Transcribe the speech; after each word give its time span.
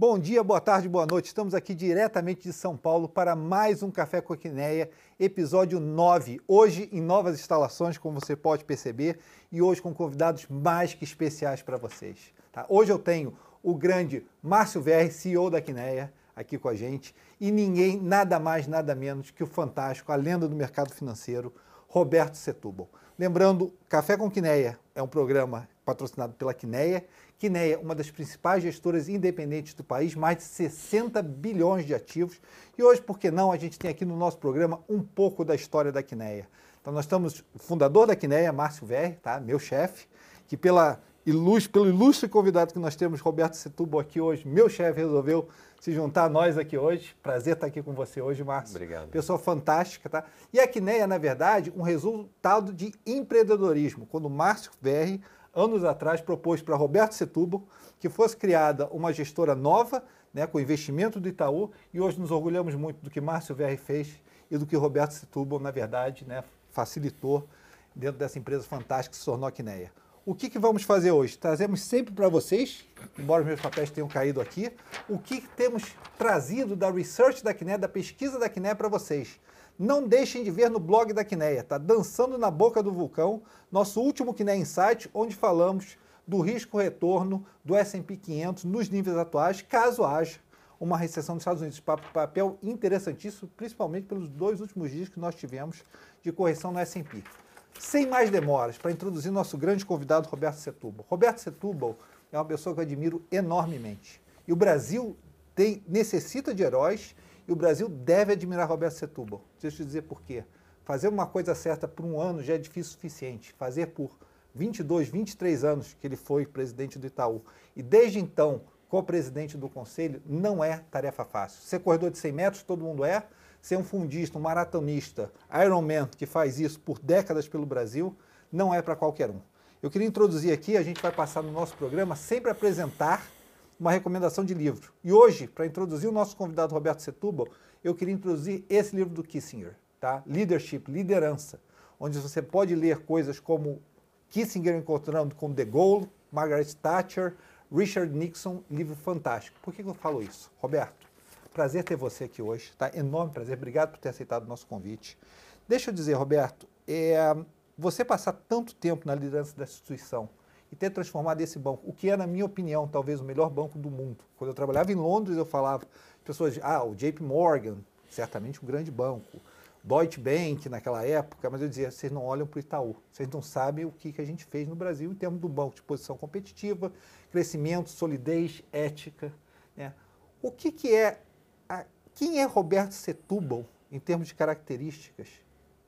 Bom 0.00 0.18
dia, 0.18 0.42
boa 0.42 0.62
tarde, 0.62 0.88
boa 0.88 1.04
noite. 1.04 1.26
Estamos 1.26 1.52
aqui 1.52 1.74
diretamente 1.74 2.44
de 2.44 2.54
São 2.54 2.74
Paulo 2.74 3.06
para 3.06 3.36
mais 3.36 3.82
um 3.82 3.90
Café 3.90 4.22
com 4.22 4.34
Quineia, 4.34 4.88
episódio 5.18 5.78
9. 5.78 6.40
Hoje 6.48 6.88
em 6.90 7.02
novas 7.02 7.38
instalações, 7.38 7.98
como 7.98 8.18
você 8.18 8.34
pode 8.34 8.64
perceber, 8.64 9.18
e 9.52 9.60
hoje 9.60 9.82
com 9.82 9.92
convidados 9.92 10.46
mais 10.48 10.94
que 10.94 11.04
especiais 11.04 11.60
para 11.60 11.76
vocês. 11.76 12.32
Tá? 12.50 12.64
Hoje 12.70 12.90
eu 12.90 12.98
tenho 12.98 13.36
o 13.62 13.74
grande 13.74 14.26
Márcio 14.42 14.80
Verri, 14.80 15.12
CEO 15.12 15.50
da 15.50 15.60
Quineia, 15.60 16.10
aqui 16.34 16.56
com 16.56 16.70
a 16.70 16.74
gente, 16.74 17.14
e 17.38 17.50
ninguém, 17.50 18.00
nada 18.00 18.40
mais, 18.40 18.66
nada 18.66 18.94
menos 18.94 19.30
que 19.30 19.44
o 19.44 19.46
fantástico, 19.46 20.10
a 20.10 20.16
lenda 20.16 20.48
do 20.48 20.56
mercado 20.56 20.94
financeiro, 20.94 21.52
Roberto 21.86 22.36
Setúbal. 22.36 22.88
Lembrando, 23.18 23.70
Café 23.86 24.16
com 24.16 24.30
Quineia 24.30 24.78
é 24.94 25.02
um 25.02 25.06
programa 25.06 25.68
patrocinado 25.84 26.32
pela 26.34 26.54
Quineia. 26.54 27.04
Quineia, 27.40 27.78
uma 27.80 27.94
das 27.94 28.10
principais 28.10 28.62
gestoras 28.62 29.08
independentes 29.08 29.72
do 29.72 29.82
país, 29.82 30.14
mais 30.14 30.36
de 30.36 30.42
60 30.42 31.22
bilhões 31.22 31.86
de 31.86 31.94
ativos. 31.94 32.38
E 32.76 32.82
hoje, 32.82 33.00
por 33.00 33.18
que 33.18 33.30
não, 33.30 33.50
a 33.50 33.56
gente 33.56 33.78
tem 33.78 33.90
aqui 33.90 34.04
no 34.04 34.14
nosso 34.14 34.36
programa 34.36 34.80
um 34.86 35.00
pouco 35.00 35.42
da 35.42 35.54
história 35.54 35.90
da 35.90 36.02
Quineia. 36.02 36.46
Então 36.82 36.92
nós 36.92 37.06
estamos, 37.06 37.42
o 37.54 37.58
fundador 37.58 38.06
da 38.06 38.14
Quineia, 38.14 38.52
Márcio 38.52 38.86
Verri, 38.86 39.14
tá? 39.22 39.40
meu 39.40 39.58
chefe, 39.58 40.06
que 40.46 40.54
pela 40.54 41.00
ilustre, 41.24 41.72
pelo 41.72 41.88
ilustre 41.88 42.28
convidado 42.28 42.74
que 42.74 42.78
nós 42.78 42.94
temos, 42.94 43.20
Roberto 43.20 43.54
Setúbal, 43.54 44.02
aqui 44.02 44.20
hoje, 44.20 44.46
meu 44.46 44.68
chefe 44.68 45.00
resolveu 45.00 45.48
se 45.80 45.92
juntar 45.94 46.24
a 46.24 46.28
nós 46.28 46.58
aqui 46.58 46.76
hoje. 46.76 47.16
Prazer 47.22 47.54
estar 47.54 47.68
aqui 47.68 47.82
com 47.82 47.94
você 47.94 48.20
hoje, 48.20 48.44
Márcio. 48.44 48.76
Obrigado. 48.76 49.08
Pessoa 49.08 49.38
fantástica, 49.38 50.10
tá? 50.10 50.24
E 50.52 50.60
a 50.60 50.68
Quineia, 50.68 51.06
na 51.06 51.16
verdade, 51.16 51.72
um 51.74 51.80
resultado 51.80 52.70
de 52.70 52.92
empreendedorismo. 53.06 54.04
Quando 54.04 54.26
o 54.26 54.30
Márcio 54.30 54.72
Verri 54.78 55.22
anos 55.54 55.84
atrás, 55.84 56.20
propôs 56.20 56.62
para 56.62 56.76
Roberto 56.76 57.12
Setúbal 57.12 57.64
que 57.98 58.08
fosse 58.08 58.36
criada 58.36 58.88
uma 58.88 59.12
gestora 59.12 59.54
nova, 59.54 60.02
né, 60.32 60.46
com 60.46 60.58
investimento 60.58 61.20
do 61.20 61.28
Itaú, 61.28 61.70
e 61.92 62.00
hoje 62.00 62.18
nos 62.18 62.30
orgulhamos 62.30 62.74
muito 62.74 63.02
do 63.02 63.10
que 63.10 63.20
Márcio 63.20 63.54
Verri 63.54 63.76
fez 63.76 64.20
e 64.50 64.56
do 64.56 64.66
que 64.66 64.76
Roberto 64.76 65.12
Setúbal, 65.12 65.58
na 65.58 65.70
verdade, 65.70 66.24
né, 66.26 66.42
facilitou 66.70 67.46
dentro 67.94 68.18
dessa 68.18 68.38
empresa 68.38 68.62
fantástica 68.64 69.12
que 69.12 69.18
se 69.18 69.24
tornou 69.24 69.46
a 69.46 69.52
Quineia. 69.52 69.92
O 70.24 70.34
que, 70.34 70.48
que 70.48 70.58
vamos 70.58 70.82
fazer 70.82 71.10
hoje? 71.10 71.36
Trazemos 71.36 71.82
sempre 71.82 72.14
para 72.14 72.28
vocês, 72.28 72.86
embora 73.18 73.42
os 73.42 73.46
meus 73.46 73.60
papéis 73.60 73.90
tenham 73.90 74.06
caído 74.06 74.40
aqui, 74.40 74.70
o 75.08 75.18
que, 75.18 75.40
que 75.40 75.48
temos 75.48 75.94
trazido 76.16 76.76
da 76.76 76.90
research 76.90 77.42
da 77.42 77.52
Quineia, 77.52 77.78
da 77.78 77.88
pesquisa 77.88 78.38
da 78.38 78.48
Quineia 78.48 78.74
para 78.74 78.88
vocês. 78.88 79.40
Não 79.80 80.06
deixem 80.06 80.44
de 80.44 80.50
ver 80.50 80.68
no 80.68 80.78
blog 80.78 81.14
da 81.14 81.24
Quineia, 81.24 81.64
tá? 81.64 81.78
Dançando 81.78 82.36
na 82.36 82.50
boca 82.50 82.82
do 82.82 82.92
vulcão, 82.92 83.40
nosso 83.72 83.98
último 83.98 84.34
Quineia 84.34 84.58
Insight, 84.58 85.08
onde 85.14 85.34
falamos 85.34 85.96
do 86.26 86.38
risco 86.42 86.76
retorno 86.76 87.46
do 87.64 87.74
S&P 87.74 88.14
500 88.14 88.64
nos 88.64 88.90
níveis 88.90 89.16
atuais, 89.16 89.62
caso 89.62 90.04
haja 90.04 90.38
uma 90.78 90.98
recessão 90.98 91.34
nos 91.34 91.40
Estados 91.40 91.62
Unidos. 91.62 91.80
Papel 91.80 92.58
interessantíssimo, 92.62 93.50
principalmente 93.56 94.04
pelos 94.04 94.28
dois 94.28 94.60
últimos 94.60 94.90
dias 94.90 95.08
que 95.08 95.18
nós 95.18 95.34
tivemos 95.34 95.82
de 96.22 96.30
correção 96.30 96.72
no 96.72 96.78
S&P. 96.78 97.24
Sem 97.78 98.06
mais 98.06 98.28
demoras, 98.28 98.76
para 98.76 98.92
introduzir 98.92 99.32
nosso 99.32 99.56
grande 99.56 99.86
convidado, 99.86 100.28
Roberto 100.28 100.58
Setúbal. 100.58 101.06
Roberto 101.08 101.38
Setúbal 101.38 101.96
é 102.30 102.36
uma 102.36 102.44
pessoa 102.44 102.74
que 102.74 102.80
eu 102.80 102.84
admiro 102.84 103.22
enormemente. 103.32 104.20
E 104.46 104.52
o 104.52 104.56
Brasil 104.56 105.16
tem, 105.54 105.82
necessita 105.88 106.54
de 106.54 106.62
heróis 106.62 107.14
e 107.50 107.52
o 107.52 107.56
Brasil 107.56 107.88
deve 107.88 108.34
admirar 108.34 108.68
Roberto 108.68 108.94
Setúbal. 108.94 109.42
Deixa 109.60 109.74
eu 109.74 109.78
te 109.78 109.84
dizer 109.84 110.02
por 110.02 110.22
quê. 110.22 110.44
Fazer 110.84 111.08
uma 111.08 111.26
coisa 111.26 111.52
certa 111.52 111.88
por 111.88 112.06
um 112.06 112.20
ano 112.20 112.44
já 112.44 112.54
é 112.54 112.58
difícil 112.58 112.90
o 112.90 112.94
suficiente. 112.94 113.52
Fazer 113.54 113.88
por 113.88 114.16
22, 114.54 115.08
23 115.08 115.64
anos 115.64 115.96
que 116.00 116.06
ele 116.06 116.14
foi 116.14 116.46
presidente 116.46 116.96
do 116.96 117.08
Itaú 117.08 117.42
e 117.74 117.82
desde 117.82 118.20
então 118.20 118.62
co-presidente 118.88 119.58
do 119.58 119.68
conselho 119.68 120.22
não 120.24 120.62
é 120.62 120.84
tarefa 120.92 121.24
fácil. 121.24 121.60
Ser 121.62 121.80
corredor 121.80 122.12
de 122.12 122.18
100 122.18 122.32
metros, 122.32 122.62
todo 122.62 122.84
mundo 122.84 123.04
é. 123.04 123.26
Ser 123.60 123.76
um 123.76 123.84
fundista, 123.84 124.38
um 124.38 124.40
maratonista, 124.40 125.32
Ironman, 125.52 126.08
que 126.16 126.26
faz 126.26 126.60
isso 126.60 126.78
por 126.78 127.00
décadas 127.00 127.48
pelo 127.48 127.66
Brasil, 127.66 128.16
não 128.50 128.72
é 128.72 128.80
para 128.80 128.94
qualquer 128.94 129.28
um. 129.28 129.40
Eu 129.82 129.90
queria 129.90 130.06
introduzir 130.06 130.52
aqui, 130.52 130.76
a 130.76 130.82
gente 130.84 131.02
vai 131.02 131.10
passar 131.10 131.42
no 131.42 131.50
nosso 131.50 131.76
programa 131.76 132.14
sempre 132.14 132.50
apresentar 132.50 133.26
uma 133.80 133.90
recomendação 133.90 134.44
de 134.44 134.52
livro. 134.52 134.92
E 135.02 135.10
hoje, 135.10 135.48
para 135.48 135.64
introduzir 135.64 136.08
o 136.08 136.12
nosso 136.12 136.36
convidado 136.36 136.74
Roberto 136.74 137.00
Setúbal, 137.00 137.48
eu 137.82 137.94
queria 137.94 138.12
introduzir 138.12 138.62
esse 138.68 138.94
livro 138.94 139.14
do 139.14 139.24
Kissinger, 139.24 139.74
tá? 139.98 140.22
Leadership, 140.26 140.84
liderança, 140.86 141.58
onde 141.98 142.18
você 142.18 142.42
pode 142.42 142.74
ler 142.74 142.98
coisas 142.98 143.40
como 143.40 143.80
Kissinger 144.28 144.76
encontrando 144.76 145.34
com 145.34 145.50
De 145.50 145.64
Gaulle, 145.64 146.06
Margaret 146.30 146.66
Thatcher, 146.74 147.34
Richard 147.72 148.12
Nixon, 148.12 148.62
livro 148.70 148.94
fantástico. 148.94 149.58
Por 149.62 149.72
que 149.72 149.82
eu 149.82 149.94
falo 149.94 150.22
isso? 150.22 150.52
Roberto, 150.58 151.08
prazer 151.54 151.82
ter 151.82 151.96
você 151.96 152.24
aqui 152.24 152.42
hoje, 152.42 152.72
tá? 152.76 152.90
Enorme 152.94 153.32
prazer, 153.32 153.56
obrigado 153.56 153.92
por 153.92 153.98
ter 153.98 154.10
aceitado 154.10 154.44
o 154.44 154.46
nosso 154.46 154.66
convite. 154.66 155.16
Deixa 155.66 155.90
eu 155.90 155.94
dizer, 155.94 156.14
Roberto, 156.14 156.68
é, 156.86 157.34
você 157.78 158.04
passar 158.04 158.32
tanto 158.32 158.74
tempo 158.74 159.06
na 159.06 159.14
liderança 159.14 159.56
da 159.56 159.64
instituição, 159.64 160.28
e 160.70 160.76
ter 160.76 160.90
transformado 160.90 161.40
esse 161.40 161.58
banco, 161.58 161.82
o 161.84 161.92
que 161.92 162.08
é, 162.08 162.16
na 162.16 162.26
minha 162.26 162.44
opinião, 162.44 162.86
talvez 162.86 163.20
o 163.20 163.24
melhor 163.24 163.50
banco 163.50 163.78
do 163.78 163.90
mundo. 163.90 164.24
Quando 164.36 164.50
eu 164.50 164.54
trabalhava 164.54 164.92
em 164.92 164.94
Londres, 164.94 165.36
eu 165.36 165.44
falava, 165.44 165.84
pessoas, 166.24 166.58
ah, 166.62 166.84
o 166.84 166.94
JP 166.94 167.22
Morgan, 167.22 167.78
certamente 168.08 168.62
um 168.62 168.66
grande 168.66 168.90
banco, 168.90 169.40
Deutsche 169.82 170.20
Bank 170.20 170.68
naquela 170.68 171.04
época, 171.04 171.48
mas 171.48 171.62
eu 171.62 171.68
dizia, 171.68 171.90
vocês 171.90 172.12
não 172.12 172.24
olham 172.24 172.46
para 172.46 172.58
o 172.58 172.60
Itaú, 172.60 172.96
vocês 173.10 173.28
não 173.30 173.40
sabem 173.40 173.84
o 173.84 173.90
que, 173.90 174.12
que 174.12 174.20
a 174.20 174.24
gente 174.24 174.44
fez 174.44 174.68
no 174.68 174.76
Brasil 174.76 175.10
em 175.10 175.14
termos 175.14 175.40
do 175.40 175.48
banco 175.48 175.74
de 175.74 175.82
posição 175.82 176.16
competitiva, 176.16 176.92
crescimento, 177.30 177.88
solidez, 177.88 178.62
ética. 178.72 179.32
Né? 179.76 179.92
O 180.42 180.50
que, 180.50 180.70
que 180.70 180.94
é, 180.94 181.20
a, 181.68 181.84
quem 182.14 182.40
é 182.40 182.44
Roberto 182.44 182.92
Setúbal 182.92 183.64
em 183.90 183.98
termos 183.98 184.28
de 184.28 184.34
características 184.34 185.28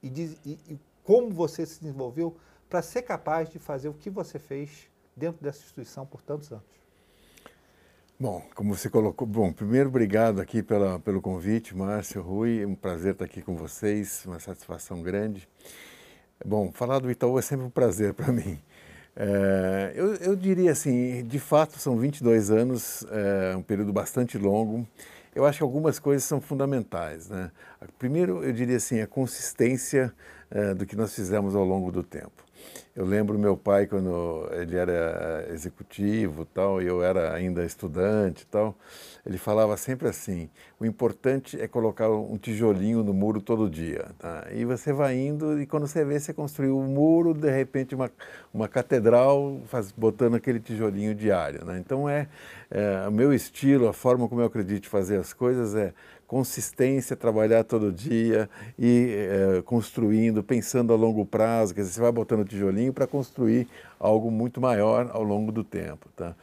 e, 0.02 0.08
e, 0.44 0.58
e 0.68 0.80
como 1.04 1.30
você 1.30 1.66
se 1.66 1.80
desenvolveu 1.80 2.36
para 2.72 2.80
ser 2.80 3.02
capaz 3.02 3.50
de 3.50 3.58
fazer 3.58 3.90
o 3.90 3.92
que 3.92 4.08
você 4.08 4.38
fez 4.38 4.88
dentro 5.14 5.44
dessa 5.44 5.58
instituição 5.58 6.06
por 6.06 6.22
tantos 6.22 6.50
anos? 6.50 6.64
Bom, 8.18 8.42
como 8.54 8.74
você 8.74 8.88
colocou, 8.88 9.28
bom, 9.28 9.52
primeiro 9.52 9.90
obrigado 9.90 10.40
aqui 10.40 10.62
pela, 10.62 10.98
pelo 10.98 11.20
convite, 11.20 11.76
Márcio, 11.76 12.22
Rui, 12.22 12.62
é 12.62 12.66
um 12.66 12.74
prazer 12.74 13.12
estar 13.12 13.26
aqui 13.26 13.42
com 13.42 13.56
vocês, 13.56 14.24
uma 14.24 14.40
satisfação 14.40 15.02
grande. 15.02 15.46
Bom, 16.42 16.72
falar 16.72 16.98
do 17.00 17.10
Itaú 17.10 17.38
é 17.38 17.42
sempre 17.42 17.66
um 17.66 17.70
prazer 17.70 18.14
para 18.14 18.28
mim. 18.32 18.58
É, 19.14 19.92
eu, 19.94 20.14
eu, 20.14 20.34
diria 20.34 20.72
assim, 20.72 21.26
de 21.26 21.38
fato 21.38 21.78
são 21.78 21.98
22 21.98 22.50
anos, 22.50 23.04
é 23.10 23.54
um 23.54 23.62
período 23.62 23.92
bastante 23.92 24.38
longo. 24.38 24.88
Eu 25.34 25.44
acho 25.44 25.58
que 25.58 25.62
algumas 25.62 25.98
coisas 25.98 26.24
são 26.24 26.40
fundamentais. 26.40 27.28
Né? 27.28 27.50
Primeiro, 27.98 28.42
eu 28.42 28.52
diria 28.52 28.78
assim, 28.78 29.02
a 29.02 29.06
consistência 29.06 30.10
é, 30.50 30.72
do 30.72 30.86
que 30.86 30.96
nós 30.96 31.14
fizemos 31.14 31.54
ao 31.54 31.64
longo 31.64 31.92
do 31.92 32.02
tempo. 32.02 32.42
Eu 32.94 33.06
lembro 33.06 33.38
meu 33.38 33.56
pai 33.56 33.86
quando 33.86 34.46
ele 34.52 34.76
era 34.76 35.46
executivo 35.50 36.44
tal 36.44 36.82
e 36.82 36.86
eu 36.86 37.02
era 37.02 37.34
ainda 37.34 37.64
estudante 37.64 38.46
tal, 38.46 38.76
ele 39.24 39.38
falava 39.38 39.76
sempre 39.78 40.08
assim: 40.08 40.50
o 40.78 40.84
importante 40.84 41.58
é 41.58 41.66
colocar 41.66 42.10
um 42.10 42.36
tijolinho 42.36 43.02
no 43.02 43.14
muro 43.14 43.40
todo 43.40 43.70
dia. 43.70 44.10
Tá? 44.18 44.46
E 44.52 44.64
você 44.66 44.92
vai 44.92 45.16
indo 45.16 45.58
e 45.60 45.66
quando 45.66 45.86
você 45.86 46.04
vê 46.04 46.20
você 46.20 46.34
construiu 46.34 46.78
um 46.78 46.86
muro, 46.86 47.32
de 47.32 47.50
repente 47.50 47.94
uma, 47.94 48.10
uma 48.52 48.68
catedral, 48.68 49.60
faz, 49.68 49.90
botando 49.90 50.34
aquele 50.34 50.60
tijolinho 50.60 51.14
diário. 51.14 51.64
Né? 51.64 51.78
Então 51.78 52.06
é, 52.06 52.28
é 52.70 53.08
o 53.08 53.12
meu 53.12 53.32
estilo, 53.32 53.88
a 53.88 53.94
forma 53.94 54.28
como 54.28 54.42
eu 54.42 54.46
acredito 54.46 54.86
fazer 54.88 55.16
as 55.16 55.32
coisas 55.32 55.74
é 55.74 55.94
consistência, 56.32 57.14
trabalhar 57.14 57.62
todo 57.62 57.92
dia 57.92 58.48
e 58.78 59.14
é, 59.58 59.62
construindo, 59.66 60.42
pensando 60.42 60.90
a 60.90 60.96
longo 60.96 61.26
prazo, 61.26 61.74
quer 61.74 61.82
dizer, 61.82 61.92
você 61.92 62.00
vai 62.00 62.10
botando 62.10 62.48
tijolinho 62.48 62.90
para 62.90 63.06
construir 63.06 63.68
algo 64.00 64.30
muito 64.30 64.58
maior 64.58 65.10
ao 65.12 65.22
longo 65.22 65.52
do 65.52 65.62
tempo. 65.62 66.08
Tá? 66.16 66.34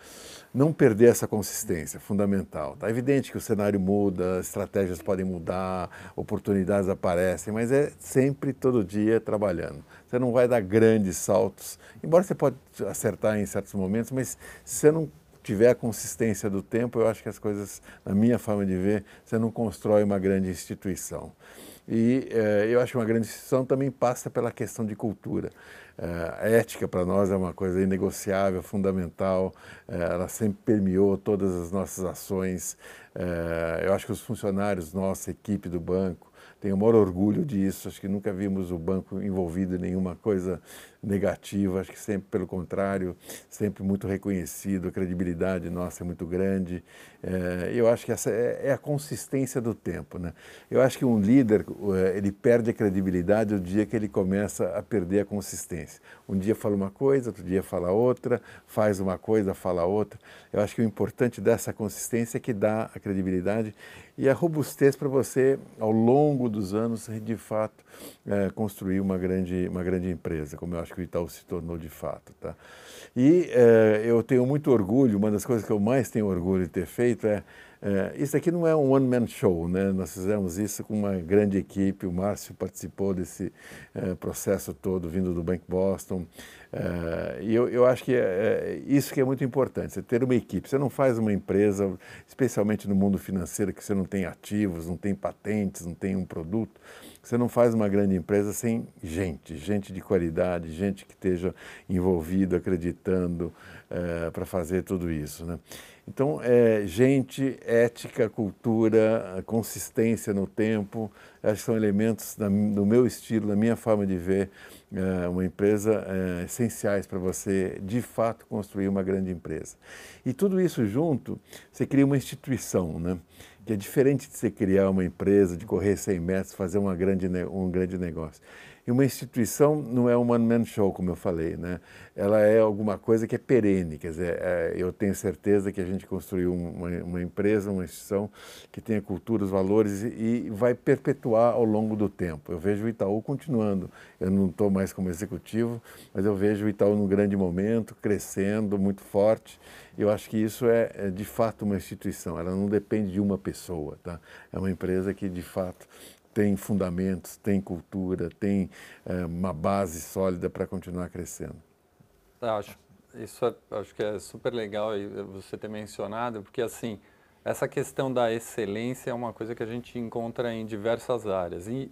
Não 0.54 0.72
perder 0.72 1.10
essa 1.10 1.28
consistência, 1.28 2.00
fundamental. 2.00 2.76
Tá 2.78 2.88
evidente 2.88 3.32
que 3.32 3.38
o 3.40 3.42
cenário 3.42 3.80
muda, 3.80 4.40
estratégias 4.40 5.02
podem 5.02 5.26
mudar, 5.26 5.90
oportunidades 6.16 6.88
aparecem, 6.88 7.52
mas 7.52 7.72
é 7.72 7.92
sempre, 7.98 8.54
todo 8.54 8.86
dia, 8.86 9.20
trabalhando. 9.20 9.84
Você 10.06 10.20
não 10.20 10.32
vai 10.32 10.48
dar 10.48 10.62
grandes 10.62 11.18
saltos, 11.18 11.80
embora 12.04 12.24
você 12.24 12.36
pode 12.36 12.58
acertar 12.88 13.40
em 13.40 13.46
certos 13.48 13.74
momentos, 13.74 14.12
mas 14.12 14.38
se 14.64 14.76
você 14.82 14.92
não 14.92 15.10
tiver 15.44 15.70
a 15.70 15.76
consistência 15.76 16.50
do 16.50 16.62
tempo, 16.62 17.00
eu 17.00 17.08
acho 17.08 17.24
que 17.24 17.30
as 17.30 17.40
coisas, 17.40 17.82
na 18.06 18.14
minha 18.14 18.38
forma 18.38 18.66
de 18.66 18.76
ver, 18.76 19.04
você 19.24 19.38
não 19.38 19.52
constrói 19.52 20.04
uma 20.04 20.20
grande 20.20 20.50
instituição. 20.50 21.32
E 21.92 22.28
eh, 22.32 22.68
eu 22.70 22.80
acho 22.80 22.92
que 22.92 22.98
uma 23.00 23.06
grande 23.06 23.26
instituição 23.26 23.66
também 23.66 23.90
passa 23.90 24.30
pela 24.30 24.52
questão 24.52 24.86
de 24.86 24.96
cultura. 24.96 25.50
Eh, 25.98 26.38
a 26.40 26.48
ética 26.48 26.88
para 26.88 27.04
nós 27.04 27.32
é 27.32 27.36
uma 27.36 27.52
coisa 27.52 27.82
inegociável, 27.82 28.62
fundamental, 28.62 29.52
eh, 29.88 29.98
ela 30.00 30.28
sempre 30.28 30.60
permeou 30.64 31.18
todas 31.18 31.52
as 31.52 31.72
nossas 31.72 32.06
ações. 32.06 32.78
eu 33.84 33.94
acho 33.94 34.06
que 34.06 34.12
os 34.12 34.22
funcionários, 34.22 34.94
nossa 34.94 35.32
equipe 35.32 35.68
do 35.68 35.80
banco, 35.80 36.32
tenho 36.62 36.76
o 36.76 36.78
maior 36.78 36.96
orgulho 36.96 37.44
disso. 37.44 37.88
Acho 37.88 38.00
que 38.00 38.08
nunca 38.08 38.32
vimos 38.32 38.72
o 38.72 38.78
banco 38.78 39.22
envolvido 39.22 39.76
em 39.76 39.80
nenhuma 39.80 40.16
coisa 40.16 40.62
negativa, 41.02 41.80
acho 41.80 41.92
que 41.92 42.00
sempre 42.00 42.28
pelo 42.30 42.46
contrário, 42.46 43.16
sempre 43.50 43.84
muito 43.84 44.08
reconhecido, 44.08 44.90
a 44.90 44.92
credibilidade 44.92 45.70
nossa 45.70 46.04
é 46.04 46.06
muito 46.06 46.26
grande. 46.26 46.84
É, 47.22 47.72
eu 47.74 47.88
acho 47.88 48.06
que 48.06 48.12
essa 48.12 48.30
é, 48.30 48.62
é, 48.66 48.72
a 48.72 48.78
consistência 48.78 49.62
do 49.62 49.74
tempo. 49.74 50.20
Né? 50.20 50.34
Eu 50.70 50.82
acho 50.82 50.98
que 50.98 51.06
um 51.06 51.20
líder, 51.20 51.66
é, 51.96 52.18
ele 52.18 52.32
perde 52.32 52.70
a 52.70 52.74
credibilidade 52.74 53.54
o 53.54 53.60
dia 53.60 53.86
que 53.86 53.96
ele 53.96 54.08
começa 54.08 54.70
a 54.78 54.82
perder 54.82 55.22
a 55.22 55.26
consistência. 55.26 56.02
Um 56.28 56.38
dia 56.38 56.56
fala 56.56 56.76
uma 56.76 56.90
coisa, 56.90 57.30
outro 57.30 57.44
dia 57.44 57.64
fala 57.64 57.92
outra, 57.92 58.42
faz 58.68 59.00
uma 59.00 59.18
coisa, 59.18 59.54
fala 59.54 59.86
outra. 59.86 60.20
Eu 60.52 60.62
acho 60.62 60.76
que 60.76 60.82
o 60.82 60.86
importante 60.86 61.40
dessa 61.42 61.72
consistência 61.74 62.38
é 62.38 62.40
que 62.40 62.54
dá 62.54 62.90
a 62.94 63.00
credibilidade 63.00 63.74
e 64.18 64.28
a 64.28 64.34
robustez 64.34 64.98
para 64.98 65.08
você, 65.08 65.58
ao 65.80 65.92
longo 65.92 66.50
dos 66.50 66.74
anos, 66.74 67.10
de 67.24 67.38
fato, 67.38 67.86
é, 68.28 68.50
construir 68.50 69.00
uma 69.00 69.18
grande, 69.18 69.66
uma 69.70 69.82
grande 69.82 70.10
empresa, 70.10 70.58
como 70.58 70.76
eu 70.76 70.80
acho 70.82 70.89
que 70.94 71.02
o 71.02 71.04
Itaú 71.04 71.28
se 71.30 71.46
tornou 71.46 71.78
de 71.78 71.90
fato. 71.90 72.34
Tá? 72.40 72.56
E 73.16 73.50
é, 73.52 74.04
eu 74.06 74.22
tenho 74.24 74.46
muito 74.46 74.72
orgulho, 74.72 75.18
uma 75.18 75.32
das 75.32 75.46
coisas 75.46 75.66
que 75.66 75.72
eu 75.72 75.80
mais 75.80 76.10
tenho 76.10 76.28
orgulho 76.28 76.64
de 76.64 76.70
ter 76.70 76.86
feito 76.86 77.28
é 77.28 77.44
é, 77.82 78.14
isso 78.18 78.36
aqui 78.36 78.52
não 78.52 78.68
é 78.68 78.76
um 78.76 78.92
one-man 78.92 79.26
show, 79.26 79.68
né? 79.70 79.92
Nós 79.94 80.14
fizemos 80.14 80.58
isso 80.58 80.84
com 80.84 80.94
uma 80.94 81.16
grande 81.16 81.58
equipe. 81.58 82.06
O 82.06 82.12
Márcio 82.12 82.54
participou 82.54 83.14
desse 83.14 83.54
é, 83.96 84.16
processo 84.16 84.74
todo, 84.74 85.08
vindo 85.08 85.34
do 85.34 85.42
Bank 85.42 85.64
Boston. 85.68 86.26
E 87.42 87.56
eu, 87.56 87.68
eu, 87.70 87.86
acho 87.86 88.04
que 88.04 88.14
é, 88.14 88.82
isso 88.86 89.14
que 89.14 89.20
é 89.20 89.24
muito 89.24 89.44
importante, 89.44 89.94
você 89.94 90.04
ter 90.04 90.24
uma 90.24 90.36
equipe. 90.36 90.70
Você 90.70 90.78
não 90.78 90.90
faz 90.90 91.18
uma 91.18 91.34
empresa, 91.34 91.98
especialmente 92.28 92.88
no 92.88 92.94
mundo 92.94 93.18
financeiro, 93.18 93.74
que 93.74 93.84
você 93.84 93.94
não 93.96 94.06
tem 94.06 94.26
ativos, 94.26 94.86
não 94.86 94.98
tem 94.98 95.16
patentes, 95.16 95.86
não 95.86 95.96
tem 95.96 96.16
um 96.16 96.26
produto. 96.26 96.80
Você 97.22 97.38
não 97.38 97.50
faz 97.50 97.74
uma 97.74 97.88
grande 97.88 98.16
empresa 98.16 98.54
sem 98.54 98.88
gente, 99.04 99.58
gente 99.58 99.92
de 99.92 100.02
qualidade, 100.02 100.72
gente 100.72 101.06
que 101.06 101.14
esteja 101.14 101.54
envolvida, 101.90 102.58
acreditando 102.58 103.54
é, 103.90 104.30
para 104.32 104.46
fazer 104.46 104.84
tudo 104.84 105.12
isso. 105.12 105.46
Né? 105.46 105.60
Então, 106.08 106.42
é, 106.42 106.88
gente, 106.88 107.60
ética, 107.64 108.28
cultura, 108.28 109.44
consistência 109.46 110.34
no 110.34 110.48
tempo, 110.48 111.12
acho 111.44 111.58
que 111.58 111.62
são 111.62 111.78
elementos 111.78 112.36
da, 112.36 112.48
do 112.48 112.84
meu 112.84 113.06
estilo, 113.06 113.48
da 113.48 113.56
minha 113.56 113.76
forma 113.76 114.08
de 114.08 114.18
ver 114.18 114.50
é, 114.92 115.28
uma 115.28 115.46
empresa 115.46 116.04
é, 116.08 116.46
essenciais 116.46 117.06
para 117.06 117.20
você, 117.20 117.80
de 117.84 118.02
fato, 118.02 118.48
construir 118.48 118.88
uma 118.88 119.04
grande 119.04 119.30
empresa. 119.30 119.76
E 120.26 120.34
tudo 120.34 120.60
isso 120.60 120.84
junto, 120.84 121.40
você 121.72 121.86
cria 121.86 122.06
uma 122.06 122.18
instituição, 122.18 123.00
né? 123.00 123.20
Que 123.70 123.74
é 123.74 123.76
diferente 123.76 124.28
de 124.28 124.36
você 124.36 124.50
criar 124.50 124.90
uma 124.90 125.06
empresa, 125.06 125.56
de 125.56 125.64
correr 125.64 125.96
100 125.96 126.20
metros, 126.20 126.56
fazer 126.56 126.80
uma 126.80 126.96
grande, 126.96 127.28
um 127.28 127.70
grande 127.70 128.00
negócio. 128.00 128.42
E 128.86 128.92
uma 128.92 129.06
instituição 129.06 129.76
não 129.76 130.10
é 130.10 130.18
um 130.18 130.32
one-man 130.32 130.66
show, 130.66 130.92
como 130.92 131.10
eu 131.12 131.16
falei, 131.16 131.56
né? 131.56 131.80
Ela 132.16 132.42
é 132.42 132.60
alguma 132.60 132.98
coisa 132.98 133.28
que 133.28 133.36
é 133.36 133.38
perene, 133.38 133.98
quer 133.98 134.10
dizer, 134.10 134.38
é, 134.42 134.74
eu 134.76 134.92
tenho 134.92 135.16
certeza 135.16 135.72
que 135.72 135.80
a 135.80 135.86
gente 135.86 136.06
construiu 136.06 136.54
uma, 136.54 136.90
uma, 137.04 137.22
empresa, 137.22 137.72
uma 137.72 137.84
instituição 137.84 138.30
que 138.72 138.82
tenha 138.82 139.02
cultura, 139.02 139.44
os 139.44 139.50
valores 139.50 140.04
e, 140.04 140.08
e 140.46 140.50
vai 140.50 140.74
perpetuar 140.74 141.54
ao 141.54 141.64
longo 141.64 141.96
do 141.96 142.10
tempo. 142.10 142.52
Eu 142.52 142.60
vejo 142.60 142.86
o 142.86 142.90
Itaú 142.90 143.22
continuando. 143.22 143.90
Eu 144.20 144.30
não 144.30 144.48
estou 144.48 144.70
mais 144.70 144.92
como 144.92 145.10
executivo, 145.10 145.82
mas 146.14 146.26
eu 146.26 146.36
vejo 146.36 146.66
o 146.66 146.70
Itaú 146.70 146.96
num 146.96 147.08
grande 147.08 147.38
momento, 147.38 147.96
crescendo, 147.96 148.78
muito 148.78 149.02
forte. 149.02 149.60
Eu 149.98 150.10
acho 150.10 150.30
que 150.30 150.38
isso 150.38 150.66
é, 150.66 150.92
é 150.96 151.10
de 151.10 151.26
fato 151.26 151.64
uma 151.64 151.76
instituição. 151.76 152.40
Ela 152.40 152.52
não 152.52 152.68
depende 152.68 153.12
de 153.12 153.20
uma 153.20 153.38
pessoa, 153.38 153.98
tá? 154.04 154.20
É 154.52 154.58
uma 154.58 154.72
empresa 154.72 155.14
que 155.14 155.30
de 155.30 155.42
fato 155.42 155.88
tem 156.34 156.56
fundamentos, 156.56 157.38
tem 157.38 157.60
cultura, 157.60 158.30
tem 158.30 158.70
é, 159.06 159.26
uma 159.26 159.54
base 159.54 160.02
sólida 160.02 160.50
para 160.50 160.66
continuar 160.68 161.10
crescendo. 161.10 161.56
Acho, 162.42 162.78
isso 163.16 163.46
é, 163.46 163.54
acho 163.72 163.94
que 163.96 164.04
é 164.04 164.20
super 164.20 164.54
legal 164.54 164.92
você 165.34 165.58
ter 165.58 165.68
mencionado, 165.68 166.42
porque 166.42 166.62
assim, 166.62 167.00
essa 167.44 167.68
questão 167.68 168.12
da 168.12 168.32
excelência 168.32 169.12
é 169.12 169.14
uma 169.14 169.34
coisa 169.34 169.56
que 169.56 169.64
a 169.64 169.66
gente 169.66 169.98
encontra 169.98 170.54
em 170.54 170.66
diversas 170.66 171.26
áreas. 171.26 171.68
E, 171.68 171.92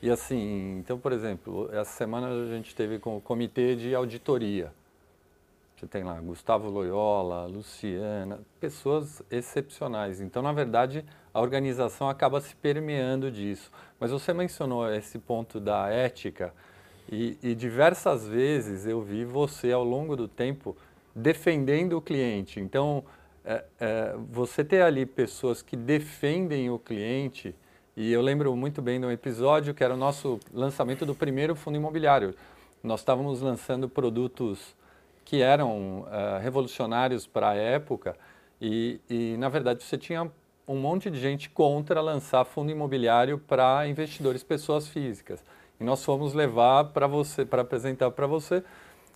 e 0.00 0.10
assim, 0.10 0.78
então, 0.78 0.98
por 0.98 1.12
exemplo, 1.12 1.68
essa 1.72 1.92
semana 1.92 2.28
a 2.28 2.46
gente 2.46 2.74
teve 2.74 2.98
com 2.98 3.16
o 3.16 3.20
comitê 3.20 3.74
de 3.74 3.94
auditoria. 3.94 4.72
Você 5.82 5.88
tem 5.88 6.04
lá 6.04 6.20
Gustavo 6.20 6.70
Loyola, 6.70 7.44
Luciana, 7.46 8.38
pessoas 8.60 9.20
excepcionais. 9.28 10.20
Então, 10.20 10.40
na 10.40 10.52
verdade, 10.52 11.04
a 11.34 11.40
organização 11.40 12.08
acaba 12.08 12.40
se 12.40 12.54
permeando 12.54 13.32
disso. 13.32 13.68
Mas 13.98 14.12
você 14.12 14.32
mencionou 14.32 14.88
esse 14.94 15.18
ponto 15.18 15.58
da 15.58 15.88
ética 15.88 16.54
e, 17.10 17.36
e 17.42 17.52
diversas 17.52 18.28
vezes 18.28 18.86
eu 18.86 19.02
vi 19.02 19.24
você, 19.24 19.72
ao 19.72 19.82
longo 19.82 20.14
do 20.14 20.28
tempo, 20.28 20.76
defendendo 21.16 21.94
o 21.94 22.00
cliente. 22.00 22.60
Então, 22.60 23.02
é, 23.44 23.64
é, 23.80 24.14
você 24.30 24.62
ter 24.62 24.82
ali 24.82 25.04
pessoas 25.04 25.62
que 25.62 25.74
defendem 25.74 26.70
o 26.70 26.78
cliente, 26.78 27.56
e 27.96 28.12
eu 28.12 28.22
lembro 28.22 28.54
muito 28.54 28.80
bem 28.80 29.00
de 29.00 29.06
um 29.06 29.10
episódio 29.10 29.74
que 29.74 29.82
era 29.82 29.94
o 29.94 29.96
nosso 29.96 30.38
lançamento 30.54 31.04
do 31.04 31.12
primeiro 31.12 31.56
fundo 31.56 31.76
imobiliário. 31.76 32.36
Nós 32.84 33.00
estávamos 33.00 33.40
lançando 33.40 33.88
produtos 33.88 34.80
que 35.24 35.42
eram 35.42 36.00
uh, 36.00 36.38
revolucionários 36.40 37.26
para 37.26 37.50
a 37.50 37.54
época 37.54 38.16
e, 38.64 39.00
e, 39.10 39.36
na 39.38 39.48
verdade, 39.48 39.82
você 39.82 39.98
tinha 39.98 40.30
um 40.68 40.76
monte 40.76 41.10
de 41.10 41.18
gente 41.18 41.50
contra 41.50 42.00
lançar 42.00 42.44
fundo 42.44 42.70
imobiliário 42.70 43.36
para 43.36 43.88
investidores, 43.88 44.44
pessoas 44.44 44.86
físicas. 44.86 45.44
E 45.80 45.84
nós 45.84 46.04
fomos 46.04 46.32
levar 46.32 46.84
para 46.84 47.08
você, 47.08 47.44
para 47.44 47.62
apresentar 47.62 48.12
para 48.12 48.24
você. 48.24 48.62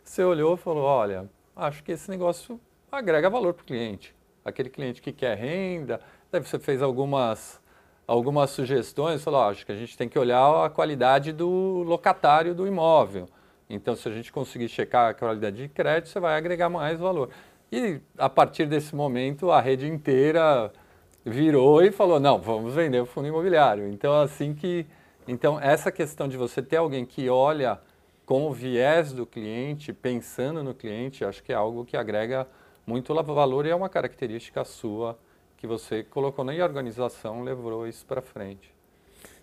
Você 0.03 0.25
olhou 0.25 0.55
e 0.55 0.57
falou: 0.57 0.83
olha, 0.83 1.31
acho 1.55 1.85
que 1.85 1.93
esse 1.93 2.11
negócio 2.11 2.61
agrega 2.91 3.31
valor 3.31 3.55
para 3.55 3.63
o 3.63 3.67
cliente. 3.67 4.13
Aquele 4.45 4.69
cliente 4.69 5.01
que 5.01 5.13
quer 5.13 5.37
renda, 5.37 6.01
daí 6.31 6.43
você 6.43 6.59
fez 6.59 6.83
algumas 6.83 7.61
algumas 8.05 8.51
sugestões, 8.51 9.23
falou: 9.23 9.43
oh, 9.43 9.51
acho 9.51 9.65
que 9.65 9.71
a 9.71 9.77
gente 9.77 9.97
tem 9.97 10.09
que 10.09 10.19
olhar 10.19 10.65
a 10.65 10.69
qualidade 10.69 11.31
do 11.33 11.85
locatário 11.87 12.53
do 12.53 12.67
imóvel. 12.67 13.29
Então, 13.69 13.97
se 13.97 14.09
a 14.09 14.13
gente 14.13 14.33
conseguir 14.33 14.69
checar 14.69 15.11
a 15.11 15.15
qualidade 15.15 15.57
de 15.57 15.69
crédito, 15.69 16.09
você 16.09 16.21
vai 16.21 16.37
agregar 16.37 16.69
mais 16.69 16.99
valor. 17.01 17.31
E 17.71 18.01
a 18.17 18.29
partir 18.29 18.67
desse 18.67 18.95
momento, 18.95 19.51
a 19.51 19.61
rede 19.61 19.89
inteira 19.89 20.73
virou 21.25 21.83
e 21.83 21.91
falou: 21.91 22.21
não, 22.21 22.39
vamos 22.39 22.75
vender 22.75 23.01
o 23.01 23.07
fundo 23.07 23.29
imobiliário. 23.29 23.89
Então, 23.89 24.21
assim 24.21 24.55
que. 24.55 24.87
Então, 25.27 25.61
essa 25.61 25.91
questão 25.91 26.29
de 26.29 26.37
você 26.37 26.63
ter 26.63 26.77
alguém 26.77 27.05
que 27.05 27.29
olha 27.29 27.81
com 28.25 28.47
o 28.47 28.53
viés 28.53 29.13
do 29.13 29.27
cliente, 29.27 29.93
pensando 29.93 30.63
no 30.63 30.73
cliente, 30.73 31.25
acho 31.25 31.43
que 31.43 31.53
é 31.53 31.57
algo 31.57 31.85
que 31.85 31.97
agrega 31.97 32.47
muito 32.87 33.13
valor 33.15 33.67
e 33.67 33.71
é 33.71 33.75
uma 33.75 33.89
característica 33.89 34.65
sua 34.65 35.19
que 35.57 35.67
você 35.67 36.05
colocou 36.05 36.45
na 36.45 36.53
organização, 36.53 37.43
levou 37.43 37.89
isso 37.89 38.07
para 38.07 38.23
frente. 38.23 38.76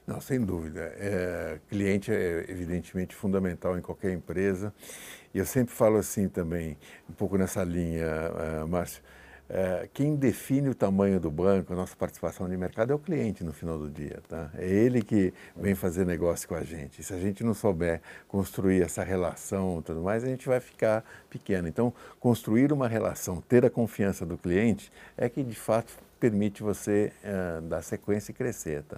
Não, 0.06 0.20
sem 0.20 0.40
dúvida. 0.40 0.82
É, 0.98 1.60
cliente 1.70 2.12
é 2.12 2.46
evidentemente 2.50 3.16
fundamental 3.16 3.78
em 3.78 3.82
qualquer 3.82 4.12
empresa. 4.12 4.74
E 5.34 5.38
eu 5.40 5.46
sempre 5.46 5.74
falo 5.74 5.98
assim 5.98 6.28
também, 6.28 6.78
um 7.10 7.14
pouco 7.14 7.38
nessa 7.38 7.64
linha, 7.64 8.06
uh, 8.64 8.68
Márcio. 8.68 9.02
Uh, 9.50 9.88
quem 9.94 10.16
define 10.16 10.70
o 10.70 10.76
tamanho 10.76 11.20
do 11.20 11.30
banco, 11.30 11.74
a 11.74 11.76
nossa 11.76 11.96
participação 11.96 12.50
de 12.50 12.58
mercado, 12.58 12.92
é 12.92 12.96
o 12.96 13.00
cliente 13.00 13.44
no 13.44 13.54
final 13.54 13.78
do 13.78 13.90
dia. 13.90 14.20
Tá? 14.28 14.50
É 14.58 14.68
ele 14.68 15.02
que 15.02 15.34
vem 15.56 15.74
fazer 15.74 16.06
negócio 16.06 16.48
com 16.50 16.56
a 16.56 16.64
gente. 16.64 17.00
E 17.00 17.04
se 17.04 17.14
a 17.14 17.20
gente 17.20 17.44
não 17.44 17.54
souber 17.54 18.02
construir 18.28 18.82
essa 18.82 19.04
relação 19.04 19.82
tudo 19.82 20.02
mais, 20.02 20.24
a 20.24 20.28
gente 20.28 20.48
vai 20.48 20.60
ficar 20.60 21.04
pequeno. 21.30 21.68
Então, 21.68 21.94
construir 22.20 22.74
uma 22.74 22.90
relação, 22.90 23.42
ter 23.42 23.66
a 23.66 23.70
confiança 23.70 24.26
do 24.26 24.38
cliente, 24.38 24.92
é 25.18 25.30
que 25.30 25.42
de 25.44 25.56
fato 25.56 25.94
permite 26.24 26.64
você 26.64 27.12
uh, 27.22 27.62
dar 27.64 27.82
sequência 27.82 28.32
e 28.32 28.34
crescer. 28.34 28.82
Tá? 28.84 28.96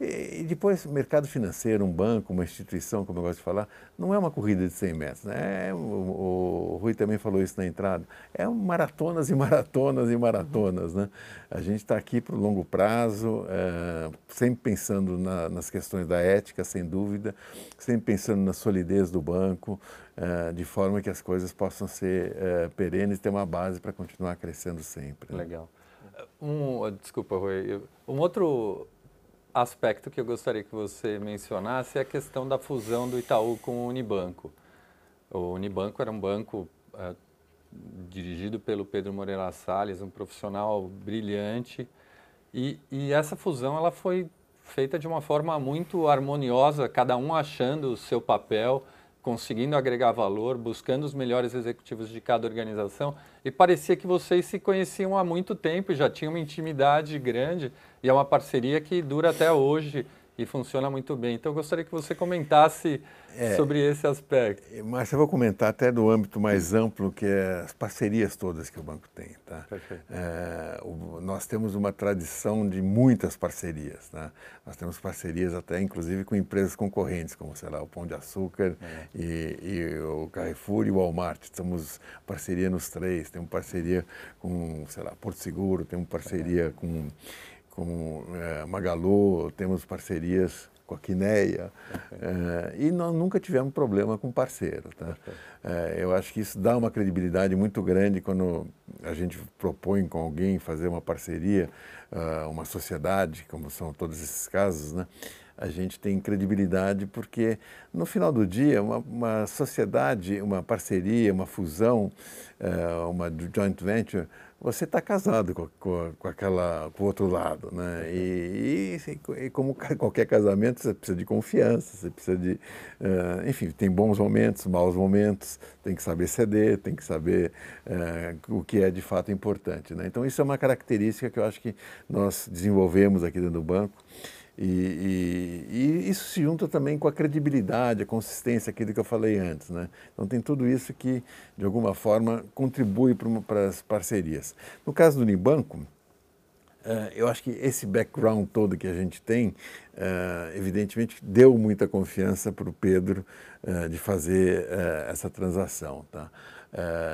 E, 0.00 0.40
e, 0.40 0.42
depois, 0.42 0.86
mercado 0.86 1.28
financeiro, 1.28 1.84
um 1.84 1.92
banco, 1.92 2.32
uma 2.32 2.44
instituição, 2.44 3.04
como 3.04 3.18
eu 3.18 3.24
gosto 3.24 3.40
de 3.40 3.44
falar, 3.44 3.68
não 3.98 4.14
é 4.14 4.18
uma 4.18 4.30
corrida 4.30 4.66
de 4.66 4.72
100 4.72 4.94
metros. 4.94 5.24
Né? 5.24 5.68
É, 5.68 5.74
o, 5.74 5.76
o, 5.76 6.78
Rui 6.80 6.94
também 6.94 7.18
falou 7.18 7.42
isso 7.42 7.60
na 7.60 7.66
entrada. 7.66 8.08
É 8.32 8.48
maratonas 8.48 9.28
e 9.28 9.34
maratonas 9.34 10.10
e 10.10 10.16
maratonas. 10.16 10.94
Né? 10.94 11.10
A 11.50 11.60
gente 11.60 11.80
está 11.80 11.94
aqui 11.94 12.22
para 12.22 12.34
o 12.34 12.38
longo 12.38 12.64
prazo, 12.64 13.42
uh, 13.42 14.14
sempre 14.28 14.60
pensando 14.62 15.18
na, 15.18 15.50
nas 15.50 15.68
questões 15.68 16.06
da 16.06 16.20
ética, 16.20 16.64
sem 16.64 16.86
dúvida, 16.86 17.34
sempre 17.76 18.14
pensando 18.14 18.40
na 18.40 18.54
solidez 18.54 19.10
do 19.10 19.20
banco, 19.20 19.78
uh, 20.16 20.54
de 20.54 20.64
forma 20.64 21.02
que 21.02 21.10
as 21.10 21.20
coisas 21.20 21.52
possam 21.52 21.86
ser 21.86 22.34
perenes 22.76 23.18
e 23.18 23.20
ter 23.20 23.28
uma 23.28 23.44
base 23.44 23.78
para 23.78 23.92
continuar 23.92 24.36
crescendo 24.36 24.82
sempre. 24.82 25.30
Né? 25.30 25.38
Legal. 25.38 25.68
Um, 26.40 26.90
desculpa, 27.00 27.36
Rui. 27.36 27.82
Um 28.06 28.18
outro 28.18 28.86
aspecto 29.54 30.10
que 30.10 30.20
eu 30.20 30.24
gostaria 30.24 30.64
que 30.64 30.74
você 30.74 31.18
mencionasse 31.18 31.98
é 31.98 32.02
a 32.02 32.04
questão 32.04 32.48
da 32.48 32.58
fusão 32.58 33.08
do 33.08 33.18
Itaú 33.18 33.58
com 33.58 33.84
o 33.84 33.88
Unibanco. 33.88 34.52
O 35.30 35.52
Unibanco 35.52 36.00
era 36.00 36.10
um 36.10 36.18
banco 36.18 36.68
é, 36.94 37.14
dirigido 38.08 38.58
pelo 38.60 38.84
Pedro 38.84 39.12
Moreira 39.12 39.50
Salles, 39.52 40.02
um 40.02 40.10
profissional 40.10 40.88
brilhante, 40.88 41.88
e, 42.52 42.78
e, 42.90 43.12
essa 43.12 43.34
fusão 43.34 43.78
ela 43.78 43.90
foi 43.90 44.28
feita 44.60 44.98
de 44.98 45.06
uma 45.06 45.22
forma 45.22 45.58
muito 45.58 46.06
harmoniosa, 46.06 46.86
cada 46.86 47.16
um 47.16 47.34
achando 47.34 47.92
o 47.92 47.96
seu 47.96 48.20
papel, 48.20 48.84
conseguindo 49.22 49.74
agregar 49.74 50.12
valor, 50.12 50.58
buscando 50.58 51.04
os 51.04 51.14
melhores 51.14 51.54
executivos 51.54 52.10
de 52.10 52.20
cada 52.20 52.46
organização. 52.46 53.14
E 53.44 53.50
parecia 53.50 53.96
que 53.96 54.06
vocês 54.06 54.46
se 54.46 54.58
conheciam 54.58 55.16
há 55.16 55.24
muito 55.24 55.54
tempo, 55.54 55.94
já 55.94 56.08
tinham 56.08 56.32
uma 56.32 56.38
intimidade 56.38 57.18
grande 57.18 57.72
e 58.02 58.08
é 58.08 58.12
uma 58.12 58.24
parceria 58.24 58.80
que 58.80 59.02
dura 59.02 59.30
até 59.30 59.50
hoje 59.50 60.06
e 60.36 60.46
funciona 60.46 60.90
muito 60.90 61.14
bem. 61.14 61.34
Então, 61.34 61.50
eu 61.50 61.54
gostaria 61.54 61.84
que 61.84 61.90
você 61.90 62.14
comentasse 62.14 63.02
é, 63.36 63.54
sobre 63.54 63.78
esse 63.80 64.06
aspecto. 64.06 64.62
Mas 64.84 65.12
eu 65.12 65.18
vou 65.18 65.28
comentar 65.28 65.68
até 65.68 65.92
do 65.92 66.10
âmbito 66.10 66.40
mais 66.40 66.72
amplo, 66.72 67.12
que 67.12 67.26
é 67.26 67.62
as 67.64 67.72
parcerias 67.72 68.34
todas 68.34 68.70
que 68.70 68.80
o 68.80 68.82
banco 68.82 69.08
tem. 69.14 69.36
Tá? 69.44 69.66
É, 70.10 70.80
o, 70.82 71.20
nós 71.20 71.46
temos 71.46 71.74
uma 71.74 71.92
tradição 71.92 72.66
de 72.66 72.80
muitas 72.80 73.36
parcerias. 73.36 74.08
Tá? 74.08 74.32
Nós 74.64 74.76
temos 74.76 74.98
parcerias 74.98 75.54
até, 75.54 75.80
inclusive, 75.80 76.24
com 76.24 76.34
empresas 76.34 76.74
concorrentes, 76.74 77.34
como, 77.34 77.54
sei 77.54 77.68
lá, 77.68 77.82
o 77.82 77.86
Pão 77.86 78.06
de 78.06 78.14
Açúcar 78.14 78.76
é. 78.80 79.06
e, 79.14 79.58
e, 79.62 79.98
o 80.00 80.28
Carrefour 80.28 80.86
e 80.86 80.90
o 80.90 80.96
Walmart. 80.96 81.48
Temos 81.50 82.00
parceria 82.26 82.70
nos 82.70 82.88
três. 82.88 83.30
Temos 83.30 83.50
parceria 83.50 84.04
com, 84.38 84.84
sei 84.88 85.02
lá, 85.02 85.12
Porto 85.20 85.38
Seguro, 85.38 85.84
temos 85.84 86.08
parceria 86.08 86.72
com 86.74 87.08
com 87.74 88.24
é, 88.34 88.66
Magalu, 88.66 89.50
temos 89.52 89.84
parcerias 89.84 90.70
com 90.86 90.94
a 90.94 90.98
Quineia, 90.98 91.72
é, 92.20 92.74
e 92.78 92.90
nós 92.90 93.14
nunca 93.14 93.40
tivemos 93.40 93.72
problema 93.72 94.18
com 94.18 94.30
parceiro. 94.30 94.90
Tá? 94.96 95.16
É, 95.64 95.96
eu 95.98 96.14
acho 96.14 96.32
que 96.32 96.40
isso 96.40 96.58
dá 96.58 96.76
uma 96.76 96.90
credibilidade 96.90 97.56
muito 97.56 97.82
grande 97.82 98.20
quando 98.20 98.66
a 99.02 99.14
gente 99.14 99.38
propõe 99.58 100.06
com 100.06 100.18
alguém 100.18 100.58
fazer 100.58 100.86
uma 100.86 101.00
parceria, 101.00 101.70
uh, 102.12 102.50
uma 102.50 102.64
sociedade, 102.64 103.46
como 103.48 103.70
são 103.70 103.92
todos 103.92 104.22
esses 104.22 104.46
casos, 104.48 104.92
né? 104.92 105.06
a 105.56 105.68
gente 105.68 105.98
tem 105.98 106.18
credibilidade 106.18 107.06
porque, 107.06 107.58
no 107.92 108.04
final 108.04 108.32
do 108.32 108.46
dia, 108.46 108.82
uma, 108.82 108.98
uma 108.98 109.46
sociedade, 109.46 110.40
uma 110.42 110.62
parceria, 110.62 111.32
uma 111.32 111.46
fusão, 111.46 112.10
uh, 112.60 113.08
uma 113.08 113.30
joint 113.30 113.82
venture, 113.82 114.26
você 114.62 114.84
está 114.84 115.00
casado 115.00 115.52
com, 115.54 115.68
com, 115.80 116.12
com, 116.18 116.28
aquela, 116.28 116.90
com 116.96 117.02
o 117.02 117.06
outro 117.06 117.26
lado, 117.26 117.68
né? 117.72 118.08
E, 118.12 118.96
e, 119.06 119.44
e, 119.46 119.50
como 119.50 119.74
qualquer 119.98 120.24
casamento, 120.26 120.80
você 120.80 120.94
precisa 120.94 121.18
de 121.18 121.24
confiança, 121.24 121.96
você 121.96 122.10
precisa 122.10 122.36
de, 122.38 122.52
uh, 122.52 123.48
enfim, 123.48 123.70
tem 123.70 123.90
bons 123.90 124.18
momentos, 124.20 124.64
maus 124.66 124.94
momentos, 124.94 125.58
tem 125.82 125.94
que 125.96 126.02
saber 126.02 126.28
ceder, 126.28 126.78
tem 126.78 126.94
que 126.94 127.02
saber 127.02 127.50
uh, 127.86 128.56
o 128.56 128.62
que 128.62 128.82
é 128.82 128.90
de 128.90 129.02
fato 129.02 129.32
importante, 129.32 129.94
né? 129.94 130.06
Então 130.06 130.24
isso 130.24 130.40
é 130.40 130.44
uma 130.44 130.56
característica 130.56 131.28
que 131.28 131.38
eu 131.40 131.44
acho 131.44 131.60
que 131.60 131.74
nós 132.08 132.48
desenvolvemos 132.50 133.24
aqui 133.24 133.38
dentro 133.38 133.54
do 133.54 133.62
banco 133.62 133.92
e, 134.56 134.64
e, 134.64 135.66
e, 135.70 136.10
isso 136.10 136.24
se 136.24 136.42
junta 136.42 136.68
também 136.68 136.98
com 136.98 137.08
a 137.08 137.12
credibilidade, 137.12 138.02
a 138.02 138.06
consistência, 138.06 138.70
aquilo 138.70 138.92
que 138.92 139.00
eu 139.00 139.04
falei 139.04 139.38
antes. 139.38 139.70
Né? 139.70 139.88
Então, 140.12 140.26
tem 140.26 140.40
tudo 140.40 140.68
isso 140.68 140.92
que, 140.92 141.22
de 141.56 141.64
alguma 141.64 141.94
forma, 141.94 142.44
contribui 142.54 143.16
para 143.46 143.66
as 143.66 143.80
parcerias. 143.80 144.54
No 144.86 144.92
caso 144.92 145.16
do 145.18 145.22
Unibanco, 145.22 145.78
uh, 145.78 147.08
eu 147.14 147.28
acho 147.28 147.42
que 147.42 147.50
esse 147.50 147.86
background 147.86 148.46
todo 148.52 148.76
que 148.76 148.86
a 148.86 148.94
gente 148.94 149.22
tem, 149.22 149.48
uh, 149.48 150.54
evidentemente, 150.54 151.16
deu 151.22 151.56
muita 151.56 151.88
confiança 151.88 152.52
para 152.52 152.68
o 152.68 152.72
Pedro 152.74 153.24
uh, 153.62 153.88
de 153.88 153.96
fazer 153.96 154.68
essa 155.08 155.30
transação. 155.30 156.04
Tá? 156.12 156.30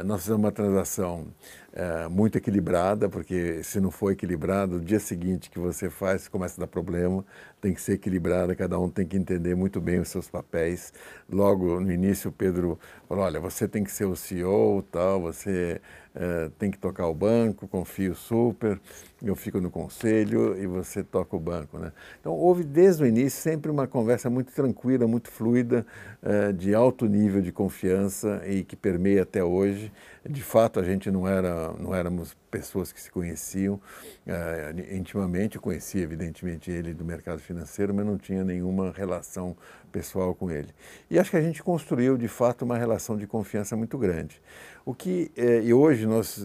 Nós 0.04 0.20
fizemos 0.22 0.40
uma 0.40 0.52
transação 0.52 1.26
é, 1.72 2.08
muito 2.08 2.38
equilibrada, 2.38 3.08
porque 3.08 3.62
se 3.62 3.80
não 3.80 3.90
for 3.90 4.12
equilibrado, 4.12 4.76
o 4.76 4.80
dia 4.80 5.00
seguinte 5.00 5.50
que 5.50 5.58
você 5.58 5.90
faz, 5.90 6.28
começa 6.28 6.60
a 6.60 6.62
dar 6.64 6.66
problema, 6.68 7.24
tem 7.60 7.74
que 7.74 7.80
ser 7.80 7.94
equilibrada, 7.94 8.54
cada 8.54 8.78
um 8.78 8.88
tem 8.88 9.06
que 9.06 9.16
entender 9.16 9.54
muito 9.54 9.80
bem 9.80 9.98
os 10.00 10.08
seus 10.08 10.28
papéis. 10.28 10.92
Logo 11.28 11.80
no 11.80 11.90
início, 11.90 12.30
o 12.30 12.32
Pedro 12.32 12.78
falou, 13.08 13.24
olha, 13.24 13.40
você 13.40 13.66
tem 13.66 13.82
que 13.84 13.90
ser 13.90 14.06
o 14.06 14.16
CEO, 14.16 14.82
tal, 14.90 15.20
você 15.20 15.80
é, 16.18 16.50
tem 16.58 16.68
que 16.68 16.78
tocar 16.78 17.06
o 17.06 17.14
banco, 17.14 17.68
confio 17.68 18.12
super, 18.12 18.80
eu 19.22 19.36
fico 19.36 19.60
no 19.60 19.70
conselho 19.70 20.60
e 20.60 20.66
você 20.66 21.04
toca 21.04 21.36
o 21.36 21.38
banco. 21.38 21.78
Né? 21.78 21.92
Então, 22.20 22.32
houve 22.32 22.64
desde 22.64 23.04
o 23.04 23.06
início 23.06 23.40
sempre 23.40 23.70
uma 23.70 23.86
conversa 23.86 24.28
muito 24.28 24.52
tranquila, 24.52 25.06
muito 25.06 25.30
fluida, 25.30 25.86
é, 26.20 26.52
de 26.52 26.74
alto 26.74 27.06
nível 27.06 27.40
de 27.40 27.52
confiança 27.52 28.42
e 28.46 28.64
que 28.64 28.74
permeia 28.74 29.22
até 29.22 29.44
hoje. 29.44 29.92
De 30.28 30.42
fato, 30.42 30.80
a 30.80 30.82
gente 30.82 31.08
não 31.08 31.26
era, 31.26 31.72
não 31.78 31.94
éramos 31.94 32.36
pessoas 32.50 32.92
que 32.92 33.00
se 33.00 33.10
conheciam 33.10 33.74
uh, 33.74 34.94
intimamente. 34.94 35.56
Eu 35.56 35.62
conhecia, 35.62 36.02
evidentemente, 36.02 36.70
ele 36.70 36.92
do 36.92 37.04
mercado 37.04 37.38
financeiro, 37.38 37.94
mas 37.94 38.04
não 38.04 38.18
tinha 38.18 38.44
nenhuma 38.44 38.90
relação 38.90 39.56
pessoal 39.92 40.34
com 40.34 40.50
ele. 40.50 40.68
E 41.10 41.18
acho 41.18 41.30
que 41.30 41.36
a 41.36 41.42
gente 41.42 41.62
construiu, 41.62 42.16
de 42.16 42.28
fato, 42.28 42.64
uma 42.64 42.76
relação 42.76 43.16
de 43.16 43.26
confiança 43.26 43.76
muito 43.76 43.96
grande. 43.96 44.40
O 44.88 44.94
que, 44.94 45.30
eh, 45.36 45.60
e 45.64 45.74
hoje, 45.74 46.06
nós, 46.06 46.38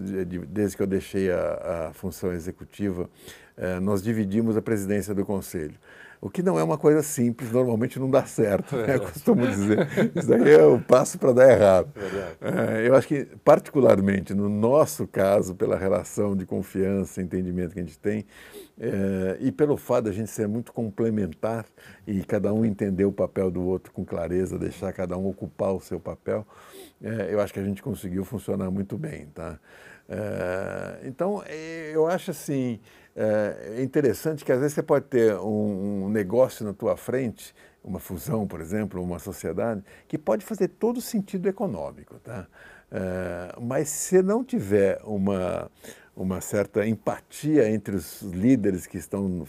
desde 0.50 0.76
que 0.76 0.84
eu 0.84 0.88
deixei 0.88 1.32
a, 1.32 1.88
a 1.88 1.94
função 1.94 2.34
executiva, 2.34 3.10
eh, 3.56 3.80
nós 3.80 4.04
dividimos 4.04 4.58
a 4.58 4.62
presidência 4.62 5.16
do 5.16 5.24
conselho. 5.26 5.76
O 6.20 6.30
que 6.30 6.44
não 6.44 6.60
é 6.60 6.64
uma 6.64 6.78
coisa 6.78 7.02
simples, 7.02 7.54
normalmente 7.54 7.98
não 7.98 8.12
dá 8.12 8.26
certo, 8.26 8.76
né? 8.76 8.96
eu 8.96 9.00
costumo 9.00 9.48
dizer. 9.48 9.88
Isso 10.14 10.28
daí 10.28 10.56
é 10.56 10.66
o 10.66 10.78
passo 10.78 11.18
para 11.18 11.32
dar 11.32 11.52
errado. 11.52 11.90
É, 12.42 12.86
eu 12.86 12.96
acho 12.96 13.08
que, 13.08 13.24
particularmente 13.46 14.34
no 14.34 14.50
nosso 14.50 15.08
caso, 15.08 15.56
pela 15.56 15.78
relação 15.78 16.36
de 16.36 16.46
confiança 16.46 17.22
e 17.22 17.24
entendimento 17.24 17.74
que 17.74 17.80
a 17.80 17.84
gente 17.84 17.98
tem, 17.98 18.26
é, 18.80 19.38
e 19.40 19.52
pelo 19.52 19.78
fato 19.78 20.06
de 20.06 20.10
a 20.10 20.14
gente 20.14 20.32
ser 20.32 20.48
muito 20.48 20.74
complementar 20.74 21.66
e 22.08 22.24
cada 22.24 22.54
um 22.54 22.66
entender 22.66 23.06
o 23.06 23.12
papel 23.12 23.52
do 23.52 23.64
outro 23.64 23.92
com 23.92 24.04
clareza, 24.04 24.58
deixar 24.58 24.92
cada 24.94 25.18
um 25.18 25.28
ocupar 25.28 25.74
o 25.74 25.80
seu 25.80 26.00
papel, 26.00 26.46
é, 27.02 27.34
eu 27.34 27.40
acho 27.40 27.54
que 27.54 27.60
a 27.60 27.64
gente 27.64 27.84
conseguiu 27.84 28.26
funcionar 28.26 28.72
muito 28.72 28.98
bem. 28.98 29.28
Tá? 29.28 29.60
É, 30.10 31.08
então, 31.08 31.44
é, 31.46 31.92
eu 31.94 32.08
acho 32.08 32.32
assim 32.32 32.80
é 33.16 33.82
interessante 33.84 34.44
que 34.44 34.52
às 34.52 34.60
vezes 34.60 34.74
você 34.74 34.82
pode 34.82 35.06
ter 35.06 35.36
um, 35.36 36.06
um 36.06 36.10
negócio 36.10 36.66
na 36.66 36.74
tua 36.74 36.98
frente, 36.98 37.54
uma 37.84 38.00
fusão, 38.00 38.48
por 38.48 38.60
exemplo, 38.60 39.04
uma 39.04 39.20
sociedade, 39.20 39.84
que 40.08 40.18
pode 40.18 40.44
fazer 40.44 40.70
todo 40.70 41.00
sentido 41.00 41.48
econômico, 41.48 42.16
tá? 42.20 42.48
É, 42.92 43.56
mas 43.62 43.90
se 43.90 44.22
não 44.22 44.44
tiver 44.44 45.00
uma, 45.04 45.70
uma 46.16 46.42
certa 46.42 46.86
empatia 46.86 47.70
entre 47.70 47.96
os 47.96 48.22
líderes 48.22 48.86
que 48.86 48.98
estão 48.98 49.46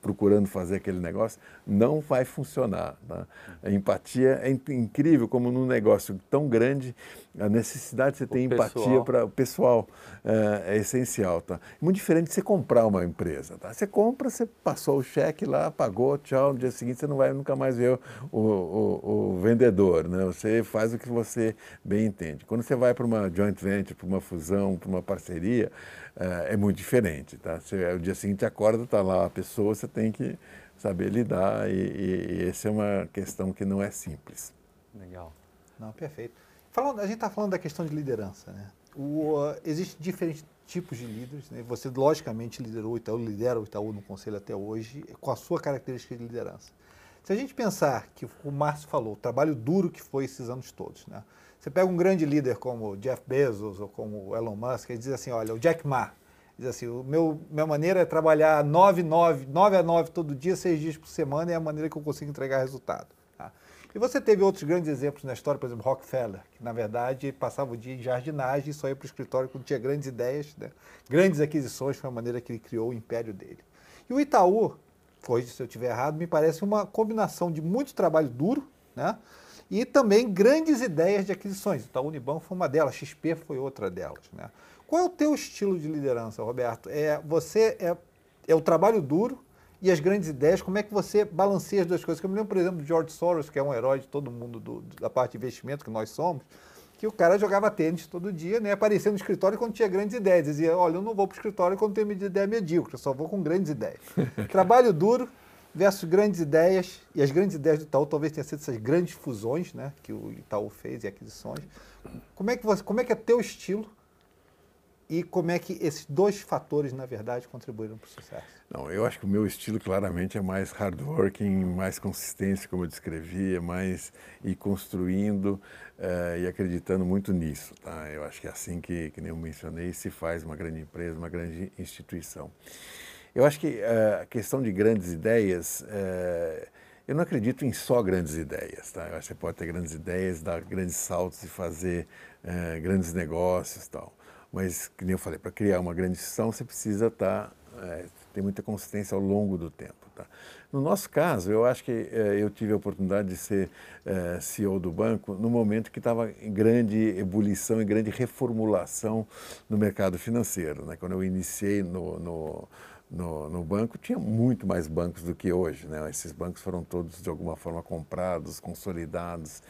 procurando 0.00 0.46
fazer 0.46 0.76
aquele 0.76 1.00
negócio, 1.00 1.40
não 1.66 2.00
vai 2.00 2.24
funcionar. 2.24 2.96
Tá? 3.06 3.26
A 3.62 3.70
empatia 3.70 4.40
é 4.42 4.50
incrível 4.50 5.28
como 5.28 5.50
num 5.50 5.66
negócio 5.66 6.18
tão 6.30 6.48
grande, 6.48 6.94
a 7.38 7.48
necessidade 7.48 8.12
de 8.12 8.18
você 8.18 8.26
ter 8.26 8.40
empatia 8.42 9.00
para 9.02 9.24
o 9.24 9.28
pessoal 9.28 9.88
é, 10.24 10.74
é, 10.74 10.76
essencial. 10.76 11.40
Tá? 11.40 11.60
Muito 11.80 11.96
diferente 11.96 12.28
de 12.28 12.34
você 12.34 12.42
comprar 12.42 12.86
uma 12.86 13.04
empresa. 13.04 13.56
Tá? 13.58 13.72
Você 13.72 13.86
compra, 13.86 14.28
você 14.28 14.46
passou 14.46 14.98
o 14.98 15.02
cheque 15.02 15.44
lá, 15.44 15.70
pagou, 15.70 16.18
tchau, 16.18 16.52
no 16.52 16.58
dia 16.58 16.70
seguinte 16.70 16.98
você 16.98 17.06
não 17.06 17.16
vai 17.16 17.32
nunca 17.32 17.54
mais 17.54 17.76
ver 17.76 17.98
o, 18.32 18.38
o, 18.38 19.34
o 19.34 19.40
vendedor. 19.40 20.08
Né? 20.08 20.24
Você 20.24 20.62
faz 20.62 20.92
o 20.92 20.98
que 20.98 21.08
você 21.08 21.54
bem 21.84 22.06
entende. 22.06 22.44
Quando 22.44 22.62
você 22.62 22.74
vai 22.74 22.94
para 22.94 23.04
uma 23.04 23.30
joint 23.30 23.58
venture, 23.60 23.94
para 23.94 24.06
uma 24.06 24.20
fusão, 24.20 24.76
para 24.76 24.88
uma 24.88 25.02
parceria, 25.02 25.70
é, 26.16 26.54
é, 26.54 26.56
muito 26.56 26.76
diferente. 26.76 27.36
Tá? 27.36 27.60
Você, 27.60 27.92
o 27.92 27.98
dia 27.98 28.14
seguinte 28.14 28.44
acorda, 28.44 28.84
está 28.84 29.00
lá 29.02 29.26
a 29.26 29.30
pessoa, 29.30 29.74
você 29.74 29.86
tem 29.86 30.10
que 30.10 30.38
saber 30.76 31.10
lidar 31.10 31.68
e, 31.70 31.74
e, 31.74 32.42
e 32.42 32.48
essa 32.48 32.68
é 32.68 32.70
uma 32.70 33.08
questão 33.12 33.52
que 33.52 33.64
não 33.64 33.82
é 33.82 33.90
simples. 33.90 34.52
Legal. 34.94 35.32
Não, 35.78 35.92
perfeito. 35.92 36.47
Falando, 36.70 37.00
a 37.00 37.04
gente 37.04 37.14
está 37.14 37.30
falando 37.30 37.52
da 37.52 37.58
questão 37.58 37.84
de 37.84 37.94
liderança, 37.94 38.52
né? 38.52 38.70
O, 38.94 39.36
uh, 39.36 39.56
Existem 39.64 39.96
diferentes 40.00 40.44
tipos 40.66 40.98
de 40.98 41.06
líderes, 41.06 41.50
né? 41.50 41.64
Você 41.66 41.88
logicamente 41.88 42.62
liderou 42.62 42.92
o 42.92 42.96
Itaú, 42.96 43.16
lidera 43.16 43.58
o 43.58 43.64
Itaú 43.64 43.92
no 43.92 44.02
conselho 44.02 44.36
até 44.36 44.54
hoje, 44.54 45.04
com 45.20 45.30
a 45.30 45.36
sua 45.36 45.60
característica 45.60 46.16
de 46.16 46.22
liderança. 46.22 46.70
Se 47.24 47.32
a 47.32 47.36
gente 47.36 47.54
pensar 47.54 48.08
que 48.14 48.26
o 48.44 48.50
Márcio 48.50 48.88
falou, 48.88 49.14
o 49.14 49.16
trabalho 49.16 49.54
duro 49.54 49.90
que 49.90 50.00
foi 50.00 50.24
esses 50.24 50.48
anos 50.48 50.70
todos, 50.70 51.06
né? 51.06 51.22
Você 51.58 51.70
pega 51.70 51.86
um 51.86 51.96
grande 51.96 52.24
líder 52.24 52.56
como 52.56 52.96
Jeff 52.96 53.22
Bezos 53.26 53.80
ou 53.80 53.88
como 53.88 54.36
Elon 54.36 54.54
Musk 54.54 54.90
e 54.90 54.98
diz 54.98 55.08
assim, 55.08 55.30
olha, 55.30 55.52
o 55.52 55.58
Jack 55.58 55.86
Ma, 55.86 56.12
diz 56.56 56.68
assim, 56.68 56.86
o 56.86 57.02
meu, 57.02 57.40
minha 57.50 57.66
maneira 57.66 58.00
é 58.00 58.04
trabalhar 58.04 58.64
9, 58.64 59.02
9, 59.02 59.46
9 59.46 59.76
a 59.76 59.82
9 59.82 60.10
todo 60.10 60.34
dia, 60.34 60.54
seis 60.54 60.78
dias 60.78 60.96
por 60.96 61.08
semana, 61.08 61.50
é 61.50 61.54
a 61.54 61.60
maneira 61.60 61.90
que 61.90 61.96
eu 61.96 62.02
consigo 62.02 62.30
entregar 62.30 62.60
resultado. 62.60 63.08
E 63.94 63.98
você 63.98 64.20
teve 64.20 64.42
outros 64.42 64.64
grandes 64.64 64.88
exemplos 64.88 65.24
na 65.24 65.32
história, 65.32 65.58
por 65.58 65.66
exemplo, 65.66 65.84
Rockefeller, 65.84 66.42
que 66.52 66.62
na 66.62 66.72
verdade 66.72 67.32
passava 67.32 67.72
o 67.72 67.76
dia 67.76 67.94
em 67.94 68.02
jardinagem 68.02 68.70
e 68.70 68.74
só 68.74 68.88
ia 68.88 68.94
para 68.94 69.04
o 69.04 69.06
escritório 69.06 69.48
quando 69.48 69.64
tinha 69.64 69.78
grandes 69.78 70.06
ideias, 70.06 70.54
né? 70.56 70.70
grandes 71.08 71.40
aquisições, 71.40 71.96
foi 71.96 72.08
a 72.08 72.12
maneira 72.12 72.40
que 72.40 72.52
ele 72.52 72.58
criou 72.58 72.90
o 72.90 72.92
império 72.92 73.32
dele. 73.32 73.58
E 74.08 74.12
o 74.12 74.20
Itaú, 74.20 74.76
foi, 75.20 75.42
se 75.42 75.60
eu 75.60 75.66
estiver 75.66 75.90
errado, 75.90 76.16
me 76.16 76.26
parece 76.26 76.62
uma 76.62 76.86
combinação 76.86 77.50
de 77.50 77.62
muito 77.62 77.94
trabalho 77.94 78.28
duro, 78.28 78.68
né? 78.94 79.18
e 79.70 79.84
também 79.84 80.30
grandes 80.30 80.80
ideias 80.80 81.26
de 81.26 81.32
aquisições. 81.32 81.84
Então, 81.84 82.04
a 82.04 82.06
Unibanco 82.06 82.40
foi 82.40 82.56
uma 82.56 82.68
delas, 82.68 82.94
XP 82.94 83.34
foi 83.34 83.58
outra 83.58 83.90
delas. 83.90 84.24
Né? 84.32 84.50
Qual 84.86 85.02
é 85.02 85.04
o 85.04 85.10
teu 85.10 85.34
estilo 85.34 85.78
de 85.78 85.88
liderança, 85.88 86.42
Roberto? 86.42 86.88
É, 86.88 87.20
você 87.24 87.76
é, 87.78 87.96
é 88.46 88.54
o 88.54 88.60
trabalho 88.60 89.02
duro, 89.02 89.38
e 89.80 89.90
as 89.90 90.00
grandes 90.00 90.28
ideias, 90.28 90.60
como 90.60 90.76
é 90.76 90.82
que 90.82 90.92
você 90.92 91.24
balanceia 91.24 91.82
as 91.82 91.88
duas 91.88 92.04
coisas? 92.04 92.22
Eu 92.22 92.28
me 92.28 92.34
lembro, 92.34 92.48
por 92.48 92.58
exemplo, 92.58 92.80
de 92.80 92.86
George 92.86 93.12
Soros, 93.12 93.48
que 93.48 93.58
é 93.58 93.62
um 93.62 93.72
herói 93.72 94.00
de 94.00 94.08
todo 94.08 94.30
mundo 94.30 94.58
do, 94.58 94.82
da 95.00 95.08
parte 95.08 95.32
de 95.32 95.38
investimento 95.38 95.84
que 95.84 95.90
nós 95.90 96.10
somos, 96.10 96.42
que 96.98 97.06
o 97.06 97.12
cara 97.12 97.38
jogava 97.38 97.70
tênis 97.70 98.06
todo 98.08 98.32
dia, 98.32 98.58
né? 98.58 98.72
Aparecia 98.72 99.12
no 99.12 99.16
escritório 99.16 99.56
quando 99.56 99.72
tinha 99.72 99.86
grandes 99.86 100.16
ideias. 100.16 100.46
Dizia, 100.46 100.76
olha, 100.76 100.96
eu 100.96 101.02
não 101.02 101.14
vou 101.14 101.28
para 101.28 101.36
o 101.36 101.38
escritório 101.38 101.76
quando 101.76 101.94
tenho 101.94 102.10
ideia 102.10 102.46
medíocre, 102.46 102.94
eu 102.94 102.98
só 102.98 103.12
vou 103.12 103.28
com 103.28 103.40
grandes 103.40 103.70
ideias. 103.70 104.00
Trabalho 104.50 104.92
duro 104.92 105.28
versus 105.72 106.08
grandes 106.08 106.40
ideias, 106.40 107.00
e 107.14 107.22
as 107.22 107.30
grandes 107.30 107.54
ideias 107.54 107.78
do 107.78 107.84
Itaú 107.84 108.04
talvez 108.04 108.32
tenham 108.32 108.44
sido 108.44 108.58
essas 108.58 108.76
grandes 108.78 109.14
fusões, 109.14 109.72
né? 109.72 109.92
Que 110.02 110.12
o 110.12 110.32
Itaú 110.32 110.68
fez 110.70 111.04
e 111.04 111.06
aquisições. 111.06 111.60
Como 112.34 112.50
é 112.50 112.56
que, 112.56 112.66
você, 112.66 112.82
como 112.82 113.00
é, 113.00 113.04
que 113.04 113.12
é 113.12 113.14
teu 113.14 113.38
estilo 113.38 113.88
e 115.10 115.22
como 115.22 115.50
é 115.50 115.58
que 115.58 115.72
esses 115.80 116.04
dois 116.04 116.42
fatores, 116.42 116.92
na 116.92 117.06
verdade, 117.06 117.48
contribuíram 117.48 117.96
para 117.96 118.06
o 118.06 118.10
sucesso? 118.10 118.44
Não, 118.70 118.90
eu 118.90 119.06
acho 119.06 119.18
que 119.18 119.24
o 119.24 119.28
meu 119.28 119.46
estilo 119.46 119.80
claramente 119.80 120.36
é 120.36 120.42
mais 120.42 120.70
hardworking, 120.70 121.64
mais 121.64 121.98
consistência, 121.98 122.68
como 122.68 122.84
eu 122.84 122.86
descrevi, 122.86 123.54
é 123.54 123.60
mais 123.60 124.12
ir 124.44 124.54
construindo 124.54 125.58
uh, 125.98 126.38
e 126.38 126.46
acreditando 126.46 127.06
muito 127.06 127.32
nisso. 127.32 127.72
Tá? 127.82 128.10
Eu 128.10 128.22
acho 128.24 128.38
que 128.38 128.46
é 128.46 128.50
assim 128.50 128.82
que, 128.82 129.10
que 129.10 129.22
nem 129.22 129.30
eu 129.30 129.36
mencionei, 129.36 129.94
se 129.94 130.10
faz 130.10 130.44
uma 130.44 130.54
grande 130.54 130.80
empresa, 130.80 131.16
uma 131.16 131.30
grande 131.30 131.72
instituição. 131.78 132.50
Eu 133.34 133.46
acho 133.46 133.58
que 133.58 133.80
uh, 133.80 134.22
a 134.22 134.26
questão 134.26 134.60
de 134.60 134.70
grandes 134.70 135.10
ideias, 135.10 135.80
uh, 135.80 136.66
eu 137.06 137.14
não 137.14 137.22
acredito 137.22 137.64
em 137.64 137.72
só 137.72 138.02
grandes 138.02 138.36
ideias. 138.36 138.92
Tá? 138.92 139.08
Eu 139.08 139.16
acho 139.16 139.28
que 139.28 139.34
você 139.34 139.40
pode 139.40 139.56
ter 139.56 139.64
grandes 139.64 139.94
ideias, 139.94 140.42
dar 140.42 140.60
grandes 140.60 140.96
saltos 140.96 141.42
e 141.42 141.48
fazer 141.48 142.06
grandes 142.80 143.12
negócios 143.12 143.88
tal. 143.88 144.17
Mas, 144.52 144.90
como 144.96 145.10
eu 145.10 145.18
falei, 145.18 145.38
para 145.38 145.50
criar 145.50 145.80
uma 145.80 145.92
grande 145.92 146.12
instituição, 146.12 146.50
você 146.50 146.64
precisa 146.64 147.08
estar, 147.08 147.48
tá, 147.48 147.84
é, 147.84 148.06
ter 148.32 148.42
muita 148.42 148.62
consistência 148.62 149.14
ao 149.14 149.20
longo 149.20 149.58
do 149.58 149.70
tempo. 149.70 150.08
Tá? 150.14 150.24
No 150.72 150.80
nosso 150.80 151.08
caso, 151.08 151.50
eu 151.50 151.64
acho 151.64 151.84
que 151.84 152.08
é, 152.12 152.38
eu 152.40 152.50
tive 152.50 152.72
a 152.72 152.76
oportunidade 152.76 153.28
de 153.28 153.36
ser 153.36 153.70
é, 154.04 154.40
CEO 154.40 154.80
do 154.80 154.90
banco 154.90 155.34
no 155.34 155.48
momento 155.48 155.90
que 155.90 155.98
estava 155.98 156.30
em 156.42 156.52
grande 156.52 157.18
ebulição 157.18 157.80
e 157.80 157.84
grande 157.84 158.10
reformulação 158.10 159.26
no 159.68 159.78
mercado 159.78 160.18
financeiro. 160.18 160.84
Né? 160.86 160.96
Quando 160.96 161.12
eu 161.12 161.22
iniciei 161.22 161.82
no, 161.82 162.18
no 162.18 162.68
no, 163.10 163.48
no, 163.48 163.64
banco, 163.64 163.96
tinha 163.96 164.18
muito 164.18 164.66
mais 164.66 164.86
bancos 164.86 165.22
do 165.22 165.34
que 165.34 165.50
hoje. 165.52 165.86
Né? 165.86 166.10
Esses 166.10 166.32
bancos 166.32 166.60
foram 166.60 166.84
todos, 166.84 167.22
de 167.22 167.28
alguma 167.28 167.56
forma, 167.56 167.82
comprados, 167.82 168.60
consolidados. 168.60 169.62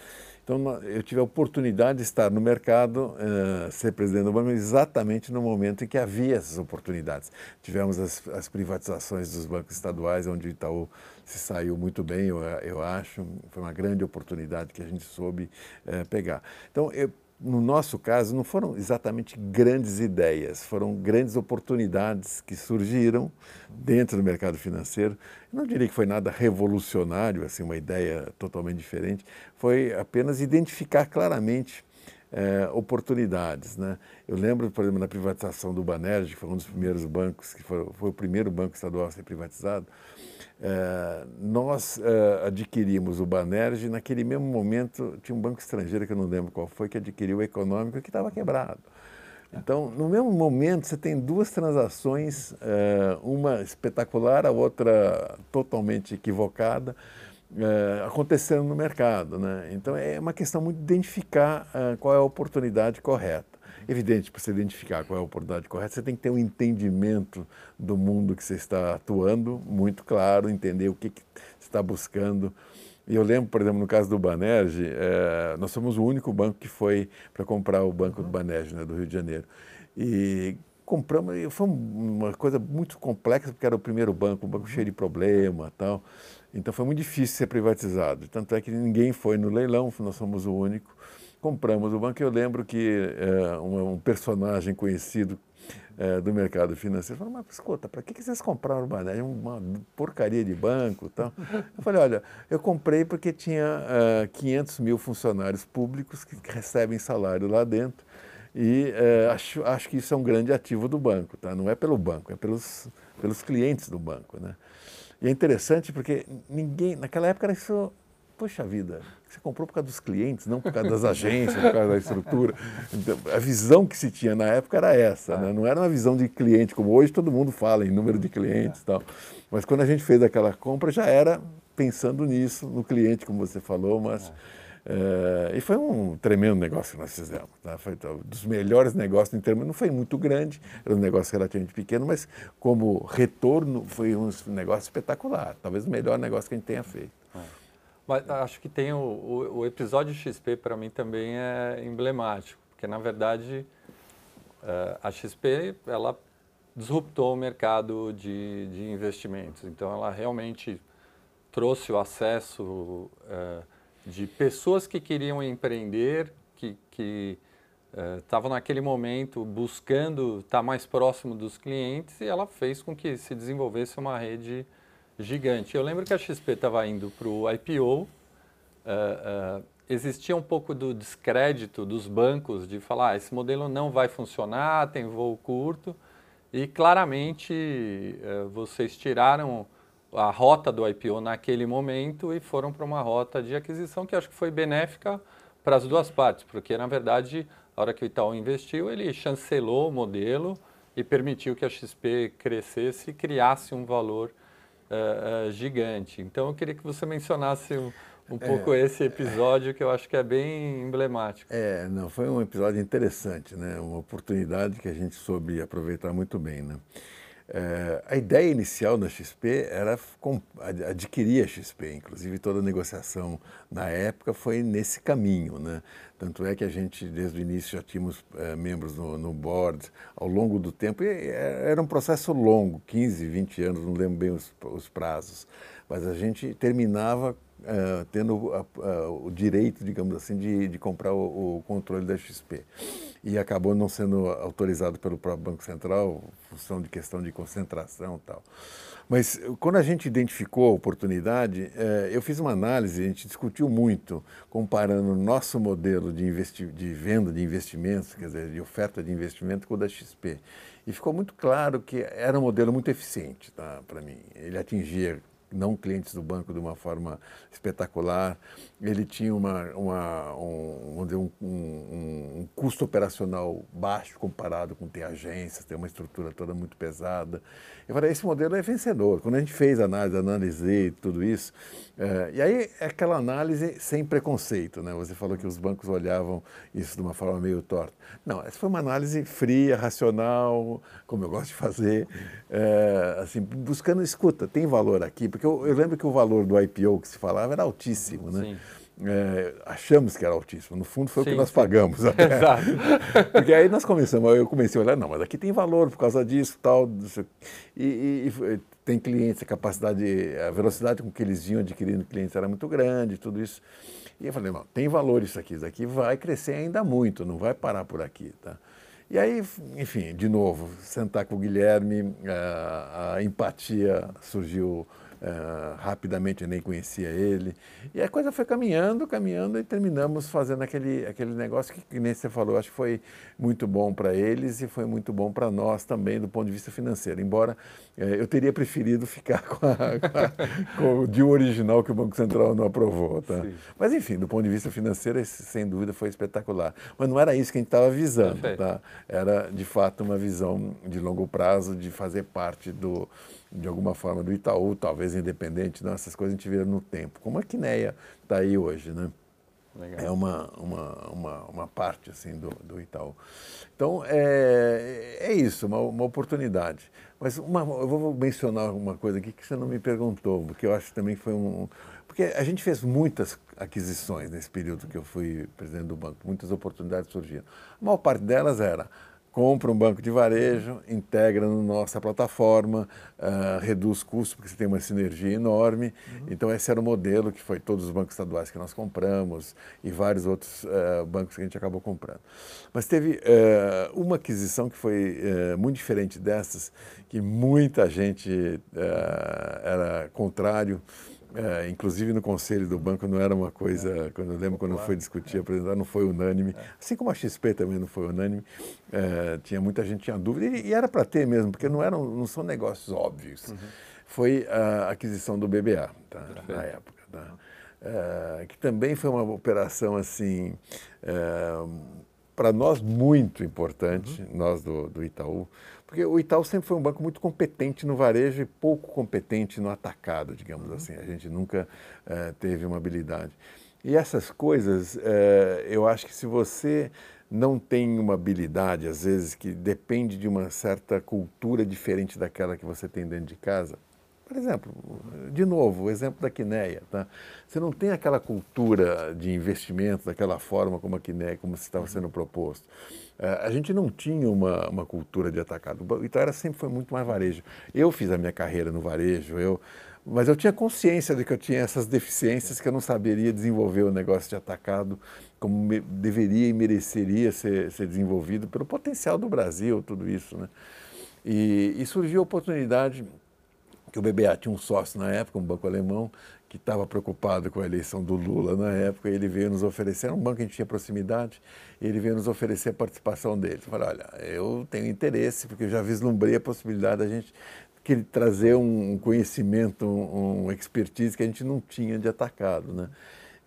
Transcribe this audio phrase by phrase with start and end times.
[0.49, 5.31] Então, eu tive a oportunidade de estar no mercado, uh, ser presidente do banco, exatamente
[5.31, 7.31] no momento em que havia essas oportunidades.
[7.61, 10.89] Tivemos as, as privatizações dos bancos estaduais, onde o Itaú
[11.23, 13.27] se saiu muito bem, eu, eu acho.
[13.51, 15.51] Foi uma grande oportunidade que a gente soube
[15.85, 16.43] uh, pegar.
[16.71, 23.31] Então, eu, no nosso caso, não foram exatamente grandes ideias, foram grandes oportunidades que surgiram
[23.69, 25.17] dentro do mercado financeiro.
[25.53, 29.25] Eu não diria que foi nada revolucionário, assim, uma ideia totalmente diferente,
[29.57, 31.85] foi apenas identificar claramente
[32.33, 33.77] é, oportunidades.
[33.77, 33.99] Né?
[34.27, 37.63] Eu lembro, por exemplo, na privatização do Banerj, que foi um dos primeiros bancos, que
[37.63, 39.87] foi, foi o primeiro banco estadual a ser privatizado,
[41.41, 46.27] nós é, adquirimos o Banerj naquele mesmo momento tinha um banco estrangeiro, que eu não
[46.27, 48.81] lembro qual foi, que adquiriu o Econômico que estava quebrado.
[49.53, 56.95] Então, no mesmo momento, você tem duas transações, é, uma espetacular, a outra totalmente equivocada,
[57.57, 59.39] é, acontecendo no mercado.
[59.39, 59.71] Né?
[59.73, 63.58] Então, é uma questão muito de identificar é, qual é a oportunidade correta.
[63.89, 67.47] Evidente, para você identificar qual é a oportunidade correta, você tem que ter um entendimento
[67.79, 71.23] do mundo que você está atuando, muito claro, entender o que, que
[71.59, 72.53] você está buscando.
[73.07, 76.59] E eu lembro, por exemplo, no caso do Banerj, é, nós somos o único banco
[76.61, 79.45] que foi para comprar o banco do Banerj, né, do Rio de Janeiro.
[79.97, 84.69] E compramos, e foi uma coisa muito complexa, porque era o primeiro banco, um banco
[84.69, 86.05] cheio de problema tal.
[86.53, 88.29] Então foi muito difícil ser privatizado.
[88.29, 90.95] Tanto é que ninguém foi no leilão, nós somos o único
[91.41, 92.23] compramos o banco.
[92.23, 95.39] Eu lembro que é, um, um, personagem conhecido
[95.97, 99.19] é, do mercado financeiro falou, mas escuta, para que, que vocês compraram o Bané?
[99.19, 99.63] É uma
[99.97, 101.33] porcaria de banco tal.
[101.77, 103.85] Eu falei, olha, eu comprei porque tinha
[104.23, 108.07] é, 500 mil funcionários públicos que recebem salário lá dentro
[108.55, 108.93] e
[109.31, 111.55] acho, acho que isso é um grande ativo do banco, tá?
[111.55, 112.89] não é pelo banco, é pelos,
[113.21, 114.41] pelos clientes do banco.
[114.41, 114.57] Né?
[115.23, 117.93] E é interessante porque ninguém, naquela época era isso
[118.39, 121.89] Poxa vida, você comprou por causa dos clientes, não por causa das agências, por causa
[121.89, 122.55] da estrutura.
[122.93, 125.53] Então, a visão que se tinha na época era essa, né?
[125.53, 128.81] não era uma visão de cliente, como hoje todo mundo fala em número de clientes
[128.81, 129.03] e tal.
[129.51, 131.41] Mas quando a gente fez aquela compra, já era
[131.77, 134.33] pensando nisso, no cliente, como você falou, mas...
[134.91, 137.51] É, e foi um tremendo negócio que nós fizemos.
[137.63, 137.77] Tá?
[137.77, 141.75] Foi um dos melhores negócios em termos, não foi muito grande, era um negócio relativamente
[141.75, 142.27] pequeno, mas
[142.59, 147.11] como retorno foi um negócio espetacular, talvez o melhor negócio que a gente tenha feito.
[148.09, 152.87] Mas acho que tem o, o, o episódio XP para mim também é emblemático, porque
[152.87, 153.67] na verdade
[154.63, 156.19] uh, a XP ela
[156.75, 159.63] disruptou o mercado de, de investimentos.
[159.65, 160.81] Então ela realmente
[161.53, 163.63] trouxe o acesso uh,
[164.07, 167.39] de pessoas que queriam empreender, que, que
[168.19, 173.35] estavam naquele momento buscando estar mais próximo dos clientes e ela fez com que se
[173.35, 174.67] desenvolvesse uma rede
[175.19, 175.77] gigante.
[175.77, 178.09] Eu lembro que a XP estava indo para o IPO, uh,
[179.59, 184.07] uh, existia um pouco do descrédito dos bancos de falar, ah, esse modelo não vai
[184.07, 185.97] funcionar, tem voo curto,
[186.53, 187.53] e claramente
[188.23, 189.67] uh, vocês tiraram
[190.13, 194.29] a rota do IPO naquele momento e foram para uma rota de aquisição que acho
[194.29, 195.21] que foi benéfica
[195.63, 199.89] para as duas partes, porque na verdade, a hora que o Itaú investiu, ele chancelou
[199.89, 200.57] o modelo
[200.97, 204.33] e permitiu que a XP crescesse e criasse um valor
[204.91, 206.21] uh, uh, gigante.
[206.21, 207.93] Então eu queria que você mencionasse um,
[208.31, 211.53] um é, pouco esse episódio que eu acho que é bem emblemático.
[211.53, 213.79] É, não, foi um episódio interessante, né?
[213.81, 216.77] Uma oportunidade que a gente soube aproveitar muito bem, né?
[217.51, 219.99] É, a ideia inicial da XP era
[220.87, 225.59] adquirir a XP, inclusive toda a negociação na época foi nesse caminho.
[225.59, 225.83] Né?
[226.19, 229.89] Tanto é que a gente, desde o início, já tínhamos é, membros no, no, board
[230.17, 231.05] ao longo do tempo.
[231.05, 235.47] E é, era um processo longo 15, 20 anos, não lembro bem os, os prazos.
[235.89, 241.59] Mas a gente terminava uh, tendo uh, o direito, digamos assim, de, de comprar o,
[241.59, 242.65] o, controle da XP.
[243.23, 248.27] E acabou não sendo autorizado pelo próprio Banco Central, função de questão de concentração e
[248.27, 248.43] tal.
[249.09, 253.69] Mas quando a gente identificou a oportunidade, uh, eu fiz uma análise, a gente discutiu
[253.69, 256.31] muito, comparando o nosso modelo de,
[256.73, 260.39] de venda de investimentos, quer dizer, de oferta de investimento com o da XP.
[260.87, 264.19] E ficou muito claro que era um modelo muito eficiente tá, para mim.
[264.35, 265.21] Ele atingia
[265.53, 268.39] não clientes do banco de uma forma espetacular.
[268.81, 271.47] Ele tinha uma, uma um, um, um,
[272.41, 277.43] um, custo operacional baixo comparado com ter agências, ter uma estrutura toda muito pesada.
[277.89, 279.21] Eu falei, esse modelo é vencedor.
[279.21, 281.53] Quando a gente fez a análise, analisei tudo isso,
[281.97, 284.93] é, e aí é aquela análise sem preconceito, né?
[284.93, 286.43] Você falou que os bancos olhavam
[286.75, 287.95] isso de uma forma meio torta.
[288.25, 292.07] Não, essa foi uma análise fria, racional, como eu gosto de fazer,
[292.51, 296.61] é, assim, buscando escuta, tem valor aqui, porque eu, eu, lembro que o valor do
[296.61, 298.43] IPO que se falava era altíssimo, né?
[298.43, 298.57] Sim.
[299.01, 300.77] É, achamos que era altíssimo.
[300.77, 301.55] No fundo, foi sim, o que nós sim.
[301.55, 302.01] pagamos.
[302.03, 302.65] Exato.
[303.31, 306.25] Porque aí nós começamos, eu comecei a olhar, não, mas aqui tem valor por causa
[306.25, 306.91] disso tal.
[307.77, 310.05] E, e, e tem clientes, a capacidade,
[310.39, 313.63] a velocidade com que eles iam adquirindo clientes era muito grande, tudo isso.
[314.21, 317.37] E eu falei, não, tem valor isso aqui, isso aqui vai crescer ainda muito, não
[317.39, 318.57] vai parar por aqui, tá?
[319.11, 319.43] E aí,
[319.77, 324.87] enfim, de novo, sentar com o Guilherme, a, a empatia surgiu
[325.21, 327.55] Uh, rapidamente eu nem conhecia ele.
[327.93, 332.15] E a coisa foi caminhando, caminhando e terminamos fazendo aquele, aquele negócio que, que nem
[332.15, 333.01] você falou, acho que foi
[333.37, 336.71] muito bom para eles e foi muito bom para nós também do ponto de vista
[336.71, 337.21] financeiro.
[337.21, 337.57] Embora
[337.97, 341.95] uh, eu teria preferido ficar com, a, com, a, com, o deal original que o
[341.95, 343.21] Banco Central não aprovou.
[343.21, 343.45] Tá?
[343.77, 346.73] Mas enfim, do ponto de vista financeiro, esse, sem dúvida foi espetacular.
[346.97, 348.41] Mas não era isso que a gente estava visando.
[348.57, 348.81] Tá?
[349.09, 353.09] Era de fato uma visão de longo prazo de fazer parte do
[353.51, 357.21] de alguma forma, do Itaú, talvez independente, não, essas coisas a gente vira no tempo.
[357.21, 359.11] Como a Quineia está aí hoje, né?
[359.79, 360.07] Legal.
[360.07, 363.15] É uma, uma, uma, uma, parte assim do, do Itaú.
[363.77, 366.91] Então, é, é isso, uma, uma oportunidade.
[367.21, 370.75] Mas uma, eu vou mencionar uma coisa aqui que você não me perguntou, porque eu
[370.75, 371.69] acho que também foi um.
[372.09, 376.51] Porque a gente fez muitas aquisições nesse período que eu fui presidente do banco, muitas
[376.51, 377.45] oportunidades surgiram.
[377.81, 378.91] A maior parte delas era
[379.39, 382.89] compra um banco de varejo, integra na nossa plataforma,
[383.21, 385.95] uh, reduz custos, porque você tem uma sinergia enorme.
[386.13, 386.27] Uhum.
[386.29, 389.93] Então, esse era o modelo que foi todos os bancos estaduais que nós compramos e
[389.93, 392.19] vários outros uh, bancos que a gente acabou comprando.
[392.73, 395.17] Mas teve uh, uma aquisição que foi
[395.57, 396.73] muito diferente dessas,
[397.09, 398.61] que muita gente
[399.63, 400.83] era contrário.
[401.35, 404.11] É, inclusive no conselho do banco não era uma coisa, é.
[404.11, 405.41] quando eu lembro quando foi discutir, é.
[405.41, 406.65] apresentar, não foi unânime, é.
[406.81, 408.43] assim como a XP também não foi unânime,
[408.91, 412.05] é, tinha muita gente tinha dúvida e, e era para ter mesmo, porque não eram,
[412.05, 413.49] não são negócios óbvios.
[413.49, 413.57] Uhum.
[414.07, 417.35] Foi a aquisição do BBA tá, na época, tá?
[417.81, 420.57] É, que também foi uma operação assim
[422.35, 424.29] para nós muito importante, uhum.
[424.37, 425.49] nós do, do Itaú,
[425.89, 429.71] porque o Itaú sempre foi um banco muito competente no varejo e pouco competente no
[429.71, 430.75] atacado, digamos uhum.
[430.75, 430.93] assim.
[430.93, 431.67] A gente nunca
[432.07, 433.33] uh, teve uma habilidade.
[433.83, 435.01] E essas coisas, uh,
[435.67, 436.93] eu acho que se você
[437.31, 442.67] não tem uma habilidade, às vezes, que depende de uma certa cultura diferente daquela que
[442.67, 443.79] você tem dentro de casa,
[444.29, 444.73] por exemplo,
[445.33, 446.83] de novo, o exemplo da Quineia.
[446.91, 447.07] Tá?
[447.47, 452.11] Você não tem aquela cultura de investimento daquela forma como a Quineia, como estava sendo
[452.11, 452.69] proposto.
[453.19, 455.85] É, a gente não tinha uma, uma cultura de atacado.
[455.89, 457.43] O Itaera sempre foi muito mais varejo.
[457.75, 459.59] Eu fiz a minha carreira no varejo, eu,
[460.05, 463.83] mas eu tinha consciência de que eu tinha essas deficiências que eu não saberia desenvolver
[463.83, 464.99] o negócio de atacado
[465.41, 470.37] como deveria e mereceria ser, ser desenvolvido pelo potencial do Brasil, tudo isso.
[470.37, 470.49] Né?
[471.25, 473.05] E, e surgiu a oportunidade
[474.01, 476.11] que o BBA tinha um sócio na época, um banco alemão,
[476.49, 480.15] que estava preocupado com a eleição do Lula na época, ele veio nos oferecer, era
[480.15, 481.43] um banco que a gente tinha proximidade,
[481.81, 483.57] ele veio nos oferecer a participação dele.
[483.57, 487.35] Eu falei, olha, eu tenho interesse, porque eu já vislumbrei a possibilidade da gente
[487.85, 492.91] que trazer um conhecimento, um, um expertise que a gente não tinha de atacado, né?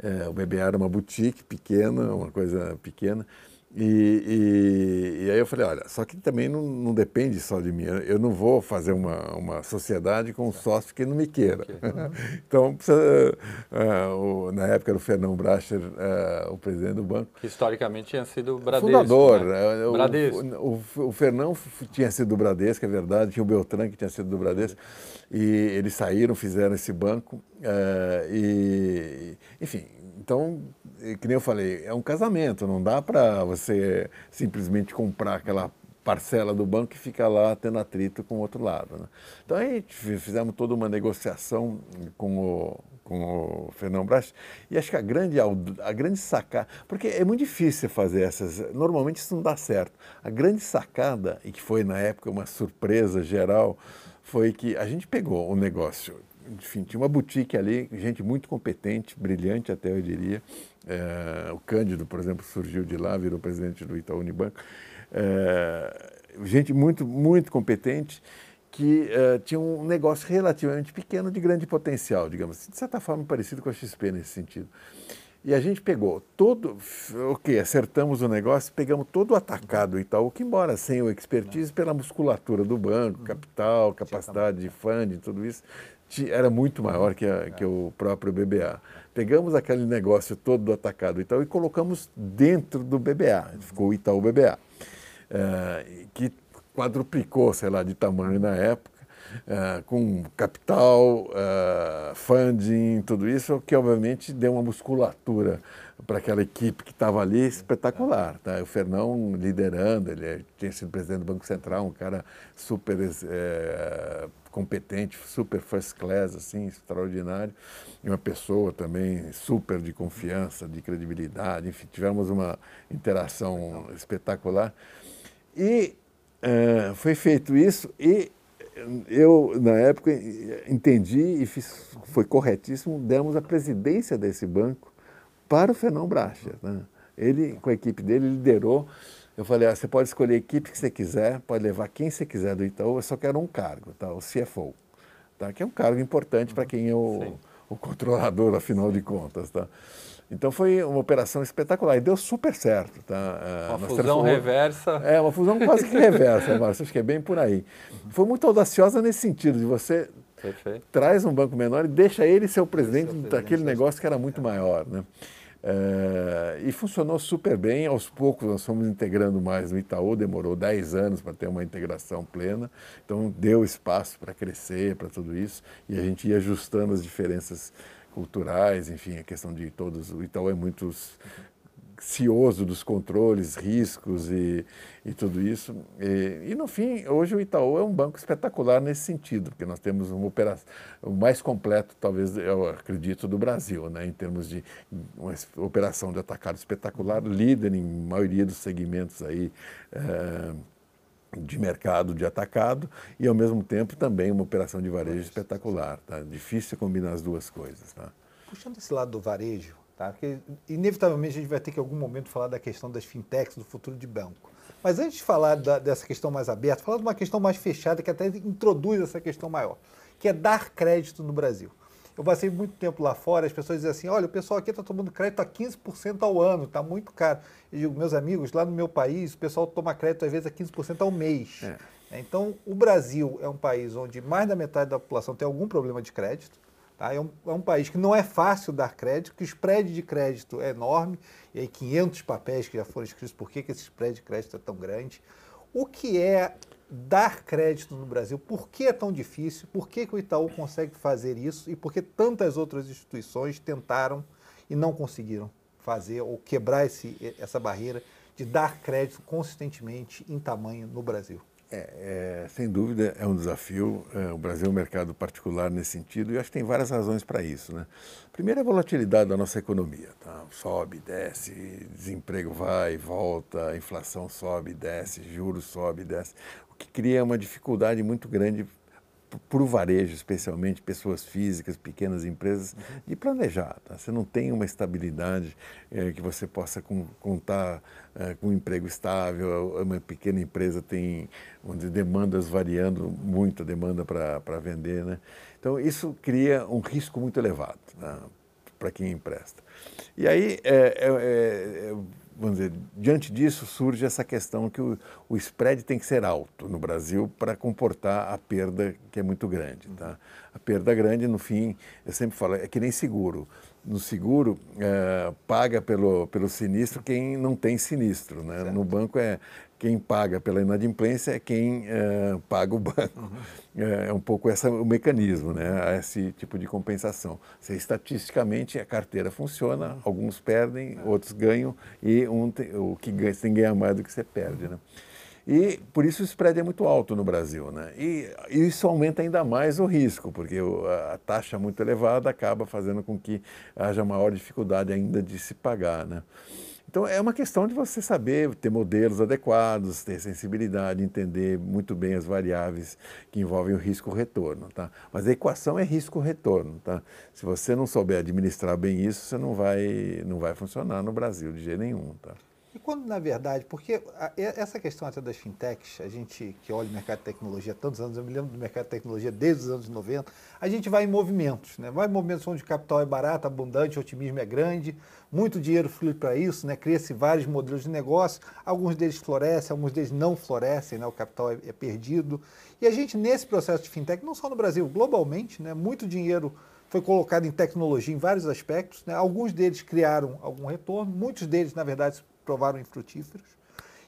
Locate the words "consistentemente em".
259.24-260.38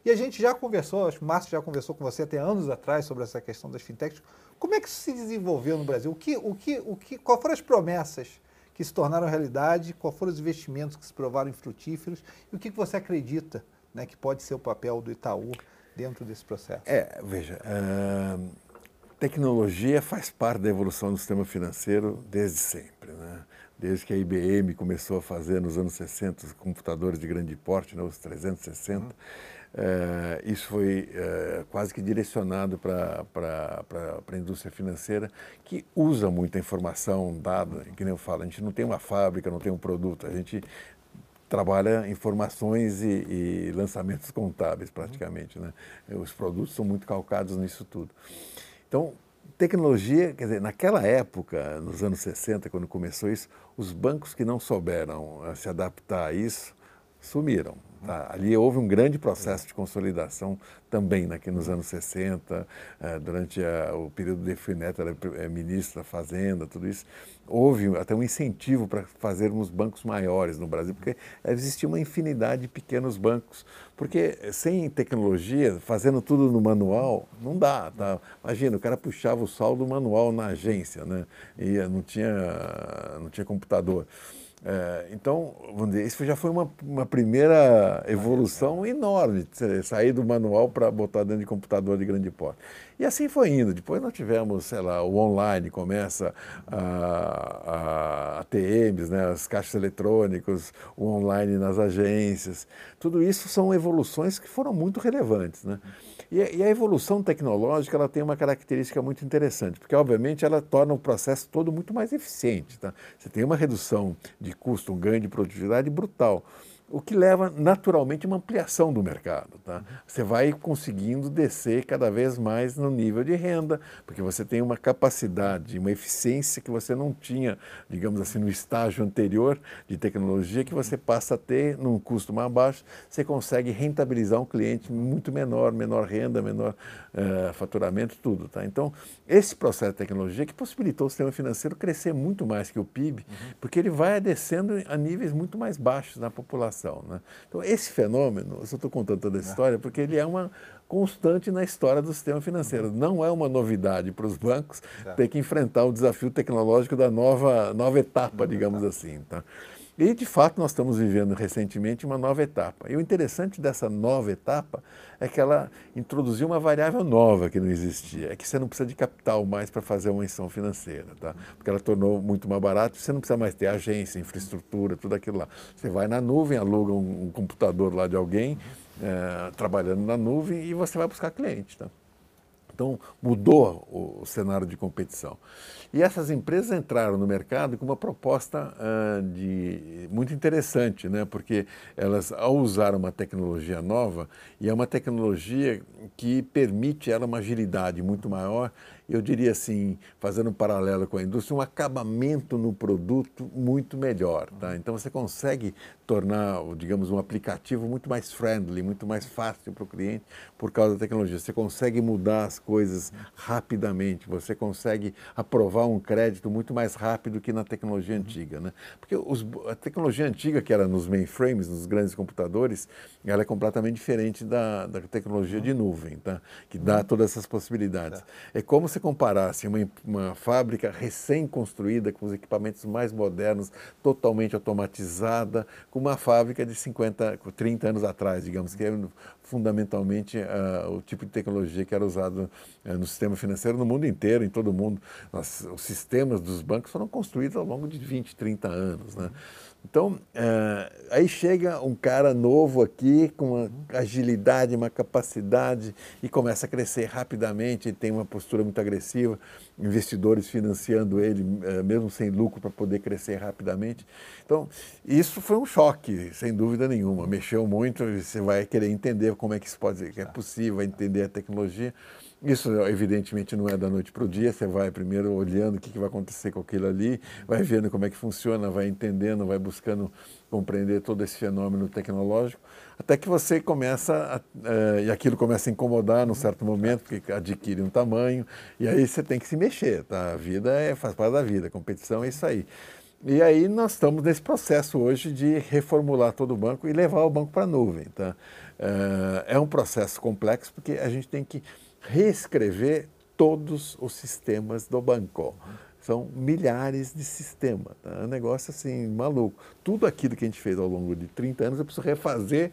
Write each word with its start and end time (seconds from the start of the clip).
E 0.04 0.12
a 0.12 0.16
gente 0.18 0.42
já 0.42 0.54
conversou, 0.54 1.08
acho 1.08 1.20
que 1.20 1.24
o 1.24 1.28
Márcio 1.28 1.50
já 1.52 1.62
conversou 1.62 1.96
com 1.96 2.04
você 2.04 2.24
até 2.24 2.38
anos 2.38 2.70
atrás 2.70 3.06
sobre 3.06 3.24
essa 3.24 3.40
questão 3.40 3.72
das 3.72 3.82
fintechs. 3.82 4.22
Como 4.60 4.76
é 4.76 4.82
que 4.82 4.88
isso 4.88 5.00
se 5.00 5.14
desenvolveu 5.14 5.78
no 5.78 5.86
Brasil? 5.86 6.12
O 6.12 6.16
que, 6.16 6.36
o 6.36 6.54
que, 6.54 6.80
o 6.86 6.96
que, 6.98 7.18
qual 7.18 7.42
foram 7.42 7.54
as 7.54 7.62
promessas 7.62 8.42
que 8.74 8.84
se 8.84 8.94
tornaram 8.94 9.28
realidade? 9.28 9.94
Quais 9.94 10.18
foram 10.18 10.34
os 10.34 10.40
investimentos 10.42 10.98
que 10.98 11.06
se 11.06 11.14
provaram 11.14 11.50
infrutíferos? 11.50 12.22
E 12.52 12.56
o 12.56 12.60
que 12.60 12.70
você 12.70 12.98
acredita 12.98 13.64
né, 13.94 14.06
que 14.06 14.18
pode 14.18 14.44
ser 14.44 14.56
o 14.56 14.60
papel 14.60 15.02
do 15.02 15.10
Itaú 15.10 15.54
dentro 15.96 16.26
desse 16.26 16.44
processo? 16.44 16.82
É, 16.86 17.22
veja, 17.24 17.58
uh, 17.64 18.50
tecnologia 19.20 20.02
faz 20.02 20.30
parte 20.30 20.64
da 20.64 20.70
evolução 20.70 21.14
do 21.14 21.18
sistema 21.18 21.46
financeiro 21.46 22.22
desde 22.30 22.60
sempre. 22.60 23.14
Né? 23.14 23.23
Desde 23.84 24.06
que 24.06 24.13
a 24.13 24.17
IBM 24.17 24.74
começou 24.76 25.17
a 25.17 25.22
fazer 25.22 25.60
nos 25.60 25.78
anos 25.78 25.91
60 25.96 26.46
os 26.46 26.54
computadores 26.54 27.19
de 27.19 27.28
grande 27.28 27.54
porte, 27.54 27.98
né, 27.98 28.02
os 28.02 28.17
360, 28.17 29.04
uhum. 29.04 29.12
é, 29.74 30.41
isso 30.46 30.67
foi 30.67 31.10
é, 31.13 31.65
quase 31.69 31.93
que 31.93 32.02
direcionado 32.02 32.78
para 32.78 33.26
a 34.32 34.38
indústria 34.38 34.72
financeira, 34.72 35.30
que 35.65 35.86
usa 35.93 36.32
muita 36.32 36.58
informação 36.58 37.38
dada, 37.38 37.84
que 37.98 38.06
nem 38.06 38.12
eu 38.12 38.17
falo, 38.17 38.43
a 38.43 38.46
gente 38.46 38.63
não 38.63 38.72
tem 38.72 38.86
uma 38.86 39.00
fábrica, 39.00 39.52
não 39.52 39.60
tem 39.60 39.69
um 39.69 39.78
produto, 39.78 40.28
a 40.28 40.32
gente 40.32 40.63
trabalha 41.50 42.08
informações 42.08 43.02
e, 43.02 43.26
e 43.67 43.72
lançamentos 43.76 44.32
contábeis 44.32 44.89
praticamente. 44.89 45.60
Né? 45.60 45.74
Os 46.08 46.32
produtos 46.32 46.74
são 46.74 46.86
muito 46.86 47.06
calcados 47.06 47.58
nisso 47.58 47.84
tudo. 47.84 48.12
Então, 48.88 49.13
tecnologia, 49.63 50.34
quer 50.34 50.43
dizer, 50.43 50.62
naquela 50.62 51.02
época, 51.08 51.80
nos 51.80 52.04
anos 52.04 52.19
60, 52.19 52.69
quando 52.69 52.86
começou 52.86 53.32
isso, 53.32 53.47
os 53.78 53.93
bancos 53.93 54.34
que 54.34 54.43
não 54.43 54.60
souberam 54.60 55.41
eh, 55.45 55.56
se 55.56 55.69
adaptar 55.69 56.28
a 56.28 56.34
isso 56.34 56.76
sumiram. 57.24 57.76
Tá? 58.06 58.28
Ali 58.32 58.56
houve 58.56 58.78
um 58.78 58.88
grande 58.88 59.18
processo 59.18 59.66
de 59.66 59.74
consolidação 59.74 60.60
também 60.90 61.32
aqui 61.32 61.50
nos 61.50 61.70
anos 61.70 61.88
60, 61.88 62.68
eh, 63.02 63.20
durante 63.20 63.62
o 63.96 64.12
período 64.12 64.44
de 64.44 64.56
Frei 64.56 64.76
Neto, 64.76 65.02
era 65.02 65.16
eh, 65.38 65.48
ministro 65.48 66.02
da 66.02 66.04
Fazenda, 66.04 66.68
tudo 66.68 66.88
isso. 66.88 67.06
Houve 67.48 67.98
até 67.98 68.14
um 68.14 68.22
incentivo 68.22 68.88
para 68.88 69.04
fazermos 69.20 69.70
bancos 69.70 70.04
maiores 70.04 70.60
no 70.60 70.68
Brasil, 70.68 70.94
porque 70.94 71.16
existia 71.48 71.88
uma 71.88 72.00
infinidade 72.00 72.64
de 72.64 72.68
pequenos 72.68 73.18
bancos. 73.18 73.66
Porque 73.96 74.38
sem 74.52 74.90
tecnologia, 74.90 75.80
fazendo 75.80 76.22
tudo 76.22 76.52
no 76.52 76.60
manual, 76.60 77.28
não 77.42 77.58
dá. 77.58 77.90
Tá? 77.90 78.20
Imagina, 78.44 78.78
o 78.78 78.80
cara 78.80 78.98
puxava 78.98 79.44
o 79.44 79.48
saldo 79.48 79.88
manual 79.88 80.32
na 80.32 80.48
agência, 80.48 81.06
né? 81.06 81.26
e 81.58 81.78
não 81.88 82.02
tinha, 82.02 82.34
não 83.20 83.30
tinha 83.30 83.46
computador. 83.46 84.06
É, 84.65 85.08
então, 85.12 85.56
vamos 85.73 85.89
dizer, 85.89 86.06
isso 86.06 86.26
já 86.26 86.38
foi 86.38 86.49
uma, 86.49 86.71
uma 86.82 87.06
primeira 87.06 88.04
evolução 88.08 88.86
enorme, 88.86 89.45
sair 89.84 90.13
do 90.13 90.23
manual 90.23 90.69
para 90.69 90.89
botar 90.89 91.23
dentro 91.23 91.39
de 91.39 91.45
computador 91.45 91.97
de 91.97 92.06
grande 92.06 92.32
porte. 92.32 92.60
E 92.97 93.06
assim 93.06 93.28
foi 93.28 93.49
indo. 93.49 93.73
Depois 93.73 94.02
nós 94.02 94.13
tivemos, 94.13 94.65
sei 94.65 94.80
lá, 94.80 95.04
o 95.04 95.17
online, 95.17 95.69
começa 95.69 96.34
a, 96.65 96.78
a, 96.78 98.39
ATMs, 98.39 99.12
né, 99.12 99.26
as 99.26 99.47
caixas 99.47 99.76
eletrônicos, 99.76 100.71
o 100.95 101.08
online 101.08 101.58
nas 101.58 101.78
agências. 101.78 102.65
Tudo 102.99 103.21
isso 103.21 103.49
são 103.49 103.73
evoluções 103.73 104.39
que 104.39 104.47
foram 104.47 104.73
muito 104.73 105.02
relevantes. 105.02 105.65
Né? 105.65 105.80
E, 106.34 106.58
e, 106.58 106.63
a 106.63 106.67
evolução 106.67 107.22
tecnológica 107.22 107.96
ela 107.96 108.10
tem 108.10 108.24
uma 108.24 108.36
característica 108.36 109.00
muito 109.04 109.24
interessante, 109.24 109.80
porque 109.80 109.96
obviamente 109.96 110.43
ela 110.43 110.63
torna 110.63 110.91
o 110.91 110.98
processo 110.98 111.48
todo 111.48 111.72
muito 111.72 111.93
mais 111.93 112.12
eficiente. 112.12 112.80
Tá? 112.80 112.91
Você 113.19 113.30
tem 113.30 113.43
uma 113.43 113.56
redução 113.56 114.17
de 114.41 114.52
custo, 114.52 114.91
um 114.91 114.98
ganho 114.98 115.19
de 115.19 115.28
produtividade 115.28 115.91
brutal 115.91 116.43
o 116.89 117.02
que 117.02 117.15
leva 117.15 117.50
naturalmente 117.50 118.26
a 118.26 118.30
uma 118.30 118.38
ampliação 118.38 118.93
do 118.93 119.02
mercado. 119.02 119.58
Tá? 119.65 119.84
Você 120.06 120.24
vai 120.24 120.54
conseguindo 120.54 121.30
descer 121.30 121.86
cada 121.86 122.12
vez 122.12 122.38
mais 122.38 122.78
no 122.78 122.91
nível 122.91 123.24
de 123.24 123.36
renda, 123.36 123.82
porque 124.06 124.22
você 124.22 124.46
tem 124.46 124.62
uma 124.62 124.78
capacidade, 124.78 125.80
uma 125.80 125.91
eficiência 125.91 126.62
que 126.62 126.69
você 126.69 126.93
não 126.93 127.12
tinha, 127.12 127.58
digamos 127.89 128.22
assim, 128.22 128.38
no 128.38 128.48
estágio 128.48 129.04
anterior 129.04 129.60
de 129.88 129.98
tecnologia, 129.98 130.63
que 130.63 130.74
você 130.74 130.96
passa 130.96 131.36
a 131.36 131.38
ter 131.38 131.78
num 131.78 131.98
custo 131.98 132.32
mais 132.32 132.52
baixo, 132.52 132.86
você 133.10 133.24
consegue 133.24 133.72
rentabilizar 133.72 134.39
um 134.39 134.46
cliente 134.46 134.91
muito 134.91 135.32
menor, 135.32 135.72
menor 135.72 136.06
renda, 136.06 136.41
menor 136.41 136.76
uh, 137.13 137.54
faturamento, 137.54 138.15
tudo. 138.22 138.48
Tá? 138.48 138.65
Então, 138.65 138.93
esse 139.28 139.56
processo 139.56 139.93
de 139.93 139.98
tecnologia 139.98 140.46
que 140.46 140.54
possibilitou 140.54 141.08
o 141.08 141.10
sistema 141.10 141.32
financeiro 141.32 141.76
crescer 141.76 142.13
muito 142.13 142.46
mais 142.46 142.69
que 142.69 142.80
o 142.80 142.86
PIB, 142.86 143.26
uhum. 143.28 143.54
porque 143.60 143.80
ele 143.80 143.89
vai 143.89 144.22
descendo 144.22 144.74
a 144.88 144.98
níveis 144.98 145.34
muito 145.34 145.58
mais 145.58 145.78
baixos 145.78 146.17
na 146.17 146.30
população. 146.30 146.83
Né? 147.08 147.22
Então, 147.48 147.63
esse 147.63 147.91
fenômeno, 147.91 148.58
eu 148.62 148.65
só 148.65 148.76
estou 148.76 148.89
contando 148.89 149.19
toda 149.19 149.38
a 149.38 149.41
é. 149.41 149.43
história 149.43 149.80
porque 149.80 150.02
ele 150.02 150.17
é 150.17 150.26
uma 150.26 150.52
constante 150.88 151.50
na 151.50 151.63
história 151.63 152.02
do 152.02 152.13
sistema 152.13 152.41
financeiro. 152.41 152.88
Uhum. 152.88 152.93
Não 152.93 153.26
é 153.26 153.32
uma 153.32 153.48
novidade 153.48 154.12
para 154.12 154.28
os 154.28 154.38
bancos 154.38 154.82
ter 155.15 155.28
que 155.28 155.39
enfrentar 155.39 155.86
o 155.86 155.93
desafio 155.93 156.30
tecnológico 156.30 156.96
da 156.96 157.10
nova, 157.10 157.74
nova 157.74 158.00
etapa, 158.00 158.46
digamos 158.46 158.84
assim. 158.84 159.22
Tá? 159.30 159.43
E, 159.96 160.14
de 160.16 160.26
fato, 160.26 160.60
nós 160.60 160.72
estamos 160.72 160.98
vivendo 160.98 161.36
recentemente 161.36 162.04
uma 162.04 162.18
nova 162.18 162.42
etapa. 162.42 162.92
E 162.92 162.96
o 162.96 163.02
interessante 163.02 163.62
dessa 163.62 163.88
nova 163.88 164.32
etapa 164.32 164.84
é 165.20 165.28
que 165.28 165.40
ela 165.40 165.70
introduziu 165.96 166.48
uma 166.48 166.60
variável 166.60 167.04
nova 167.04 167.48
que 167.48 167.60
não 167.60 167.70
existia. 167.70 168.34
É 168.34 168.36
que 168.36 168.48
você 168.48 168.58
não 168.58 168.68
precisa 168.68 168.88
de 168.88 168.96
capital 168.96 169.46
mais 169.46 169.70
para 169.70 169.84
fazer 169.84 170.10
uma 170.10 170.26
instituição 170.26 170.50
financeira, 170.50 171.08
tá? 171.22 171.36
Porque 171.56 171.70
ela 171.70 171.80
tornou 171.80 172.20
muito 172.20 172.50
mais 172.50 172.60
barato, 172.60 172.98
você 172.98 173.14
não 173.14 173.20
precisa 173.20 173.38
mais 173.38 173.54
ter 173.54 173.68
agência, 173.68 174.18
infraestrutura, 174.18 174.98
tudo 174.98 175.14
aquilo 175.14 175.38
lá. 175.38 175.48
Você 175.76 175.90
vai 175.92 176.08
na 176.08 176.20
nuvem, 176.20 176.58
aluga 176.58 176.92
um, 176.92 177.26
um 177.26 177.32
computador 177.32 177.94
lá 177.94 178.08
de 178.08 178.16
alguém, 178.16 178.58
é, 179.00 179.52
trabalhando 179.52 180.02
na 180.02 180.18
nuvem, 180.18 180.64
e 180.64 180.74
você 180.74 180.98
vai 180.98 181.08
buscar 181.08 181.30
cliente, 181.30 181.78
tá? 181.78 181.88
Então, 182.74 183.00
mudou 183.22 183.88
o, 183.92 184.26
cenário 184.26 184.66
de 184.66 184.76
competição. 184.76 185.38
E 185.94 186.02
essas 186.02 186.32
empresas 186.32 186.76
entraram 186.76 187.18
no 187.18 187.28
mercado 187.28 187.78
com 187.78 187.86
uma 187.86 187.96
proposta 187.96 188.74
uh, 188.74 189.22
de, 189.22 190.08
muito 190.10 190.34
interessante, 190.34 191.08
né? 191.08 191.24
porque 191.24 191.68
elas, 191.96 192.32
ao 192.32 192.58
usar 192.58 192.96
uma 192.96 193.12
tecnologia 193.12 193.82
nova, 193.82 194.28
e 194.60 194.70
é 194.70 194.74
uma 194.74 194.88
tecnologia 194.88 195.82
que 196.18 196.41
permite 196.41 197.12
ela 197.12 197.28
uma 197.28 197.38
agilidade 197.38 198.02
muito 198.02 198.28
maior 198.28 198.72
eu 199.16 199.22
diria 199.22 199.51
assim, 199.51 199.97
fazendo 200.20 200.49
um 200.49 200.53
paralelo 200.53 201.07
com 201.07 201.18
a 201.18 201.24
indústria, 201.24 201.55
um 201.55 201.61
acabamento 201.61 202.57
no 202.57 202.74
produto 202.74 203.49
muito 203.53 203.97
melhor. 203.97 204.49
Tá? 204.59 204.76
Então 204.76 204.97
você 204.97 205.09
consegue 205.09 205.74
tornar, 206.05 206.61
digamos, 206.76 207.09
um 207.11 207.18
aplicativo 207.18 207.88
muito 207.88 208.09
mais 208.09 208.32
friendly, 208.32 208.82
muito 208.82 209.05
mais 209.05 209.26
fácil 209.26 209.72
para 209.72 209.84
o 209.84 209.88
cliente 209.88 210.26
por 210.57 210.72
causa 210.72 210.95
da 210.95 210.99
tecnologia. 210.99 211.39
Você 211.39 211.53
consegue 211.53 212.01
mudar 212.01 212.45
as 212.45 212.59
coisas 212.59 213.14
rapidamente, 213.36 214.28
você 214.28 214.53
consegue 214.53 215.14
aprovar 215.36 215.86
um 215.88 215.99
crédito 215.99 216.49
muito 216.49 216.74
mais 216.74 216.95
rápido 216.95 217.39
que 217.39 217.53
na 217.53 217.64
tecnologia 217.64 218.16
antiga. 218.16 218.59
Né? 218.59 218.74
Porque 218.99 219.16
os, 219.16 219.45
a 219.68 219.76
tecnologia 219.76 220.26
antiga, 220.26 220.61
que 220.61 220.74
era 220.74 220.88
nos 220.88 221.07
mainframes, 221.07 221.68
nos 221.68 221.86
grandes 221.86 222.16
computadores, 222.16 222.88
ela 223.26 223.41
é 223.41 223.45
completamente 223.45 223.95
diferente 223.95 224.43
da, 224.43 224.88
da 224.88 225.01
tecnologia 225.01 225.61
de 225.61 225.74
nuvem, 225.74 226.18
tá? 226.18 226.41
que 226.70 226.78
dá 226.78 227.03
todas 227.03 227.32
essas 227.32 227.45
possibilidades. 227.45 228.22
É 228.53 228.61
como 228.61 228.88
se 228.88 228.99
comparasse 229.04 229.68
uma, 229.68 229.86
uma 230.06 230.34
fábrica 230.34 230.89
recém-construída, 230.89 232.14
com 232.14 232.26
os 232.26 232.32
equipamentos 232.32 232.86
mais 232.86 233.12
modernos, 233.12 233.70
totalmente 234.01 234.56
automatizada, 234.56 235.68
com 235.91 235.99
uma 235.99 236.16
fábrica 236.16 236.66
de 236.66 236.74
50, 236.74 237.38
30 237.54 237.89
anos 237.89 238.04
atrás, 238.06 238.45
digamos, 238.45 238.74
que 238.74 238.82
é 238.86 238.97
fundamentalmente 239.41 240.38
uh, 240.38 240.89
o 240.89 241.01
tipo 241.01 241.26
de 241.26 241.32
tecnologia 241.32 241.84
que 241.84 241.93
era 241.93 242.06
usado 242.06 242.49
uh, 242.86 242.93
no 242.93 243.06
sistema 243.06 243.36
financeiro 243.36 243.78
no 243.78 243.86
mundo 243.86 244.08
inteiro, 244.08 244.41
em 244.41 244.49
todo 244.49 244.70
o 244.70 244.74
mundo. 244.74 245.01
Nós, 245.34 245.68
os 245.70 245.82
sistemas 245.82 246.39
dos 246.39 246.62
bancos 246.62 246.89
foram 246.89 247.06
construídos 247.06 247.58
ao 247.58 247.66
longo 247.66 247.89
de 247.89 247.97
20, 247.97 248.34
30 248.38 248.70
anos. 248.70 249.18
Né? 249.18 249.30
Então, 249.86 250.14
uh, 250.14 251.10
aí 251.12 251.28
chega 251.28 251.82
um 251.82 251.94
cara 251.94 252.34
novo 252.34 252.82
aqui, 252.82 253.30
com 253.36 253.52
uma 253.52 253.72
agilidade, 253.90 254.76
uma 254.76 254.90
capacidade, 254.90 255.94
e 256.22 256.30
começa 256.30 256.66
a 256.66 256.70
crescer 256.70 257.06
rapidamente, 257.06 257.92
tem 257.92 258.10
uma 258.10 258.26
postura 258.26 258.64
muito 258.64 258.80
agressiva, 258.80 259.38
investidores 259.78 260.48
financiando 260.50 261.20
ele, 261.20 261.44
uh, 261.44 261.84
mesmo 261.84 262.10
sem 262.10 262.30
lucro, 262.30 262.62
para 262.62 262.70
poder 262.70 263.00
crescer 263.00 263.36
rapidamente. 263.36 264.06
Então, 264.46 264.70
isso 265.06 265.42
foi 265.42 265.58
um 265.58 265.66
choque, 265.66 266.34
sem 266.34 266.54
dúvida 266.54 266.88
nenhuma. 266.88 267.28
Mexeu 267.28 267.68
muito, 267.68 268.06
você 268.06 268.40
vai 268.40 268.66
querer 268.66 268.90
entender 268.90 269.36
como 269.36 269.54
é 269.54 269.60
que 269.60 269.68
isso 269.68 269.78
pode 269.78 270.00
ser, 270.00 270.14
que 270.14 270.22
é 270.22 270.26
possível, 270.26 270.82
entender 270.82 271.24
a 271.24 271.30
tecnologia. 271.30 271.94
Isso, 272.44 272.70
evidentemente, 272.82 273.56
não 273.56 273.70
é 273.70 273.78
da 273.78 273.89
noite 273.89 274.12
para 274.12 274.26
o 274.26 274.28
dia, 274.28 274.52
você 274.52 274.68
vai 274.68 274.91
primeiro 274.91 275.32
olhando 275.32 275.78
o 275.78 275.80
que, 275.80 275.98
vai 275.98 276.10
acontecer 276.10 276.52
com 276.52 276.60
aquilo 276.60 276.88
ali, 276.88 277.22
vai 277.48 277.64
vendo 277.64 277.89
como 277.89 278.04
é 278.04 278.10
que 278.10 278.18
funciona, 278.18 278.70
vai 278.70 278.86
entendendo, 278.86 279.46
vai 279.46 279.58
buscando 279.58 280.12
compreender 280.50 281.00
todo 281.00 281.24
esse 281.24 281.38
fenômeno 281.38 281.88
tecnológico, 281.88 282.62
até 283.00 283.16
que 283.16 283.30
você 283.30 283.62
começa, 283.62 284.14
a, 284.14 284.38
uh, 284.38 285.00
e 285.00 285.10
aquilo 285.10 285.38
começa 285.38 285.70
a 285.70 285.72
incomodar 285.72 286.28
num 286.28 286.36
certo 286.36 286.66
momento, 286.66 287.06
porque 287.06 287.32
adquire 287.32 287.82
um 287.82 287.89
tamanho, 287.89 288.46
e 288.78 288.89
aí 288.89 289.08
você 289.08 289.24
tem 289.24 289.39
que 289.39 289.48
se 289.48 289.56
mexer, 289.56 290.04
tá? 290.04 290.34
A 290.34 290.36
vida 290.36 290.74
é, 290.74 290.96
faz 290.96 291.16
parte 291.16 291.32
da 291.32 291.41
vida, 291.41 291.68
a 291.68 291.70
competição 291.70 292.26
é 292.26 292.28
isso 292.28 292.46
aí. 292.46 292.66
E 293.26 293.41
aí 293.41 293.70
nós 293.70 293.94
estamos 293.94 294.22
nesse 294.22 294.41
processo 294.41 295.00
hoje 295.00 295.32
de 295.32 295.58
reformular 295.58 296.34
todo 296.34 296.54
o 296.54 296.58
banco 296.58 296.89
e 296.89 296.91
levar 296.91 297.22
o 297.22 297.30
banco 297.30 297.54
para 297.54 297.64
a 297.64 297.68
nuvem. 297.68 298.04
Tá? 298.14 298.36
Uh, 298.78 299.44
é 299.48 299.58
um 299.58 299.66
processo 299.66 300.20
complexo 300.20 300.74
porque 300.74 300.94
a 300.94 301.08
gente 301.08 301.30
tem 301.30 301.41
que 301.41 301.64
reescrever 302.04 303.08
todos 303.36 303.97
os 303.99 304.14
sistemas 304.14 304.88
do 304.88 305.01
banco. 305.01 305.56
São 305.99 306.28
milhares 306.36 307.14
de 307.14 307.24
sistemas. 307.24 307.95
Tá? 308.01 308.20
É 308.22 308.24
um 308.26 308.28
negócio 308.28 308.72
assim, 308.72 309.08
maluco. 309.08 309.58
Tudo 309.84 310.06
aquilo 310.06 310.36
que 310.36 310.43
a 310.43 310.47
gente 310.47 310.60
fez 310.60 310.78
ao 310.78 310.88
longo 310.88 311.16
de 311.16 311.28
30 311.28 311.64
anos, 311.66 311.80
eu 311.80 311.86
preciso 311.86 312.06
refazer 312.06 312.72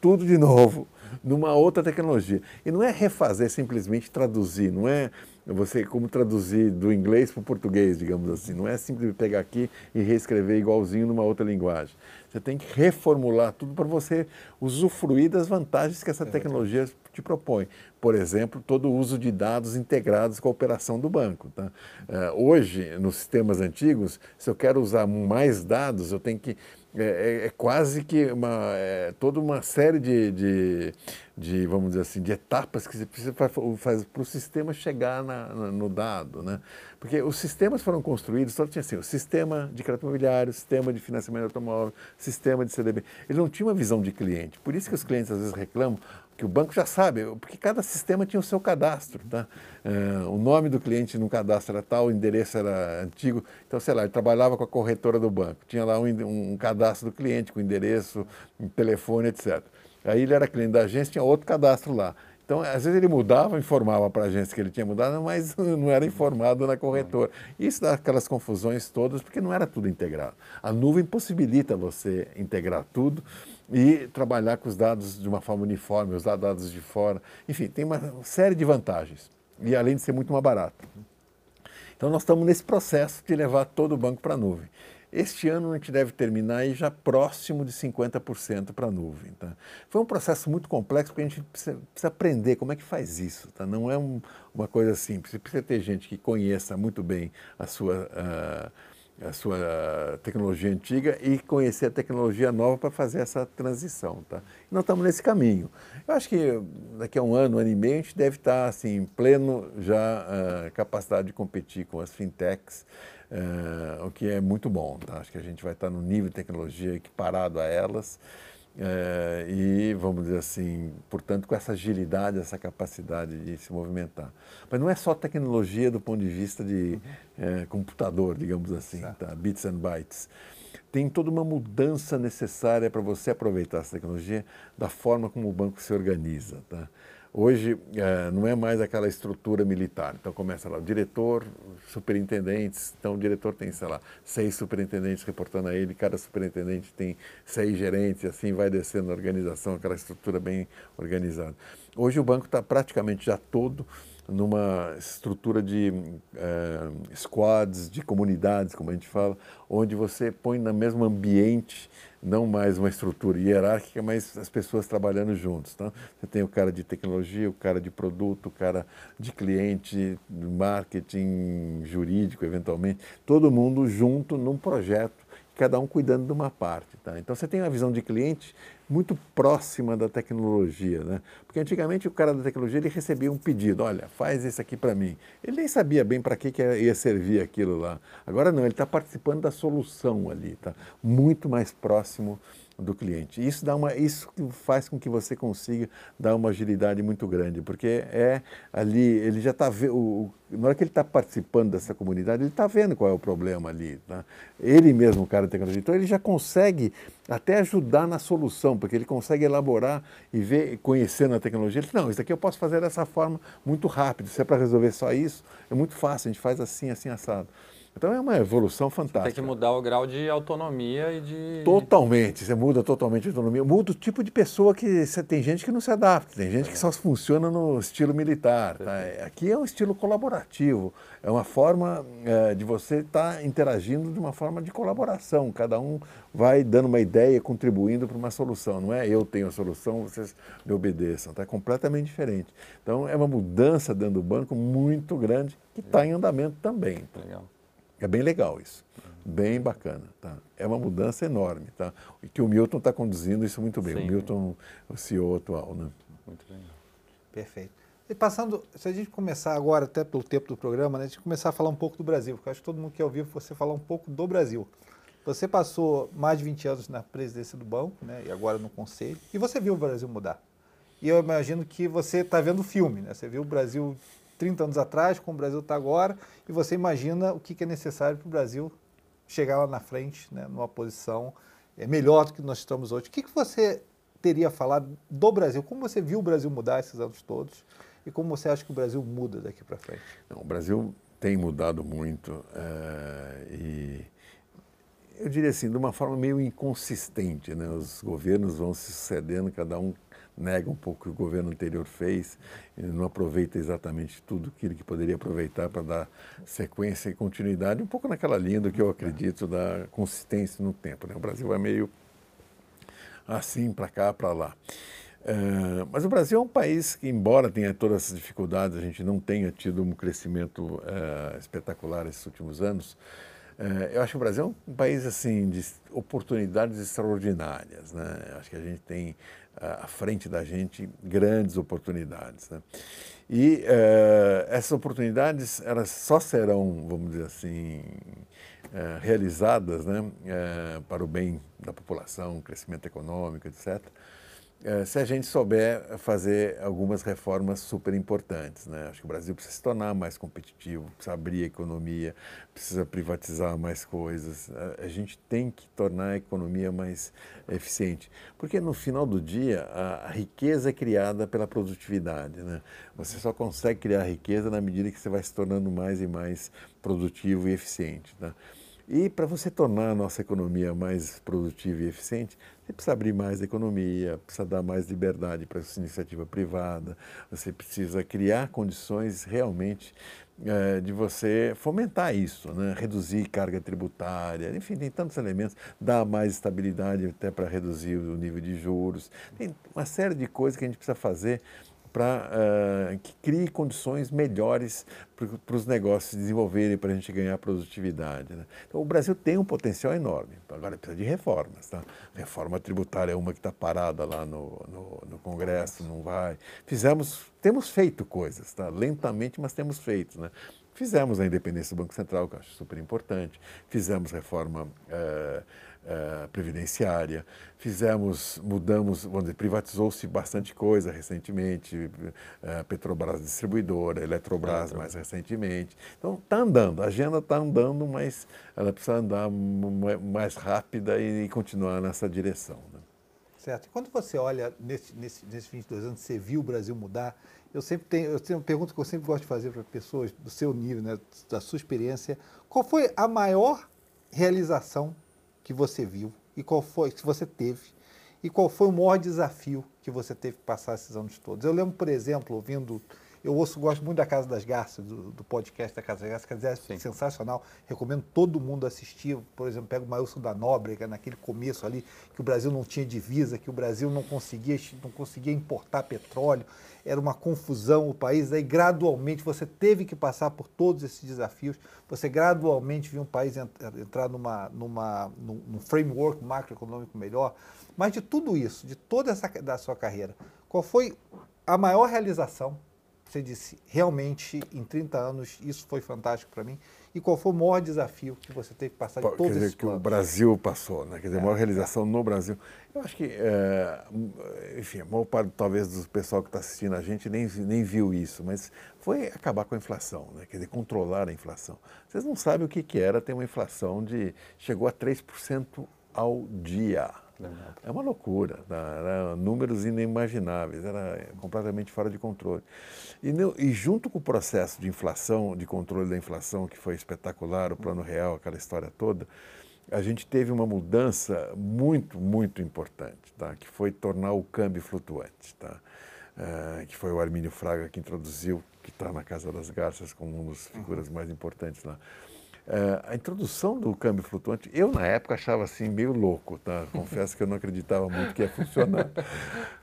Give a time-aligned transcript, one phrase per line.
[0.00, 0.88] tudo de novo,
[1.22, 2.40] numa outra tecnologia.
[2.64, 5.10] E não é refazer, simplesmente traduzir, não é
[5.46, 8.54] você como traduzir do inglês para o português, digamos assim.
[8.54, 11.94] Não é simplesmente pegar aqui e reescrever igualzinho numa outra linguagem.
[12.30, 14.26] Você tem que reformular tudo para você
[14.60, 17.66] usufruir das vantagens que essa tecnologia te propõe.
[18.00, 21.50] Por exemplo, todo o uso de dados integrados com a operação do banco.
[21.54, 21.70] Tá?
[22.08, 26.56] É, hoje, nos sistemas antigos, se eu quero usar mais dados, eu tenho que
[26.92, 30.92] é, é, é, quase que uma, é, toda uma série de, de,
[31.36, 33.32] de, vamos dizer assim, de etapas que você precisa
[33.76, 36.42] fazer para o sistema chegar na, na, no dado.
[36.42, 36.60] Né?
[36.98, 40.98] Porque os sistemas foram construídos, só tinha assim, o sistema de crédito imobiliário, sistema de
[40.98, 43.04] financiamento automóvel, sistema de CDB.
[43.28, 44.58] Ele não tinha uma visão de cliente.
[44.58, 45.98] Por isso que os clientes às vezes reclamam,
[46.40, 49.20] que o banco já sabe, porque cada sistema tinha o seu cadastro.
[49.28, 49.46] Tá?
[49.84, 53.44] É, o nome do cliente no cadastro era tal, o endereço era antigo.
[53.66, 56.06] Então, sei lá, ele trabalhava com a corretora do banco, tinha lá um,
[56.52, 58.26] um cadastro do cliente com endereço,
[58.74, 59.62] telefone, etc.
[60.02, 62.14] Aí ele era cliente da agência, tinha outro cadastro lá.
[62.42, 65.90] Então, às vezes ele mudava, informava para a agência que ele tinha mudado, mas não
[65.90, 67.30] era informado na corretora.
[67.58, 70.34] Isso dá aquelas confusões todas, porque não era tudo integrado.
[70.62, 73.22] A nuvem possibilita você integrar tudo
[73.72, 77.22] e trabalhar com os dados de uma forma uniforme, usar dados de fora.
[77.48, 79.30] Enfim, tem uma série de vantagens.
[79.62, 80.84] E além de ser muito mais barato.
[81.96, 84.68] Então nós estamos nesse processo de levar todo o banco para a nuvem.
[85.12, 89.32] Este ano a gente deve terminar já próximo de 50% para a nuvem.
[89.32, 89.56] Tá?
[89.88, 93.18] Foi um processo muito complexo porque a gente precisa, precisa aprender como é que faz
[93.18, 93.50] isso.
[93.50, 93.66] Tá?
[93.66, 94.22] Não é um,
[94.54, 95.32] uma coisa simples.
[95.32, 98.72] Você precisa ter gente que conheça muito bem a sua, uh,
[99.20, 104.24] a sua tecnologia antiga e conhecer a tecnologia nova para fazer essa transição.
[104.28, 104.42] Tá?
[104.70, 105.70] E nós estamos nesse caminho.
[106.08, 106.60] Eu acho que
[106.98, 110.26] daqui a um ano, um ano e meio, a gente deve estar assim, pleno já
[110.26, 112.86] uh, capacidade de competir com as fintechs,
[113.30, 114.98] uh, o que é muito bom.
[114.98, 115.18] Tá?
[115.18, 118.18] Acho que a gente vai estar no nível de tecnologia equiparado a elas.
[118.82, 124.32] É, e, vamos dizer assim, portanto, com essa agilidade, essa capacidade de se movimentar.
[124.70, 126.98] Mas não é só tecnologia do ponto de vista de
[127.38, 129.34] é, computador, digamos assim, tá?
[129.34, 130.30] bits and bytes.
[130.90, 134.46] Tem toda uma mudança necessária para você aproveitar essa tecnologia
[134.78, 136.64] da forma como o banco se organiza.
[136.66, 136.88] Tá?
[137.32, 140.16] Hoje é, não é mais aquela estrutura militar.
[140.20, 141.46] Então começa lá o diretor,
[141.86, 142.92] superintendentes.
[142.98, 147.78] Então o diretor tem, sei lá, seis superintendentes reportando a ele, cada superintendente tem seis
[147.78, 150.66] gerentes, assim vai descendo a organização, aquela estrutura bem
[150.98, 151.54] organizada.
[151.96, 153.86] Hoje o banco está praticamente já todo
[154.30, 155.92] numa estrutura de
[156.34, 159.36] é, squads, de comunidades, como a gente fala,
[159.68, 161.90] onde você põe no mesmo ambiente,
[162.22, 165.74] não mais uma estrutura hierárquica, mas as pessoas trabalhando juntos.
[165.74, 165.92] Tá?
[166.18, 168.86] Você tem o cara de tecnologia, o cara de produto, o cara
[169.18, 176.48] de cliente, marketing, jurídico, eventualmente, todo mundo junto num projeto cada um cuidando de uma
[176.48, 176.96] parte.
[177.04, 177.18] Tá?
[177.18, 178.54] Então você tem uma visão de cliente
[178.90, 181.22] muito próxima da tecnologia, né?
[181.46, 184.96] Porque antigamente o cara da tecnologia ele recebia um pedido, olha, faz isso aqui para
[184.96, 185.16] mim.
[185.44, 188.00] Ele nem sabia bem para que, que ia servir aquilo lá.
[188.26, 190.74] Agora não, ele está participando da solução ali, tá?
[191.00, 192.36] Muito mais próximo
[192.80, 193.46] do cliente.
[193.46, 198.04] Isso dá uma, isso faz com que você consiga dar uma agilidade muito grande, porque
[198.10, 202.50] é ali ele já está vendo, na hora que ele está participando dessa comunidade, ele
[202.50, 203.98] está vendo qual é o problema ali.
[204.08, 204.24] Tá?
[204.58, 206.92] Ele mesmo, o cara de tecnologia, então ele já consegue
[207.28, 210.02] até ajudar na solução, porque ele consegue elaborar
[210.32, 213.40] e ver, conhecendo a tecnologia, ele diz, não, isso aqui eu posso fazer dessa forma
[213.64, 214.28] muito rápido.
[214.28, 217.48] Se é para resolver só isso, é muito fácil, a gente faz assim, assim assado.
[218.00, 219.24] Então é uma evolução fantástica.
[219.24, 221.62] Tem que mudar o grau de autonomia e de.
[221.66, 223.62] Totalmente, você muda totalmente a autonomia.
[223.62, 225.04] Muda o tipo de pessoa que.
[225.04, 228.78] Você, tem gente que não se adapta, tem gente que só funciona no estilo militar.
[228.78, 229.00] Tá?
[229.26, 234.18] Aqui é um estilo colaborativo, é uma forma é, de você estar tá interagindo de
[234.18, 235.52] uma forma de colaboração.
[235.52, 236.00] Cada um
[236.32, 238.80] vai dando uma ideia, contribuindo para uma solução.
[238.80, 240.34] Não é eu tenho a solução, vocês
[240.64, 241.32] me obedeçam.
[241.32, 242.48] Está completamente diferente.
[242.82, 247.06] Então é uma mudança dentro do banco muito grande que está em andamento também.
[247.14, 247.44] Legal.
[248.00, 248.84] É bem legal isso,
[249.24, 250.04] bem bacana.
[250.20, 250.36] Tá?
[250.56, 251.92] É uma mudança enorme, tá?
[252.22, 253.94] E que o Milton está conduzindo isso muito bem.
[253.94, 254.04] Sim.
[254.04, 254.56] O Milton,
[254.88, 255.90] o CEO atual, né?
[256.26, 256.64] Muito legal.
[257.32, 257.70] Perfeito.
[258.08, 261.20] E passando, se a gente começar agora, até pelo tempo do programa, né, a gente
[261.20, 263.54] começar a falar um pouco do Brasil, porque acho que todo mundo quer ouvir você
[263.54, 264.66] falar um pouco do Brasil.
[265.24, 269.16] Você passou mais de 20 anos na presidência do banco, né, e agora no conselho,
[269.32, 270.42] e você viu o Brasil mudar.
[271.00, 273.14] E eu imagino que você está vendo o filme, né?
[273.14, 273.96] Você viu o Brasil
[274.40, 276.16] 30 anos atrás, como o Brasil está agora,
[276.48, 278.72] e você imagina o que, que é necessário para o Brasil
[279.28, 281.34] chegar lá na frente, né, numa posição
[281.76, 283.08] é, melhor do que nós estamos hoje.
[283.08, 283.82] O que, que você
[284.22, 285.62] teria falado do Brasil?
[285.62, 287.66] Como você viu o Brasil mudar esses anos todos?
[288.06, 290.02] E como você acha que o Brasil muda daqui para frente?
[290.30, 294.06] Não, o Brasil tem mudado muito é, e
[295.18, 297.54] eu diria assim, de uma forma meio inconsistente.
[297.54, 297.68] Né?
[297.68, 299.92] Os governos vão se sucedendo, cada um
[300.40, 302.38] nega um pouco o que o governo anterior fez,
[302.76, 306.08] não aproveita exatamente tudo aquilo que poderia aproveitar para dar
[306.44, 311.06] sequência e continuidade, um pouco naquela linha do que eu acredito da consistência no tempo.
[311.06, 311.14] Né?
[311.14, 311.90] O Brasil é meio
[313.26, 314.54] assim, para cá, para lá.
[315.20, 319.04] Uh, mas o Brasil é um país que, embora tenha todas essas dificuldades, a gente
[319.04, 322.96] não tenha tido um crescimento uh, espetacular esses últimos anos,
[323.58, 327.92] uh, eu acho que o Brasil é um país assim de oportunidades extraordinárias.
[327.92, 328.34] Né?
[328.38, 329.14] Acho que a gente tem
[329.56, 332.48] à frente da gente grandes oportunidades.
[332.48, 332.62] Né?
[333.28, 337.82] E uh, essas oportunidades elas só serão, vamos dizer assim,
[338.66, 343.80] uh, realizadas né, uh, para o bem da população, crescimento econômico, etc.,
[344.84, 348.66] se a gente souber fazer algumas reformas super importantes.
[348.66, 348.88] Né?
[348.88, 352.14] Acho que o Brasil precisa se tornar mais competitivo, precisa abrir a economia,
[352.52, 354.50] precisa privatizar mais coisas.
[354.78, 357.10] A, gente tem que tornar a economia mais
[357.48, 358.10] eficiente.
[358.36, 362.42] Porque no final do dia, a, riqueza é criada pela produtividade.
[362.42, 362.60] Né?
[362.96, 366.52] Você só consegue criar riqueza na medida que você vai se tornando mais e mais
[366.82, 368.14] produtivo e eficiente.
[368.16, 368.34] Tá?
[368.92, 372.36] E para você tornar a nossa economia mais produtiva e eficiente,
[372.66, 376.98] você precisa abrir mais a economia, precisa dar mais liberdade para essa iniciativa privada,
[377.30, 379.94] você precisa criar condições realmente
[380.44, 382.74] é, de você fomentar isso, né?
[382.76, 388.40] reduzir carga tributária, enfim, tem tantos elementos, dar mais estabilidade até para reduzir o nível
[388.40, 391.40] de juros, tem uma série de coisas que a gente precisa fazer
[391.92, 392.30] para
[392.94, 394.86] uh, que crie condições melhores
[395.44, 398.34] para os negócios se desenvolverem, para a gente ganhar produtividade.
[398.34, 398.46] Né?
[398.66, 401.68] Então, o Brasil tem um potencial enorme, agora precisa de reformas.
[401.68, 401.82] Tá?
[402.14, 406.38] Reforma tributária é uma que está parada lá no, no, no, Congresso, não vai.
[406.64, 408.68] Fizemos, temos feito coisas, tá?
[408.68, 410.18] lentamente, mas temos feito.
[410.18, 410.30] Né?
[410.74, 413.38] Fizemos a independência do Banco Central, que eu acho super importante,
[413.68, 414.62] fizemos reforma.
[414.88, 415.42] Uh,
[415.84, 417.24] uh, previdenciária,
[417.58, 425.76] fizemos, mudamos, vamos dizer, privatizou-se bastante coisa recentemente, uh, Petrobras distribuidora, Eletrobras mais recentemente.
[425.98, 428.26] Então está andando, a agenda está andando, mas
[428.56, 432.58] ela precisa andar mais rápida e, e continuar nessa direção.
[432.72, 432.80] Né?
[433.36, 433.66] Certo.
[433.66, 437.16] E quando você olha nesse, nesse, nesses 22 anos, você viu o Brasil mudar,
[437.52, 440.12] eu sempre tenho, eu tenho uma pergunta que eu sempre gosto de fazer para pessoas
[440.12, 442.18] do seu nível, né, da sua experiência.
[442.48, 443.68] Qual foi a maior
[444.10, 444.94] realização
[445.42, 447.72] que você viu e qual foi, que você teve,
[448.22, 451.44] e qual foi o maior desafio que você teve que passar esses anos todos.
[451.44, 452.80] Eu lembro, por exemplo, ouvindo
[453.22, 456.26] Eu ouço, gosto muito da Casa das Garças, do, do podcast da Casa das Garças,
[456.26, 456.78] quer dizer, é Sim.
[456.78, 457.42] sensacional.
[457.66, 459.18] Recomendo todo mundo assistir.
[459.36, 462.86] Por exemplo, pega o Maílson da Nóbrega, naquele começo ali, que o Brasil não tinha
[462.86, 466.46] divisa, que o Brasil não conseguia, não conseguia importar petróleo,
[466.82, 468.32] era uma confusão o país.
[468.32, 471.58] Aí, gradualmente, você teve que passar por todos esses desafios.
[471.90, 477.34] Você gradualmente viu um país entrar numa, numa, num, num framework macroeconômico melhor.
[477.76, 480.16] Mas de tudo isso, de toda essa da sua carreira,
[480.48, 480.96] qual foi
[481.46, 482.56] a maior realização?
[483.10, 486.56] Você disse, realmente, em 30 anos, isso foi fantástico para mim.
[486.94, 489.38] E qual foi o maior desafio que você teve que passar Pô, de todos quer
[489.40, 491.00] dizer, que o Brasil passou, né?
[491.00, 491.86] Quer dizer, a maior é, realização é.
[491.86, 492.38] no Brasil.
[492.72, 493.84] Eu acho que, é,
[494.56, 497.92] enfim, a maior parte, talvez, do pessoal que está assistindo a gente nem, nem viu
[497.92, 500.24] isso, mas foi acabar com a inflação, né?
[500.26, 501.58] Quer dizer, controlar a inflação.
[501.88, 504.14] Vocês não sabem o que, que era ter uma inflação de...
[504.38, 506.92] chegou a 3% ao dia.
[507.62, 509.14] É uma loucura, tá?
[509.16, 512.42] números inimagináveis, era completamente fora de controle.
[513.02, 517.52] E, e, junto com o processo de inflação, de controle da inflação, que foi espetacular,
[517.52, 519.06] o plano real, aquela história toda,
[519.70, 523.36] a gente teve uma mudança muito, muito importante, tá?
[523.36, 525.60] que foi tornar o câmbio flutuante, tá?
[526.16, 530.20] Uh, que foi o Armínio Fraga que introduziu, que está na Casa das Garças como
[530.20, 530.94] uma das figuras uhum.
[530.94, 531.78] mais importantes lá.
[532.50, 536.64] Uh, a introdução do câmbio flutuante, eu na época achava assim meio louco, tá?
[536.74, 538.90] Confesso que eu não acreditava muito que ia funcionar.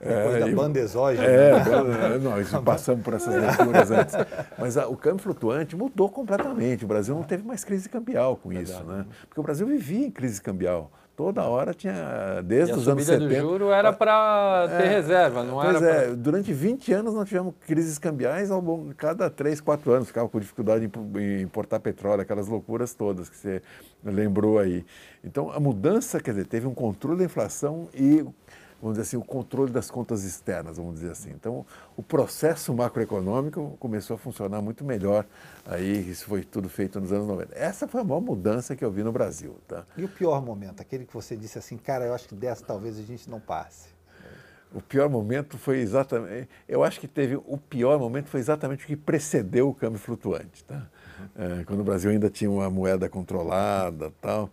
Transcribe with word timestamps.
é, 0.00 0.40
da 0.40 0.48
banda 0.48 0.78
exógena. 0.78 1.26
É, 1.26 1.52
né? 1.52 2.18
nós 2.18 2.50
passamos 2.64 3.04
por 3.04 3.12
essas 3.12 3.58
loucuras 3.58 3.90
antes. 3.90 4.14
Mas 4.58 4.78
a, 4.78 4.88
o 4.88 4.96
câmbio 4.96 5.22
flutuante 5.22 5.76
mudou 5.76 6.08
completamente. 6.08 6.86
O 6.86 6.88
Brasil 6.88 7.14
não 7.14 7.24
teve 7.24 7.46
mais 7.46 7.62
crise 7.62 7.90
cambial 7.90 8.36
com 8.36 8.50
isso, 8.54 8.82
né? 8.84 9.04
Porque 9.28 9.38
o 9.38 9.42
Brasil 9.42 9.66
vivia 9.66 10.06
em 10.06 10.10
crise 10.10 10.40
cambial. 10.40 10.90
Toda 11.18 11.42
hora 11.42 11.74
tinha, 11.74 12.40
desde 12.44 12.74
os 12.74 12.86
anos 12.86 13.04
70. 13.04 13.24
A 13.24 13.26
subida 13.26 13.42
do 13.42 13.48
juro 13.48 13.72
era 13.72 13.92
para 13.92 14.68
ter 14.68 14.84
é, 14.84 14.88
reserva, 14.88 15.42
não 15.42 15.54
pois 15.54 15.82
era 15.82 15.84
é, 15.84 16.04
pra... 16.04 16.14
durante 16.14 16.52
20 16.52 16.92
anos 16.92 17.12
nós 17.12 17.26
tivemos 17.26 17.54
crises 17.66 17.98
cambiais, 17.98 18.52
ao 18.52 18.60
longo, 18.60 18.94
cada 18.94 19.28
3, 19.28 19.60
4 19.60 19.92
anos 19.94 20.06
ficava 20.06 20.28
com 20.28 20.38
dificuldade 20.38 20.88
em 21.16 21.42
importar 21.42 21.80
petróleo, 21.80 22.20
aquelas 22.20 22.46
loucuras 22.46 22.94
todas 22.94 23.28
que 23.28 23.36
você 23.36 23.60
lembrou 24.04 24.60
aí. 24.60 24.84
Então, 25.24 25.50
a 25.50 25.58
mudança, 25.58 26.20
quer 26.20 26.30
dizer, 26.30 26.46
teve 26.46 26.68
um 26.68 26.74
controle 26.74 27.18
da 27.18 27.24
inflação 27.24 27.88
e 27.92 28.24
vamos 28.80 28.96
dizer 28.96 29.08
assim, 29.08 29.16
o 29.16 29.24
controle 29.24 29.72
das 29.72 29.90
contas 29.90 30.24
externas, 30.24 30.76
vamos 30.76 30.94
dizer 30.94 31.10
assim. 31.10 31.30
Então, 31.30 31.66
o 31.96 32.02
processo 32.02 32.72
macroeconômico 32.72 33.76
começou 33.78 34.14
a 34.14 34.18
funcionar 34.18 34.62
muito 34.62 34.84
melhor. 34.84 35.26
Aí, 35.66 36.08
isso 36.08 36.26
foi 36.26 36.42
tudo 36.42 36.68
feito 36.68 37.00
nos 37.00 37.12
anos 37.12 37.26
90. 37.26 37.56
Essa 37.56 37.88
foi 37.88 38.00
a 38.00 38.04
maior 38.04 38.20
mudança 38.20 38.76
que 38.76 38.84
eu 38.84 38.90
vi 38.90 39.02
no 39.02 39.12
Brasil. 39.12 39.56
Tá? 39.66 39.84
E 39.96 40.04
o 40.04 40.08
pior 40.08 40.44
momento? 40.44 40.80
Aquele 40.80 41.04
que 41.04 41.12
você 41.12 41.36
disse 41.36 41.58
assim, 41.58 41.76
cara, 41.76 42.06
eu 42.06 42.14
acho 42.14 42.28
que 42.28 42.34
dessa 42.34 42.64
talvez 42.64 42.98
a 42.98 43.02
gente 43.02 43.28
não 43.28 43.40
passe. 43.40 43.88
O 44.72 44.82
pior 44.82 45.08
momento 45.08 45.56
foi 45.56 45.78
exatamente. 45.78 46.46
Eu 46.68 46.84
acho 46.84 47.00
que 47.00 47.08
teve. 47.08 47.36
O 47.36 47.56
pior 47.56 47.98
momento 47.98 48.28
foi 48.28 48.38
exatamente 48.38 48.84
o 48.84 48.86
que 48.86 48.96
precedeu 48.96 49.70
o 49.70 49.74
câmbio 49.74 49.98
flutuante. 49.98 50.62
Tá? 50.62 50.86
Uhum. 51.18 51.60
É, 51.60 51.64
quando 51.64 51.80
o 51.80 51.84
Brasil 51.84 52.10
ainda 52.10 52.28
tinha 52.28 52.50
uma 52.50 52.68
moeda 52.68 53.08
controlada 53.08 54.12
tal 54.20 54.50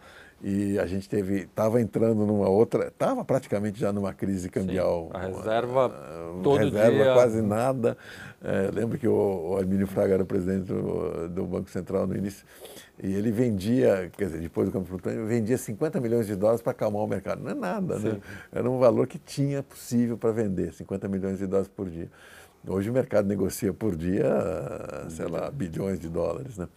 e 0.47 0.77
a 0.77 0.85
gente 0.85 1.09
teve 1.09 1.37
estava 1.37 1.81
entrando 1.81 2.23
numa 2.23 2.47
outra 2.47 2.89
estava 2.89 3.25
praticamente 3.25 3.79
já 3.79 3.91
numa 3.91 4.13
crise 4.13 4.47
cambial. 4.47 5.09
Sim, 5.11 5.17
a 5.17 5.25
reserva 5.25 5.87
uma, 5.87 6.43
todo 6.43 6.59
reserva 6.59 7.03
dia... 7.03 7.13
quase 7.15 7.41
nada. 7.41 7.97
É, 8.43 8.69
lembro 8.71 8.95
que 8.99 9.07
o, 9.07 9.53
o 9.53 9.57
Armínio 9.57 9.87
Fraga 9.87 10.13
era 10.13 10.23
presidente 10.23 10.65
do, 10.65 11.27
do, 11.29 11.45
Banco 11.47 11.67
Central 11.71 12.05
no 12.05 12.15
início 12.15 12.45
e 13.01 13.11
ele 13.11 13.31
vendia 13.31 14.11
quer 14.15 14.25
dizer 14.25 14.39
depois 14.39 14.67
do 14.67 14.71
campo 14.71 14.85
flutuante 14.85 15.17
vendia 15.21 15.57
50 15.57 15.99
milhões 15.99 16.27
de 16.27 16.35
dólares 16.35 16.61
para 16.61 16.73
acalmar 16.73 17.01
o 17.01 17.07
mercado. 17.07 17.41
Não 17.41 17.49
é 17.49 17.55
nada 17.55 17.97
né? 17.97 18.19
era 18.51 18.69
um 18.69 18.77
valor 18.77 19.07
que 19.07 19.17
tinha 19.17 19.63
possível 19.63 20.15
para 20.15 20.31
vender 20.31 20.71
50 20.73 21.07
milhões 21.07 21.39
de 21.39 21.47
dólares 21.47 21.71
por 21.75 21.89
dia. 21.89 22.11
Hoje 22.67 22.91
o 22.91 22.93
mercado 22.93 23.27
negocia 23.27 23.73
por 23.73 23.95
dia 23.95 24.31
sei 25.09 25.25
lá 25.25 25.49
bilhões 25.49 25.99
de 25.99 26.07
dólares 26.07 26.55
né 26.55 26.67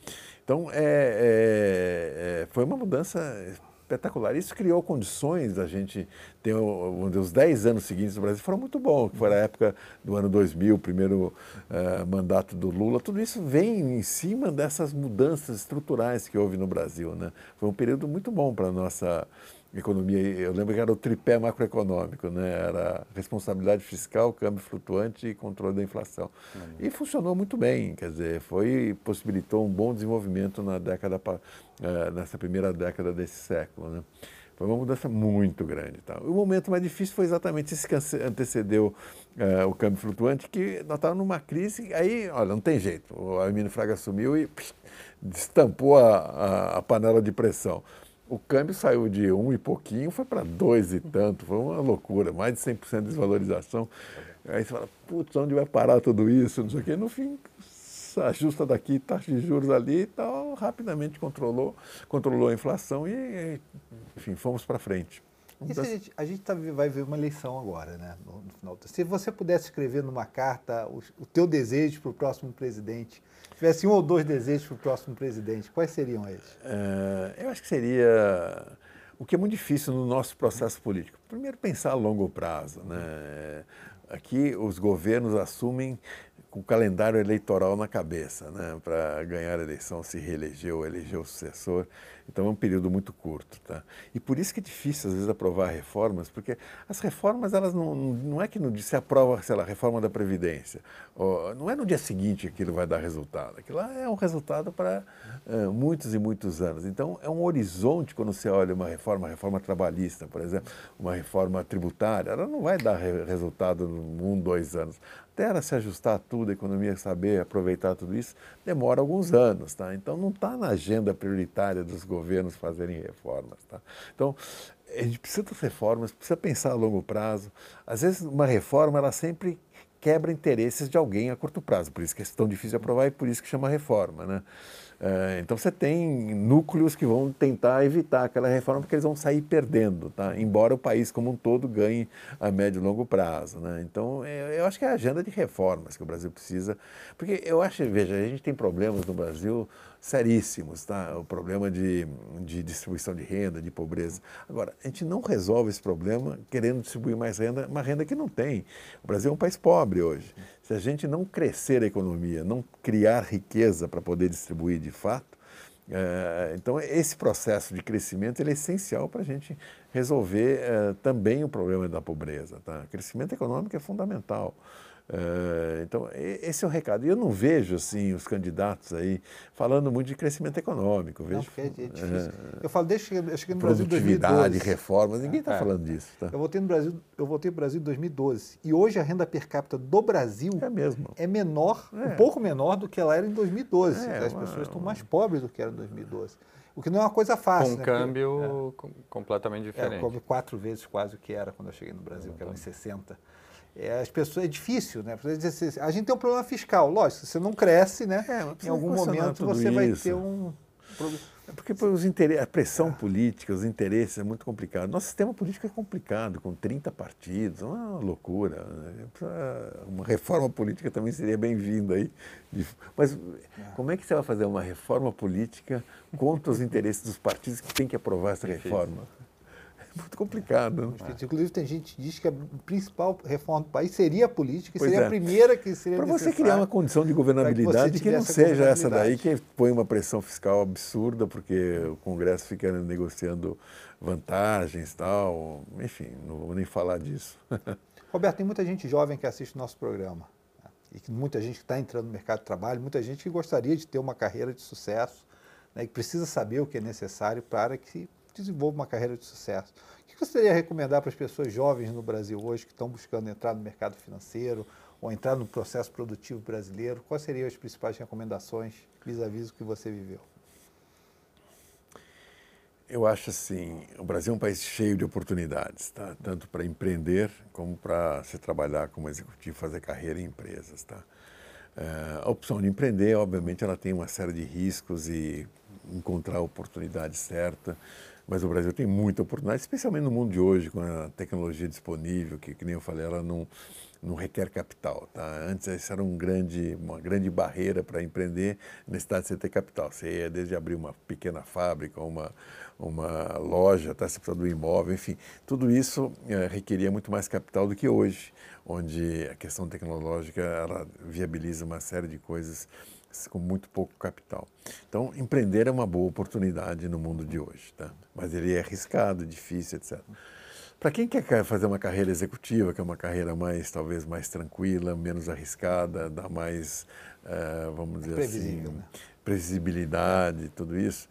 então, 0.49 0.71
é, 0.73 0.77
é, 0.79 2.43
é, 2.43 2.47
foi 2.53 2.65
uma 2.65 2.75
mudança 2.75 3.21
espetacular. 3.53 4.35
Isso 4.35 4.55
criou 4.55 4.83
condições 4.83 5.53
da 5.53 5.67
gente 5.67 6.09
ter 6.43 6.55
os 6.55 7.31
10 7.31 7.67
anos 7.67 7.85
seguintes 7.85 8.15
do 8.15 8.23
Brasil 8.23 8.43
foram 8.43 8.57
muito 8.57 8.79
bons, 8.79 9.11
foi 9.13 9.31
a 9.31 9.37
época 9.37 9.75
do 10.03 10.17
ano 10.17 10.27
2000, 10.27 10.75
o 10.75 10.79
primeiro 10.79 11.35
uh, 11.69 12.07
mandato 12.07 12.57
do 12.57 12.71
Lula. 12.71 12.99
Tudo 12.99 13.21
isso 13.21 13.43
vem 13.43 13.99
em 13.99 14.03
cima 14.03 14.51
dessas 14.51 14.95
mudanças 14.95 15.57
estruturais 15.57 16.31
que 16.31 16.39
houve 16.39 16.57
no 16.57 16.67
Brasil. 16.67 17.15
Né? 17.15 17.31
Foi 17.61 17.69
um 17.69 17.75
período 17.75 18.09
muito 18.09 18.31
bom 18.31 18.55
para 18.55 18.69
a 18.69 18.73
nossa 18.73 19.29
economia, 19.75 20.19
eu 20.19 20.53
lembro 20.53 20.75
que 20.75 20.81
era 20.81 20.91
o 20.91 20.97
tripé 20.97 21.39
macroeconômico, 21.39 22.31
né? 22.31 22.51
era 22.51 23.07
responsabilidade 23.15 23.83
fiscal, 23.83 24.33
câmbio 24.33 24.63
flutuante 24.63 25.29
e 25.29 25.35
controle 25.35 25.77
da 25.77 25.83
inflação. 25.83 26.31
Uhum. 26.55 26.61
E 26.81 26.91
funcionou 26.91 27.35
muito 27.35 27.57
bem, 27.57 27.95
quer 27.95 28.11
dizer, 28.11 28.41
foi, 28.41 28.97
possibilitou 29.05 29.67
um 29.67 29.69
bom 29.69 29.93
desenvolvimento 29.93 30.63
na 30.63 30.79
década, 30.79 31.17
uh, 31.17 32.11
nessa 32.13 32.39
primeira 32.39 32.73
década 32.73 33.13
desse 33.13 33.37
século. 33.37 33.91
Né? 33.91 34.03
Foi 34.57 34.67
uma 34.67 34.77
mudança 34.77 35.07
muito 35.07 35.65
grande. 35.65 35.99
Tá? 35.99 36.19
O 36.19 36.33
momento 36.33 36.71
mais 36.71 36.83
difícil 36.83 37.15
foi 37.15 37.27
exatamente 37.27 37.75
esse 37.75 37.87
que 37.87 37.95
antecedeu 37.95 38.95
uh, 39.37 39.69
o 39.69 39.75
câmbio 39.75 39.99
flutuante, 39.99 40.49
que 40.49 40.83
nós 40.89 40.97
estávamos 40.97 41.23
numa 41.23 41.41
crise, 41.41 41.93
aí, 41.93 42.31
olha, 42.31 42.49
não 42.49 42.61
tem 42.61 42.81
jeito, 42.81 43.15
o 43.15 43.39
Armínio 43.39 43.71
Fraga 43.71 43.93
assumiu 43.93 44.35
e 44.35 44.47
psh, 44.47 44.75
destampou 45.21 45.99
a, 45.99 46.17
a, 46.17 46.79
a 46.79 46.83
panela 46.83 47.21
de 47.21 47.31
pressão 47.31 47.83
o 48.29 48.39
câmbio 48.39 48.75
saiu 48.75 49.09
de 49.09 49.33
um 49.33 49.53
e 49.53 49.59
pouquinho, 49.59 50.11
foi 50.11 50.25
para 50.25 50.45
dois 50.45 50.93
e 50.93 51.01
tanto, 51.01 51.47
foi 51.47 51.57
uma 51.57 51.81
loucura, 51.81 52.33
mais 52.33 52.55
de 52.55 52.61
100% 52.61 53.01
de 53.01 53.07
desvalorização. 53.09 53.89
Aí 54.47 54.65
você 54.65 54.73
fala, 54.73 54.89
putz, 55.07 55.35
onde 55.37 55.55
vai 55.55 55.67
parar 55.67 56.01
tudo 56.01 56.29
isso? 56.29 56.63
Não 56.63 56.71
sei 56.71 56.81
o 56.81 56.83
quê. 56.83 56.97
No 56.97 57.09
fim, 57.09 57.39
ajusta 58.17 58.67
daqui, 58.67 58.99
taxa 58.99 59.31
de 59.33 59.41
juros 59.41 59.71
ali 59.71 60.03
e 60.03 60.07
tal, 60.07 60.55
rapidamente 60.55 61.19
controlou, 61.19 61.77
controlou 62.09 62.49
a 62.49 62.55
inflação 62.55 63.07
e, 63.07 63.61
enfim, 64.17 64.35
fomos 64.35 64.65
para 64.65 64.79
frente. 64.79 65.23
A 65.61 65.83
gente, 65.83 66.13
a 66.17 66.25
gente 66.25 66.41
tá, 66.41 66.55
vai 66.55 66.89
ver 66.89 67.03
uma 67.03 67.17
eleição 67.17 67.59
agora, 67.59 67.97
né? 67.97 68.17
No, 68.25 68.43
no 68.43 68.51
final. 68.59 68.79
Se 68.85 69.03
você 69.03 69.33
pudesse 69.33 69.65
escrever 69.65 70.03
numa 70.03 70.25
carta 70.25 70.87
o, 70.87 71.03
o 71.19 71.27
teu 71.27 71.47
desejo 71.47 72.01
para 72.01 72.11
o 72.11 72.15
próximo 72.15 72.53
presidente, 72.53 73.23
tivesse 73.57 73.87
um 73.87 73.91
ou 73.91 74.03
dois 74.03 74.25
desejos 74.25 74.67
para 74.67 74.75
o 74.75 74.79
próximo 74.79 75.17
presidente, 75.17 75.71
quais 75.71 75.91
seriam 75.91 76.29
eles? 76.29 76.45
Uh, 76.63 77.35
eu 77.39 77.49
acho 77.49 77.61
que 77.61 77.69
seria 77.69 78.77
o 79.19 79.25
que 79.25 79.35
é 79.35 79.39
muito 79.39 79.53
difícil 79.53 79.93
no 79.93 80.07
nosso 80.07 80.37
processo 80.37 80.81
político. 80.81 81.19
Primeiro, 81.29 81.57
pensar 81.57 81.91
a 81.91 81.95
longo 81.95 82.29
prazo. 82.29 82.81
Né? 82.85 83.65
Aqui, 84.09 84.55
os 84.57 84.79
governos 84.79 85.35
assumem 85.35 85.99
com 86.59 86.61
o 86.61 86.63
calendário 86.63 87.21
eleitoral 87.21 87.77
na 87.77 87.87
cabeça, 87.87 88.51
né? 88.51 88.81
para 88.83 89.23
ganhar 89.25 89.59
a 89.59 89.63
eleição, 89.63 90.03
se 90.03 90.19
reeleger 90.19 90.75
ou 90.75 90.87
eleger 90.87 91.19
o 91.19 91.25
sucessor. 91.25 91.87
Então 92.31 92.47
é 92.47 92.51
um 92.51 92.55
período 92.55 92.91
muito 92.91 93.13
curto. 93.13 93.59
Tá? 93.61 93.83
E 94.15 94.21
por 94.21 94.39
isso 94.39 94.53
que 94.53 94.61
é 94.61 94.63
difícil, 94.63 95.09
às 95.09 95.15
vezes, 95.15 95.29
aprovar 95.29 95.69
reformas, 95.69 96.29
porque 96.29 96.59
as 96.87 97.01
reformas, 97.01 97.55
elas 97.55 97.73
não, 97.73 97.95
não 97.95 98.43
é 98.43 98.47
que 98.47 98.59
no, 98.59 98.77
se 98.79 98.95
aprova, 98.95 99.41
sei 99.41 99.57
lá, 99.57 99.63
a 99.63 99.67
reforma 99.67 100.01
da 100.01 100.11
Previdência, 100.11 100.81
ou, 101.15 101.55
não 101.55 101.71
é 101.71 101.77
no 101.77 101.87
dia 101.87 101.97
seguinte 101.97 102.43
que 102.43 102.49
aquilo 102.49 102.73
vai 102.75 102.87
dar 102.87 102.99
resultado. 102.99 103.59
Aquilo 103.59 103.79
lá 103.79 103.93
é 103.95 104.09
um 104.09 104.15
resultado 104.15 104.71
para 104.71 105.03
uh, 105.47 105.73
muitos 105.73 106.13
e 106.13 106.19
muitos 106.19 106.61
anos. 106.61 106.85
Então 106.85 107.19
é 107.23 107.31
um 107.31 107.43
horizonte 107.43 108.15
quando 108.15 108.33
você 108.33 108.51
olha 108.51 108.75
uma 108.75 108.89
reforma, 108.89 109.27
uma 109.27 109.31
reforma 109.31 109.59
trabalhista, 109.59 110.27
por 110.27 110.43
exemplo, 110.43 110.71
uma 110.99 111.15
reforma 111.15 111.65
tributária, 111.65 112.31
ela 112.31 112.47
não 112.47 112.63
vai 112.63 112.77
dar 112.77 112.97
re 112.97 113.25
resultado 113.25 113.85
em 113.85 114.23
um, 114.23 114.39
dois 114.39 114.77
anos 114.77 115.01
até 115.39 115.45
ela 115.45 115.63
se 115.63 115.73
ajustar 115.77 116.17
a 116.17 116.19
tudo, 116.19 116.51
a 116.51 116.53
economia 116.53 116.97
saber 116.97 117.41
aproveitar 117.41 117.95
tudo 117.95 118.17
isso, 118.17 118.35
demora 118.67 119.01
alguns 119.01 119.33
anos. 119.33 119.73
Tá? 119.73 119.95
Então, 119.95 120.17
não 120.17 120.31
está 120.31 120.57
na 120.57 120.69
agenda 120.71 121.15
prioritária 121.15 121.85
dos 121.85 122.03
governos 122.03 122.57
fazerem 122.57 123.01
reformas. 123.01 123.65
Tá? 123.69 123.81
Então, 124.13 124.35
a 124.89 125.03
gente 125.03 125.21
precisa 125.21 125.45
das 125.45 125.61
reformas, 125.61 126.11
precisa 126.11 126.37
pensar 126.37 126.73
a 126.73 126.75
longo 126.75 127.01
prazo. 127.01 127.53
Às 127.87 128.03
vezes, 128.03 128.23
uma 128.23 128.47
reforma, 128.47 128.99
ela 128.99 129.13
sempre 129.13 129.57
quebra 130.01 130.33
interesses 130.33 130.89
de 130.89 130.99
alguém 130.99 131.31
a 131.31 131.37
curto 131.37 131.63
prazo. 131.63 131.93
Por 131.93 132.03
isso 132.03 132.17
que 132.17 132.23
é 132.23 132.27
tão 132.37 132.49
difícil 132.49 132.71
de 132.71 132.77
aprovar 132.77 133.07
e 133.07 133.11
por 133.13 133.29
isso 133.29 133.41
que 133.41 133.49
chama 133.49 133.69
reforma. 133.69 134.27
Né? 134.27 134.43
É, 135.01 135.39
então 135.41 135.57
você 135.57 135.71
tem 135.71 136.35
núcleos 136.35 136.97
que 136.97 137.07
vão 137.07 137.31
tentar 137.33 137.85
evitar 137.85 138.25
aquela 138.25 138.49
reforma 138.49 138.81
porque 138.81 138.97
eles 138.97 139.05
vão 139.05 139.15
sair 139.15 139.41
perdendo, 139.41 140.11
tá? 140.11 140.37
embora 140.37 140.75
o 140.75 140.79
país 140.79 141.13
como 141.13 141.31
um 141.31 141.37
todo 141.37 141.69
ganhe 141.69 142.09
a 142.41 142.51
médio 142.51 142.81
e 142.81 142.85
longo 142.85 143.07
prazo. 143.07 143.61
Né? 143.61 143.81
Então 143.89 144.27
eu 144.27 144.67
acho 144.67 144.77
que 144.77 144.85
é 144.85 144.89
a 144.89 144.95
agenda 144.95 145.23
de 145.23 145.31
reformas 145.31 145.97
que 145.97 146.03
o 146.03 146.07
Brasil 146.07 146.33
precisa, 146.33 146.77
porque 147.17 147.41
eu 147.45 147.63
acho, 147.63 147.89
veja, 147.89 148.15
a 148.15 148.29
gente 148.29 148.43
tem 148.43 148.53
problemas 148.53 149.07
no 149.07 149.15
Brasil 149.15 149.69
seríssimos, 150.01 150.85
tá? 150.85 151.17
o 151.17 151.25
problema 151.25 151.71
de, 151.71 152.07
de 152.41 152.63
distribuição 152.63 153.15
de 153.15 153.23
renda, 153.23 153.63
de 153.63 153.71
pobreza. 153.71 154.21
Agora, 154.49 154.73
a 154.83 154.87
gente 154.87 155.05
não 155.05 155.21
resolve 155.21 155.71
esse 155.71 155.83
problema 155.83 156.39
querendo 156.51 156.81
distribuir 156.81 157.17
mais 157.17 157.39
renda, 157.39 157.67
uma 157.69 157.83
renda 157.83 158.05
que 158.05 158.15
não 158.15 158.29
tem. 158.29 158.65
O 159.03 159.07
Brasil 159.07 159.31
é 159.31 159.35
um 159.35 159.37
país 159.37 159.57
pobre 159.57 160.03
hoje. 160.03 160.35
Se 160.69 160.75
a 160.75 160.79
gente 160.79 161.09
não 161.09 161.25
crescer 161.25 161.83
a 161.83 161.87
economia, 161.87 162.45
não 162.45 162.63
criar 162.83 163.23
riqueza 163.23 163.89
para 163.89 164.03
poder 164.03 164.29
distribuir 164.29 164.79
de 164.79 164.91
fato, 164.91 165.39
é, 165.91 166.53
então 166.57 166.79
esse 166.79 167.17
processo 167.17 167.73
de 167.73 167.83
crescimento 167.83 168.43
é 168.43 168.53
essencial 168.53 169.09
para 169.09 169.23
a 169.23 169.25
gente 169.25 169.57
resolver 169.95 170.61
é, 170.61 170.95
também 171.03 171.43
o 171.43 171.49
problema 171.49 171.89
da 171.89 172.03
pobreza. 172.03 172.61
Tá? 172.67 172.85
Crescimento 172.91 173.33
econômico 173.33 173.75
é 173.75 173.79
fundamental. 173.79 174.55
Uh, 175.11 175.83
então, 175.83 176.07
esse 176.13 176.67
é 176.67 176.69
o 176.69 176.71
recado. 176.71 177.07
E 177.07 177.09
eu 177.09 177.17
não 177.17 177.31
vejo, 177.31 177.77
assim, 177.77 178.13
os 178.13 178.29
candidatos 178.29 178.93
aí 178.93 179.23
falando 179.55 179.91
muito 179.91 180.07
de 180.09 180.15
crescimento 180.15 180.59
econômico. 180.59 181.25
Vejo, 181.25 181.49
não, 181.57 181.65
é, 181.65 181.67
é 181.67 181.71
difícil. 181.71 182.31
Uh, 182.31 182.59
eu 182.63 182.69
falo, 182.69 182.87
desde 182.87 183.09
que 183.09 183.15
eu 183.17 183.37
cheguei 183.39 183.55
no 183.55 183.61
Brasil 183.61 183.87
em 183.87 183.89
2012. 183.89 184.59
reformas, 184.59 185.21
ninguém 185.23 185.41
está 185.41 185.55
é. 185.55 185.59
falando 185.59 185.83
disso. 185.83 186.09
Tá? 186.21 186.29
Eu 186.31 186.39
voltei 186.39 186.61
no 186.61 186.67
Brasil, 186.67 187.01
eu 187.17 187.27
voltei 187.27 187.51
no 187.51 187.57
Brasil 187.57 187.81
em 187.81 187.85
2012. 187.85 188.59
E 188.63 188.75
hoje 188.75 188.99
a 188.99 189.03
renda 189.03 189.27
per 189.27 189.49
capita 189.49 189.79
do 189.79 190.03
Brasil 190.03 190.53
é, 190.61 190.69
mesmo. 190.69 191.11
é 191.17 191.27
menor, 191.27 191.89
é. 191.95 192.13
um 192.13 192.17
pouco 192.17 192.39
menor 192.39 192.77
do 192.77 192.87
que 192.87 193.01
ela 193.01 193.17
era 193.17 193.27
em 193.27 193.33
2012. 193.33 194.07
É, 194.07 194.19
As 194.19 194.33
uma, 194.35 194.43
pessoas 194.43 194.69
estão 194.69 194.81
mais 194.81 195.03
pobres 195.03 195.41
do 195.41 195.49
que 195.49 195.63
eram 195.63 195.73
em 195.73 195.77
2012. 195.77 196.37
O 196.77 196.83
que 196.83 196.91
não 196.91 197.01
é 197.01 197.03
uma 197.03 197.11
coisa 197.11 197.35
fácil. 197.35 197.71
Com 197.71 197.75
um 197.75 197.79
né? 197.79 197.85
câmbio 197.85 198.75
Porque, 198.77 198.95
completamente 199.09 199.65
diferente. 199.65 200.05
É, 200.05 200.21
quatro 200.21 200.59
vezes 200.59 200.85
quase 200.85 201.17
o 201.17 201.19
que 201.19 201.33
era 201.33 201.51
quando 201.51 201.69
eu 201.69 201.73
cheguei 201.73 201.95
no 201.95 202.03
Brasil, 202.03 202.33
que 202.35 202.43
era 202.43 202.53
em 202.53 202.57
60 202.57 203.19
é, 203.79 204.01
as 204.01 204.11
pessoas 204.11 204.45
é 204.45 204.49
difícil, 204.49 205.05
né? 205.05 205.17
Assim, 205.47 205.81
a 205.81 205.91
gente 205.93 206.07
tem 206.07 206.15
um 206.15 206.19
problema 206.19 206.43
fiscal, 206.43 206.91
lógico, 206.91 207.25
você 207.25 207.39
não 207.39 207.53
cresce, 207.53 208.07
né? 208.07 208.25
É, 208.29 208.67
em 208.67 208.69
algum 208.69 208.93
momento 208.93 209.47
você 209.47 209.71
vai 209.71 209.93
ter 209.93 210.15
um. 210.15 210.53
É 211.47 211.53
porque 211.53 211.73
os 211.73 212.05
a 212.05 212.47
pressão 212.47 212.93
política, 212.93 213.55
os 213.55 213.65
interesses 213.65 214.19
é 214.19 214.23
muito 214.23 214.45
complicado. 214.45 214.91
Nosso 214.91 215.07
sistema 215.07 215.33
político 215.33 215.67
é 215.67 215.71
complicado, 215.71 216.41
com 216.41 216.53
30 216.55 216.91
partidos, 216.91 217.63
é 217.63 217.65
uma 217.65 218.01
loucura. 218.01 218.65
Né? 218.65 219.07
Uma 219.87 220.05
reforma 220.05 220.51
política 220.51 220.91
também 220.91 221.11
seria 221.11 221.39
bem-vinda 221.39 221.95
aí. 221.95 222.11
Mas 222.95 223.17
como 223.77 223.91
é 223.93 223.97
que 223.97 224.05
você 224.05 224.13
vai 224.13 224.23
fazer 224.25 224.45
uma 224.45 224.61
reforma 224.61 225.11
política 225.11 225.83
contra 226.19 226.51
os 226.51 226.61
interesses 226.61 227.03
dos 227.03 227.17
partidos 227.17 227.63
que 227.63 227.73
têm 227.73 227.87
que 227.87 227.97
aprovar 227.97 228.33
essa 228.33 228.47
reforma? 228.47 229.05
Muito 229.99 230.17
complicado. 230.17 230.91
Né? 230.91 231.17
Inclusive, 231.23 231.51
tem 231.51 231.67
gente 231.67 231.95
que 231.95 232.03
diz 232.03 232.19
que 232.19 232.29
a 232.29 232.33
principal 232.65 233.19
reforma 233.25 233.63
do 233.63 233.71
país 233.71 233.91
seria 233.91 234.27
a 234.27 234.29
política, 234.29 234.79
pois 234.79 234.91
seria 234.91 235.05
é. 235.05 235.07
a 235.07 235.09
primeira 235.09 235.57
que 235.57 235.75
seria 235.75 235.99
Para 235.99 236.07
você 236.07 236.33
criar 236.33 236.57
uma 236.57 236.67
condição 236.67 237.05
de 237.05 237.13
governabilidade 237.13 237.99
que, 237.99 238.01
que 238.01 238.11
não 238.11 238.23
seja 238.23 238.65
essa 238.65 238.89
daí 238.89 239.17
que 239.17 239.37
põe 239.57 239.71
uma 239.71 239.85
pressão 239.85 240.23
fiscal 240.23 240.61
absurda, 240.61 241.27
porque 241.27 241.79
o 241.91 241.97
Congresso 241.97 242.47
fica 242.47 242.73
negociando 242.73 243.59
vantagens 244.01 244.93
e 244.93 244.97
tal. 244.97 245.65
Enfim, 245.81 246.11
não 246.27 246.39
vou 246.39 246.55
nem 246.55 246.65
falar 246.65 246.99
disso. 246.99 247.39
Roberto, 248.11 248.37
tem 248.37 248.47
muita 248.47 248.65
gente 248.65 248.89
jovem 248.89 249.19
que 249.19 249.27
assiste 249.27 249.55
o 249.55 249.59
nosso 249.59 249.77
programa. 249.77 250.29
Né? 250.65 250.71
E 250.93 251.01
que 251.01 251.11
muita 251.11 251.41
gente 251.41 251.57
que 251.57 251.65
está 251.65 251.79
entrando 251.79 252.07
no 252.07 252.13
mercado 252.13 252.41
de 252.41 252.45
trabalho, 252.47 252.81
muita 252.81 253.03
gente 253.03 253.23
que 253.23 253.31
gostaria 253.31 253.77
de 253.77 253.87
ter 253.87 253.99
uma 253.99 254.15
carreira 254.15 254.53
de 254.55 254.63
sucesso, 254.63 255.27
né, 255.75 255.87
que 255.87 255.93
precisa 255.93 256.27
saber 256.27 256.61
o 256.61 256.67
que 256.67 256.79
é 256.79 256.81
necessário 256.81 257.43
para 257.43 257.77
que 257.77 258.09
desenvolva 258.41 258.77
uma 258.77 258.87
carreira 258.87 259.17
de 259.17 259.25
sucesso. 259.25 259.73
O 260.03 260.07
que 260.07 260.19
você 260.19 260.33
teria 260.33 260.51
a 260.51 260.55
recomendar 260.55 261.01
para 261.01 261.09
as 261.09 261.15
pessoas 261.15 261.53
jovens 261.53 261.93
no 261.93 262.03
Brasil 262.03 262.39
hoje 262.43 262.67
que 262.67 262.73
estão 262.73 262.89
buscando 262.89 263.29
entrar 263.29 263.55
no 263.55 263.61
mercado 263.61 263.97
financeiro 263.97 264.67
ou 265.01 265.13
entrar 265.13 265.37
no 265.37 265.47
processo 265.47 265.91
produtivo 265.91 266.41
brasileiro? 266.41 267.03
Quais 267.09 267.23
seriam 267.23 267.47
as 267.47 267.57
principais 267.57 267.97
recomendações 267.99 268.75
vis-à-vis 269.05 269.51
o 269.51 269.55
que 269.55 269.63
você 269.63 269.91
viveu? 269.91 270.21
Eu 272.89 273.07
acho 273.07 273.29
assim, 273.29 273.83
o 273.99 274.05
Brasil 274.05 274.33
é 274.33 274.37
um 274.37 274.39
país 274.39 274.63
cheio 274.63 274.97
de 274.97 275.05
oportunidades, 275.05 275.91
tá? 275.91 276.17
tanto 276.23 276.49
para 276.49 276.65
empreender 276.65 277.31
como 277.53 277.77
para 277.77 278.25
se 278.25 278.39
trabalhar 278.39 278.89
como 278.89 279.11
executivo, 279.11 279.55
fazer 279.59 279.81
carreira 279.81 280.19
em 280.19 280.25
empresas. 280.25 280.85
Tá? 280.85 281.05
É, 281.77 282.23
a 282.25 282.31
opção 282.31 282.63
de 282.63 282.67
empreender, 282.67 283.15
obviamente, 283.15 283.63
ela 283.63 283.77
tem 283.77 283.93
uma 283.93 284.09
série 284.09 284.33
de 284.33 284.43
riscos 284.43 285.07
e 285.07 285.47
encontrar 285.93 286.39
a 286.39 286.41
oportunidade 286.41 287.17
certa. 287.17 287.77
Mas 288.29 288.45
o 288.45 288.49
Brasil 288.49 288.75
tem 288.75 288.85
muita 288.85 289.23
oportunidade, 289.23 289.63
especialmente 289.63 290.05
no 290.05 290.11
mundo 290.11 290.31
de 290.31 290.39
hoje, 290.39 290.71
com 290.71 290.81
a 290.83 291.09
tecnologia 291.17 291.67
disponível, 291.67 292.39
que, 292.39 292.55
que 292.55 292.63
nem 292.63 292.75
eu 292.75 292.81
falei, 292.81 293.07
ela 293.07 293.23
não, 293.23 293.49
não 294.03 294.15
requer 294.15 294.51
capital. 294.51 295.09
Tá? 295.15 295.47
Antes 295.49 295.67
isso 295.67 295.91
era 295.91 296.05
um 296.05 296.15
grande, 296.15 296.77
uma 296.79 297.01
grande 297.01 297.31
barreira 297.31 297.83
para 297.83 298.03
empreender, 298.03 298.59
necessidade 298.87 299.23
de 299.23 299.29
você 299.29 299.37
ter 299.39 299.49
capital. 299.49 299.91
Você 299.91 300.19
ia 300.19 300.29
desde 300.29 300.55
abrir 300.55 300.75
uma 300.75 300.93
pequena 301.07 301.43
fábrica, 301.43 302.03
uma, 302.03 302.31
uma 302.79 303.39
loja, 303.39 303.95
tá? 303.95 304.07
você 304.07 304.19
precisa 304.19 304.37
do 304.37 304.47
imóvel, 304.47 304.93
enfim. 304.93 305.17
Tudo 305.47 305.71
isso 305.71 306.13
é, 306.27 306.47
requeria 306.49 306.91
muito 306.91 307.11
mais 307.11 307.29
capital 307.29 307.67
do 307.67 307.75
que 307.75 307.89
hoje, 307.89 308.35
onde 308.67 309.27
a 309.31 309.35
questão 309.37 309.67
tecnológica 309.67 310.43
ela 310.43 310.87
viabiliza 311.03 311.65
uma 311.65 311.81
série 311.81 312.07
de 312.09 312.19
coisas 312.19 312.69
com 313.31 313.39
muito 313.39 313.69
pouco 313.69 313.93
capital. 313.99 314.47
Então, 314.89 315.13
empreender 315.17 315.67
é 315.67 315.71
uma 315.71 315.87
boa 315.87 316.09
oportunidade 316.09 316.89
no 316.89 316.99
mundo 316.99 317.25
de 317.25 317.39
hoje, 317.39 317.73
tá? 317.77 317.91
mas 318.15 318.35
ele 318.35 318.55
é 318.55 318.61
arriscado, 318.61 319.25
difícil, 319.27 319.79
etc. 319.79 319.99
Para 320.79 320.91
quem 320.91 321.09
quer 321.09 321.43
fazer 321.43 321.67
uma 321.67 321.79
carreira 321.79 322.11
executiva, 322.11 322.73
que 322.73 322.81
é 322.81 322.85
uma 322.85 322.97
carreira 322.97 323.35
mais, 323.35 323.71
talvez, 323.71 324.05
mais 324.05 324.29
tranquila, 324.29 324.95
menos 324.95 325.29
arriscada, 325.29 326.09
dá 326.09 326.29
mais, 326.29 326.87
uh, 327.25 327.73
vamos 327.73 328.03
dizer 328.03 328.21
assim, 328.21 328.61
né? 328.61 328.85
previsibilidade, 329.25 330.49
tudo 330.51 330.79
isso, 330.79 331.09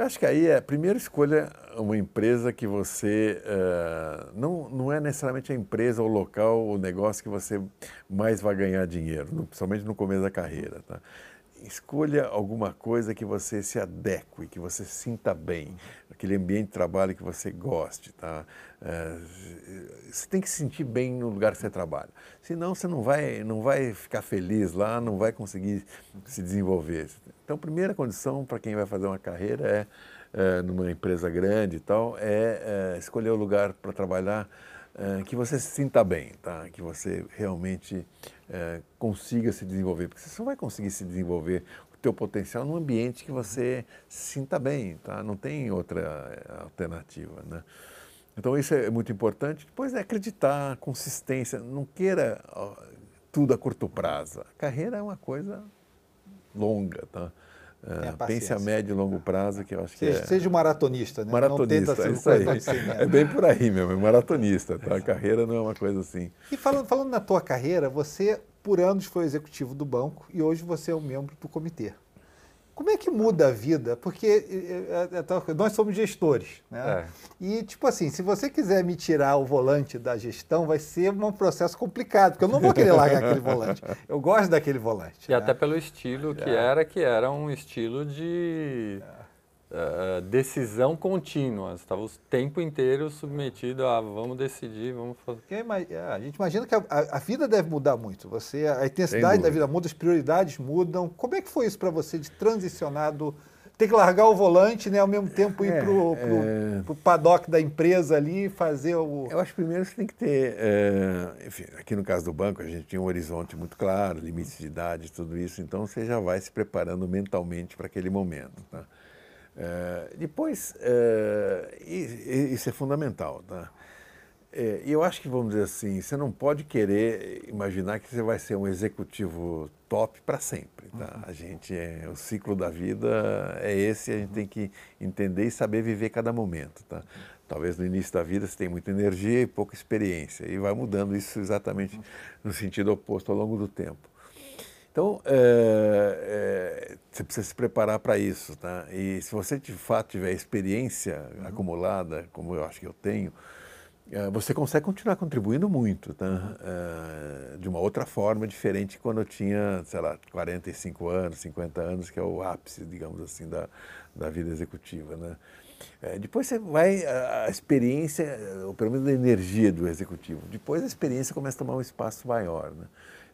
eu 0.00 0.06
acho 0.06 0.18
que 0.18 0.24
aí 0.24 0.46
é, 0.46 0.62
primeiro 0.62 0.96
escolha 0.96 1.52
uma 1.76 1.94
empresa 1.94 2.54
que 2.54 2.66
você, 2.66 3.42
uh, 3.44 4.30
não, 4.34 4.66
não 4.70 4.90
é 4.90 4.98
necessariamente 4.98 5.52
a 5.52 5.54
empresa, 5.54 6.02
o 6.02 6.06
local, 6.06 6.66
o 6.66 6.78
negócio 6.78 7.22
que 7.22 7.28
você 7.28 7.60
mais 8.08 8.40
vai 8.40 8.54
ganhar 8.54 8.86
dinheiro, 8.86 9.26
principalmente 9.26 9.84
no 9.84 9.94
começo 9.94 10.22
da 10.22 10.30
carreira, 10.30 10.80
tá? 10.88 11.02
Escolha 11.62 12.24
alguma 12.24 12.72
coisa 12.72 13.14
que 13.14 13.24
você 13.24 13.62
se 13.62 13.78
adeque, 13.78 14.46
que 14.46 14.58
você 14.58 14.84
sinta 14.84 15.34
bem, 15.34 15.76
aquele 16.10 16.36
ambiente 16.36 16.66
de 16.66 16.72
trabalho 16.72 17.14
que 17.14 17.22
você 17.22 17.50
goste, 17.50 18.12
tá? 18.12 18.44
É, 18.82 19.18
você 20.10 20.26
tem 20.28 20.40
que 20.40 20.48
se 20.48 20.56
sentir 20.56 20.84
bem 20.84 21.14
no 21.14 21.28
lugar 21.28 21.52
que 21.52 21.58
você 21.58 21.70
trabalha. 21.70 22.10
Senão 22.42 22.74
você 22.74 22.86
não 22.86 23.02
vai, 23.02 23.44
não 23.44 23.62
vai 23.62 23.94
ficar 23.94 24.22
feliz 24.22 24.72
lá, 24.72 25.00
não 25.00 25.18
vai 25.18 25.32
conseguir 25.32 25.84
se 26.24 26.42
desenvolver. 26.42 27.08
Então, 27.44 27.56
a 27.56 27.58
primeira 27.58 27.94
condição 27.94 28.44
para 28.44 28.58
quem 28.58 28.74
vai 28.74 28.86
fazer 28.86 29.06
uma 29.06 29.18
carreira 29.18 29.68
é, 29.68 29.86
é 30.58 30.62
numa 30.62 30.90
empresa 30.90 31.28
grande 31.28 31.76
e 31.76 31.80
tal, 31.80 32.16
é, 32.18 32.94
é 32.94 32.98
escolher 32.98 33.30
o 33.30 33.36
lugar 33.36 33.72
para 33.72 33.92
trabalhar 33.92 34.48
é, 35.00 35.22
que 35.22 35.34
você 35.34 35.58
se 35.58 35.70
sinta 35.70 36.04
bem, 36.04 36.32
tá? 36.42 36.68
Que 36.68 36.82
você 36.82 37.24
realmente 37.30 38.06
é, 38.50 38.82
consiga 38.98 39.50
se 39.50 39.64
desenvolver, 39.64 40.08
porque 40.08 40.20
você 40.20 40.28
só 40.28 40.44
vai 40.44 40.54
conseguir 40.54 40.90
se 40.90 41.06
desenvolver 41.06 41.64
o 41.94 41.96
teu 41.96 42.12
potencial 42.12 42.66
num 42.66 42.76
ambiente 42.76 43.24
que 43.24 43.32
você 43.32 43.86
se 44.06 44.34
sinta 44.34 44.58
bem, 44.58 44.98
tá? 44.98 45.22
Não 45.22 45.36
tem 45.36 45.70
outra 45.70 46.00
é, 46.00 46.62
alternativa, 46.62 47.42
né? 47.46 47.64
Então 48.36 48.58
isso 48.58 48.74
é 48.74 48.90
muito 48.90 49.10
importante. 49.10 49.64
Depois 49.64 49.94
é 49.94 50.00
acreditar, 50.00 50.76
consistência, 50.76 51.58
não 51.58 51.86
queira 51.86 52.42
tudo 53.32 53.54
a 53.54 53.58
curto 53.58 53.88
prazo. 53.88 54.40
A 54.40 54.58
carreira 54.58 54.98
é 54.98 55.02
uma 55.02 55.16
coisa 55.16 55.62
longa, 56.54 57.06
tá? 57.10 57.32
É, 57.82 58.26
pense 58.26 58.52
a 58.52 58.58
médio 58.58 58.92
e 58.92 58.96
longo 58.96 59.18
prazo, 59.20 59.64
que 59.64 59.74
eu 59.74 59.82
acho 59.82 59.96
seja, 59.96 60.18
que 60.18 60.24
é... 60.24 60.26
Seja 60.26 60.48
um 60.48 60.52
maratonista, 60.52 61.24
né? 61.24 61.32
Maratonista, 61.32 61.94
não 62.06 62.12
isso 62.12 62.30
aí. 62.30 62.44
É 62.98 63.06
bem 63.06 63.26
por 63.26 63.44
aí 63.44 63.70
mesmo, 63.70 63.92
é 63.92 63.96
maratonista, 63.96 64.78
tá? 64.78 64.96
A 64.96 65.00
carreira 65.00 65.46
não 65.46 65.54
é 65.54 65.60
uma 65.60 65.74
coisa 65.74 66.00
assim. 66.00 66.30
E 66.52 66.56
falando, 66.56 66.86
falando 66.86 67.08
na 67.08 67.20
tua 67.20 67.40
carreira, 67.40 67.88
você 67.88 68.40
por 68.62 68.80
anos 68.80 69.06
foi 69.06 69.24
executivo 69.24 69.74
do 69.74 69.86
banco 69.86 70.26
e 70.32 70.42
hoje 70.42 70.62
você 70.62 70.90
é 70.90 70.94
um 70.94 71.00
membro 71.00 71.34
do 71.40 71.48
comitê. 71.48 71.94
Como 72.74 72.90
é 72.90 72.96
que 72.96 73.10
muda 73.10 73.48
a 73.48 73.50
vida? 73.50 73.96
Porque 73.96 74.26
é, 74.26 75.18
é, 75.18 75.54
nós 75.54 75.72
somos 75.72 75.94
gestores, 75.94 76.62
né? 76.70 77.04
É. 77.04 77.06
E, 77.40 77.62
tipo 77.62 77.86
assim, 77.86 78.10
se 78.10 78.22
você 78.22 78.48
quiser 78.48 78.82
me 78.82 78.96
tirar 78.96 79.36
o 79.36 79.44
volante 79.44 79.98
da 79.98 80.16
gestão, 80.16 80.66
vai 80.66 80.78
ser 80.78 81.10
um 81.12 81.32
processo 81.32 81.76
complicado, 81.76 82.32
porque 82.32 82.44
eu 82.44 82.48
não 82.48 82.60
vou 82.60 82.72
querer 82.72 82.92
largar 82.92 83.22
aquele 83.22 83.40
volante. 83.40 83.82
Eu 84.08 84.20
gosto 84.20 84.50
daquele 84.50 84.78
volante. 84.78 85.28
E 85.28 85.30
né? 85.30 85.36
até 85.36 85.52
pelo 85.52 85.76
estilo 85.76 86.34
que 86.34 86.48
é. 86.48 86.54
era, 86.54 86.84
que 86.84 87.00
era 87.00 87.30
um 87.30 87.50
estilo 87.50 88.04
de 88.04 89.02
uh, 89.70 90.20
decisão 90.22 90.96
contínua, 90.96 91.74
estava 91.74 92.02
o 92.02 92.08
tempo 92.28 92.60
inteiro 92.60 93.10
submetido 93.10 93.86
a 93.86 94.00
vamos 94.00 94.36
decidir, 94.36 94.92
vamos 94.92 95.16
fazer. 95.24 95.40
É, 95.90 96.00
a 96.00 96.18
gente 96.18 96.36
imagina 96.36 96.66
que 96.66 96.74
a, 96.74 96.84
a, 96.88 97.18
vida 97.18 97.46
deve 97.46 97.70
mudar 97.70 97.96
muito. 97.96 98.28
Você, 98.28 98.66
a 98.66 98.86
intensidade 98.86 99.42
da 99.42 99.50
vida 99.50 99.66
muda, 99.66 99.86
as 99.86 99.92
prioridades 99.92 100.58
mudam. 100.58 101.08
Como 101.08 101.34
é 101.34 101.40
que 101.40 101.48
foi 101.48 101.66
isso 101.66 101.78
para 101.78 101.90
você 101.90 102.18
de 102.18 102.30
transicionar 102.30 103.12
do 103.12 103.34
ter 103.80 103.88
que 103.88 103.94
largar 103.94 104.28
o 104.28 104.36
volante, 104.36 104.90
né, 104.90 104.98
ao 104.98 105.06
mesmo 105.06 105.30
tempo 105.30 105.64
ir 105.64 105.72
é, 105.72 105.80
para 105.80 105.90
o 105.90 106.14
é... 106.14 106.94
paddock 107.02 107.50
da 107.50 107.58
empresa 107.58 108.14
ali 108.14 108.44
e 108.44 108.48
fazer 108.50 108.94
o. 108.94 109.26
Eu 109.30 109.40
acho 109.40 109.52
que 109.52 109.56
primeiro 109.56 109.86
você 109.86 109.94
tem 109.94 110.06
que 110.06 110.12
ter. 110.12 110.54
É, 110.58 111.46
enfim, 111.46 111.64
aqui 111.78 111.96
no 111.96 112.04
caso 112.04 112.26
do 112.26 112.32
banco, 112.32 112.60
a 112.60 112.66
gente 112.66 112.84
tinha 112.84 113.00
um 113.00 113.06
horizonte 113.06 113.56
muito 113.56 113.78
claro, 113.78 114.20
limites 114.20 114.58
de 114.58 114.66
idade, 114.66 115.10
tudo 115.10 115.38
isso, 115.38 115.62
então 115.62 115.86
você 115.86 116.04
já 116.04 116.20
vai 116.20 116.38
se 116.38 116.52
preparando 116.52 117.08
mentalmente 117.08 117.74
para 117.74 117.86
aquele 117.86 118.10
momento. 118.10 118.62
Tá? 118.70 118.84
É, 119.60 120.16
depois, 120.16 120.74
é, 120.80 121.76
isso 121.86 122.70
é 122.70 122.72
fundamental. 122.72 123.42
Tá? 123.46 123.70
É, 124.50 124.80
e 124.86 124.90
eu 124.90 125.02
acho 125.02 125.20
que, 125.20 125.28
vamos 125.28 125.50
dizer 125.50 125.64
assim, 125.64 126.00
você 126.00 126.16
não 126.16 126.32
pode 126.32 126.64
querer 126.64 127.44
imaginar 127.46 128.00
que 128.00 128.08
você 128.08 128.22
vai 128.22 128.38
ser 128.38 128.56
um 128.56 128.66
executivo 128.66 129.70
top 129.86 130.18
para 130.22 130.40
sempre. 130.40 130.88
Tá? 130.88 131.16
Uhum. 131.16 131.22
A 131.26 131.32
gente 131.32 131.76
é, 131.76 132.08
o 132.10 132.16
ciclo 132.16 132.56
da 132.56 132.70
vida 132.70 133.58
é 133.60 133.76
esse, 133.76 134.10
a 134.10 134.18
gente 134.18 134.32
tem 134.32 134.46
que 134.46 134.70
entender 134.98 135.44
e 135.44 135.50
saber 135.50 135.82
viver 135.82 136.08
cada 136.08 136.32
momento. 136.32 136.82
Tá? 136.84 137.02
Talvez 137.46 137.76
no 137.76 137.84
início 137.84 138.12
da 138.14 138.22
vida 138.22 138.46
você 138.46 138.56
tenha 138.56 138.70
muita 138.70 138.90
energia 138.90 139.42
e 139.42 139.46
pouca 139.46 139.74
experiência, 139.74 140.46
e 140.46 140.56
vai 140.56 140.72
mudando 140.72 141.14
isso 141.14 141.38
exatamente 141.38 142.00
no 142.42 142.52
sentido 142.52 142.92
oposto 142.92 143.30
ao 143.30 143.36
longo 143.36 143.58
do 143.58 143.68
tempo. 143.68 144.09
Então, 144.92 145.20
é, 145.24 146.90
é, 146.90 146.96
você 147.10 147.22
precisa 147.22 147.46
se 147.46 147.54
preparar 147.54 147.98
para 147.98 148.18
isso. 148.18 148.56
Tá? 148.56 148.86
E 148.90 149.20
se 149.22 149.32
você 149.32 149.58
de 149.58 149.72
fato 149.72 150.10
tiver 150.10 150.32
experiência 150.32 151.24
uhum. 151.38 151.46
acumulada, 151.46 152.28
como 152.32 152.54
eu 152.54 152.64
acho 152.64 152.80
que 152.80 152.86
eu 152.86 152.92
tenho, 152.92 153.32
é, 154.10 154.28
você 154.28 154.52
consegue 154.52 154.84
continuar 154.84 155.14
contribuindo 155.14 155.68
muito, 155.68 156.12
tá? 156.14 156.56
É, 156.64 157.56
de 157.58 157.68
uma 157.68 157.78
outra 157.78 158.04
forma, 158.04 158.44
diferente 158.46 158.98
quando 158.98 159.20
eu 159.20 159.24
tinha, 159.24 159.82
sei 159.84 160.00
lá, 160.00 160.18
45 160.32 161.08
anos, 161.08 161.38
50 161.38 161.80
anos, 161.80 162.10
que 162.10 162.18
é 162.18 162.22
o 162.22 162.42
ápice, 162.42 162.84
digamos 162.84 163.20
assim, 163.20 163.48
da, 163.48 163.68
da 164.14 164.28
vida 164.28 164.50
executiva, 164.50 165.16
né? 165.16 165.36
É, 166.02 166.18
depois 166.18 166.48
você 166.48 166.58
vai, 166.58 167.06
a, 167.06 167.44
a 167.44 167.50
experiência, 167.50 168.36
ou 168.66 168.74
pelo 168.74 168.90
menos 168.90 169.06
a 169.06 169.12
energia 169.12 169.72
do 169.72 169.86
executivo, 169.86 170.42
depois 170.50 170.82
a 170.82 170.86
experiência 170.86 171.32
começa 171.32 171.56
a 171.56 171.60
tomar 171.60 171.76
um 171.76 171.80
espaço 171.80 172.26
maior, 172.26 172.72
né? 172.72 172.86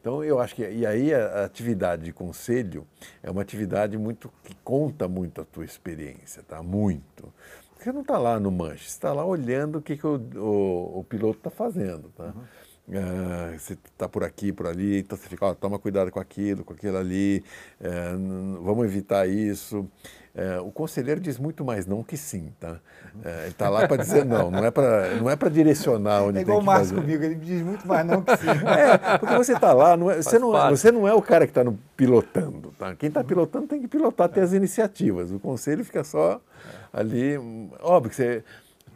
Então, 0.06 0.22
eu 0.22 0.38
acho 0.38 0.54
que, 0.54 0.62
e 0.62 0.86
aí 0.86 1.12
a, 1.12 1.44
atividade 1.44 2.04
de 2.04 2.12
conselho 2.12 2.86
é 3.24 3.28
uma 3.28 3.42
atividade 3.42 3.98
muito, 3.98 4.32
que 4.44 4.54
conta 4.62 5.08
muito 5.08 5.40
a 5.40 5.44
tua 5.44 5.64
experiência, 5.64 6.44
tá? 6.44 6.62
Muito. 6.62 7.34
Você 7.76 7.90
não 7.90 8.02
está 8.02 8.16
lá 8.16 8.38
no 8.38 8.52
manche, 8.52 8.84
você 8.84 8.90
está 8.90 9.12
lá 9.12 9.26
olhando 9.26 9.78
o 9.78 9.82
que, 9.82 9.96
que 9.96 10.06
o, 10.06 10.14
o, 10.36 11.00
o 11.00 11.04
piloto 11.04 11.38
está 11.38 11.50
fazendo. 11.50 12.08
Tá? 12.16 12.26
Uhum. 12.26 12.44
Uh, 12.88 13.58
você 13.58 13.72
está 13.72 14.08
por 14.08 14.22
aqui, 14.22 14.52
por 14.52 14.68
ali, 14.68 15.00
então 15.00 15.18
você 15.18 15.26
fica, 15.28 15.44
ó, 15.44 15.54
toma 15.54 15.76
cuidado 15.76 16.12
com 16.12 16.20
aquilo, 16.20 16.64
com 16.64 16.72
aquilo 16.72 16.98
ali, 16.98 17.42
uh, 17.80 18.62
vamos 18.62 18.84
evitar 18.84 19.28
isso. 19.28 19.90
Uh, 20.36 20.66
o 20.66 20.70
conselheiro 20.70 21.18
diz 21.18 21.38
muito 21.38 21.64
mais 21.64 21.86
não 21.86 22.02
que 22.02 22.14
sim, 22.14 22.52
tá? 22.60 22.76
ele 23.24 23.48
está 23.48 23.70
lá 23.70 23.88
para 23.88 23.96
dizer 23.96 24.22
não, 24.22 24.50
não 24.50 24.66
é 24.66 24.70
para 24.70 25.14
não 25.14 25.30
é 25.30 25.34
para 25.34 25.48
direcionar 25.48 26.24
onde 26.24 26.40
é 26.40 26.44
tem 26.44 26.44
que 26.44 26.50
fazer. 26.50 26.50
É 26.50 26.52
igual 26.52 26.60
o 26.60 26.62
Márcio 26.62 26.96
comigo, 26.96 27.24
ele 27.24 27.34
diz 27.36 27.62
muito 27.62 27.88
mais 27.88 28.06
não 28.06 28.20
que 28.20 28.36
sim. 28.36 28.46
É, 28.68 29.16
porque 29.16 29.34
você 29.34 29.54
está 29.54 29.72
lá, 29.72 29.96
não 29.96 30.10
é, 30.10 30.16
você, 30.20 30.38
não, 30.38 30.50
você 30.68 30.92
não 30.92 31.08
é 31.08 31.14
o 31.14 31.22
cara 31.22 31.46
que 31.46 31.58
está 31.58 31.64
pilotando, 31.96 32.70
tá? 32.78 32.94
Quem 32.94 33.08
está 33.08 33.24
pilotando 33.24 33.66
tem 33.66 33.80
que 33.80 33.88
pilotar, 33.88 34.28
ter 34.28 34.40
as 34.42 34.52
iniciativas. 34.52 35.32
O 35.32 35.38
conselho 35.38 35.82
fica 35.82 36.04
só 36.04 36.38
ali, 36.92 37.38
óbvio 37.80 38.10
que 38.10 38.16
você 38.16 38.44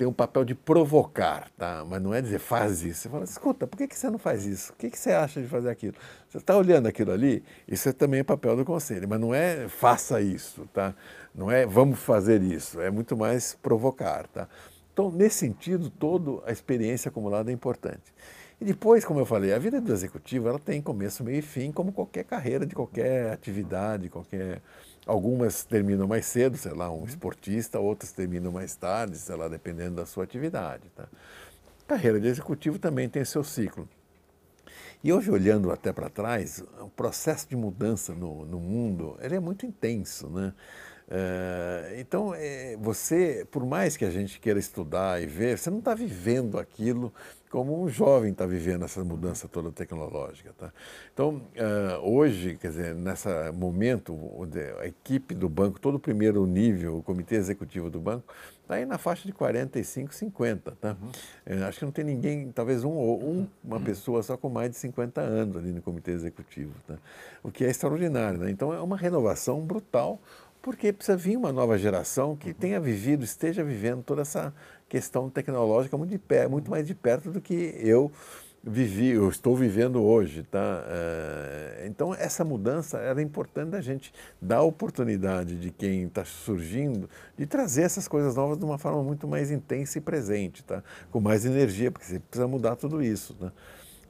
tem 0.00 0.08
um 0.08 0.14
papel 0.14 0.46
de 0.46 0.54
provocar, 0.54 1.50
tá? 1.58 1.84
mas 1.86 2.00
não 2.00 2.14
é 2.14 2.22
dizer 2.22 2.38
faz 2.38 2.82
isso. 2.82 3.02
Você 3.02 3.08
fala, 3.10 3.24
escuta, 3.24 3.66
por 3.66 3.76
que, 3.76 3.94
você 3.94 4.08
não 4.08 4.18
faz 4.18 4.46
isso? 4.46 4.72
O 4.72 4.76
que, 4.76 4.88
você 4.96 5.12
acha 5.12 5.42
de 5.42 5.46
fazer 5.46 5.68
aquilo? 5.68 5.94
Você 6.26 6.38
está 6.38 6.56
olhando 6.56 6.86
aquilo 6.86 7.12
ali, 7.12 7.44
isso 7.68 7.86
é 7.86 7.92
também 7.92 8.24
papel 8.24 8.56
do 8.56 8.64
conselho, 8.64 9.06
mas 9.06 9.20
não 9.20 9.34
é 9.34 9.68
faça 9.68 10.22
isso, 10.22 10.66
tá? 10.72 10.94
não 11.34 11.50
é 11.50 11.66
vamos 11.66 11.98
fazer 11.98 12.40
isso, 12.40 12.80
é 12.80 12.90
muito 12.90 13.14
mais 13.14 13.54
provocar. 13.60 14.26
Tá? 14.28 14.48
Então, 14.90 15.10
nesse 15.10 15.36
sentido 15.36 15.90
todo, 15.90 16.42
a 16.46 16.50
experiência 16.50 17.10
acumulada 17.10 17.50
é 17.50 17.52
importante. 17.52 18.14
E 18.58 18.64
depois, 18.64 19.04
como 19.04 19.20
eu 19.20 19.26
falei, 19.26 19.52
a 19.52 19.58
vida 19.58 19.82
do 19.82 19.92
executivo 19.92 20.48
ela 20.48 20.58
tem 20.58 20.80
começo, 20.80 21.22
meio 21.22 21.40
e 21.40 21.42
fim, 21.42 21.70
como 21.72 21.92
qualquer 21.92 22.24
carreira 22.24 22.64
de 22.64 22.74
qualquer 22.74 23.32
atividade, 23.32 24.08
qualquer 24.08 24.62
Algumas 25.10 25.64
terminam 25.64 26.06
mais 26.06 26.24
cedo, 26.24 26.56
sei 26.56 26.72
lá, 26.72 26.88
um 26.88 27.04
esportista, 27.04 27.80
outras 27.80 28.12
terminam 28.12 28.52
mais 28.52 28.76
tarde, 28.76 29.18
sei 29.18 29.34
lá, 29.34 29.48
dependendo 29.48 29.96
da 29.96 30.06
sua 30.06 30.22
atividade. 30.22 30.84
Tá? 30.94 31.08
Carreira 31.88 32.20
de 32.20 32.28
executivo 32.28 32.78
também 32.78 33.08
tem 33.08 33.24
seu 33.24 33.42
ciclo. 33.42 33.88
E 35.02 35.12
hoje, 35.12 35.28
olhando 35.28 35.72
até 35.72 35.92
para 35.92 36.08
trás, 36.08 36.62
o 36.80 36.88
processo 36.90 37.48
de 37.48 37.56
mudança 37.56 38.14
no, 38.14 38.44
no 38.44 38.60
mundo 38.60 39.18
ele 39.20 39.34
é 39.34 39.40
muito 39.40 39.66
intenso. 39.66 40.28
Né? 40.28 40.54
É, 41.10 41.96
então, 41.98 42.32
é, 42.32 42.76
você, 42.80 43.44
por 43.50 43.66
mais 43.66 43.96
que 43.96 44.04
a 44.04 44.10
gente 44.10 44.38
queira 44.38 44.60
estudar 44.60 45.20
e 45.20 45.26
ver, 45.26 45.58
você 45.58 45.70
não 45.70 45.80
está 45.80 45.92
vivendo 45.92 46.56
aquilo 46.56 47.12
como 47.50 47.82
um 47.82 47.88
jovem 47.88 48.30
está 48.30 48.46
vivendo 48.46 48.84
essa 48.84 49.02
mudança 49.02 49.48
toda 49.48 49.72
tecnológica. 49.72 50.54
Tá? 50.56 50.72
Então, 51.12 51.42
uh, 51.56 52.08
hoje, 52.08 52.56
quer 52.56 52.68
dizer, 52.68 52.94
nesse 52.94 53.28
momento, 53.52 54.16
a 54.80 54.86
equipe 54.86 55.34
do 55.34 55.48
banco, 55.48 55.80
todo 55.80 55.96
o 55.96 55.98
primeiro 55.98 56.46
nível, 56.46 56.98
o 56.98 57.02
comitê 57.02 57.34
executivo 57.34 57.90
do 57.90 57.98
banco, 57.98 58.32
está 58.62 58.76
aí 58.76 58.86
na 58.86 58.98
faixa 58.98 59.26
de 59.26 59.32
45, 59.32 60.14
50. 60.14 60.70
Tá? 60.80 60.96
Uhum. 61.02 61.58
Uh, 61.58 61.64
acho 61.64 61.80
que 61.80 61.84
não 61.84 61.92
tem 61.92 62.04
ninguém, 62.04 62.52
talvez 62.52 62.84
um 62.84 62.92
um, 63.00 63.48
uma 63.64 63.80
pessoa 63.80 64.22
só 64.22 64.36
com 64.36 64.48
mais 64.48 64.70
de 64.70 64.76
50 64.76 65.20
anos 65.20 65.56
ali 65.56 65.72
no 65.72 65.82
comitê 65.82 66.12
executivo, 66.12 66.72
tá? 66.86 66.96
o 67.42 67.50
que 67.50 67.64
é 67.64 67.68
extraordinário. 67.68 68.38
Né? 68.38 68.50
Então, 68.50 68.72
é 68.72 68.80
uma 68.80 68.96
renovação 68.96 69.60
brutal, 69.60 70.20
porque 70.62 70.92
precisa 70.92 71.16
vir 71.16 71.36
uma 71.36 71.52
nova 71.52 71.76
geração 71.76 72.36
que 72.36 72.54
tenha 72.54 72.78
vivido, 72.78 73.24
esteja 73.24 73.64
vivendo 73.64 74.04
toda 74.04 74.22
essa 74.22 74.54
questão 74.90 75.30
tecnológica 75.30 75.96
muito, 75.96 76.10
de 76.10 76.18
pé, 76.18 76.48
muito 76.48 76.68
mais 76.68 76.84
de 76.84 76.94
perto 76.94 77.30
do 77.30 77.40
que 77.40 77.74
eu 77.78 78.10
vivi, 78.62 79.10
eu 79.10 79.28
estou 79.28 79.56
vivendo 79.56 80.02
hoje. 80.02 80.42
Tá? 80.42 80.84
É, 80.88 81.84
então, 81.86 82.12
essa 82.12 82.44
mudança 82.44 82.98
era 82.98 83.22
importante 83.22 83.70
da 83.70 83.80
gente 83.80 84.12
dar 84.42 84.58
a 84.58 84.62
oportunidade 84.62 85.56
de 85.56 85.70
quem 85.70 86.02
está 86.02 86.24
surgindo 86.24 87.08
de 87.38 87.46
trazer 87.46 87.82
essas 87.82 88.08
coisas 88.08 88.34
novas 88.34 88.58
de 88.58 88.64
uma 88.64 88.78
forma 88.78 89.02
muito 89.02 89.28
mais 89.28 89.50
intensa 89.52 89.96
e 89.96 90.00
presente, 90.00 90.62
tá? 90.64 90.82
com 91.10 91.20
mais 91.20 91.46
energia, 91.46 91.90
porque 91.90 92.06
você 92.06 92.18
precisa 92.18 92.48
mudar 92.48 92.74
tudo 92.74 93.00
isso. 93.00 93.36
Né? 93.40 93.52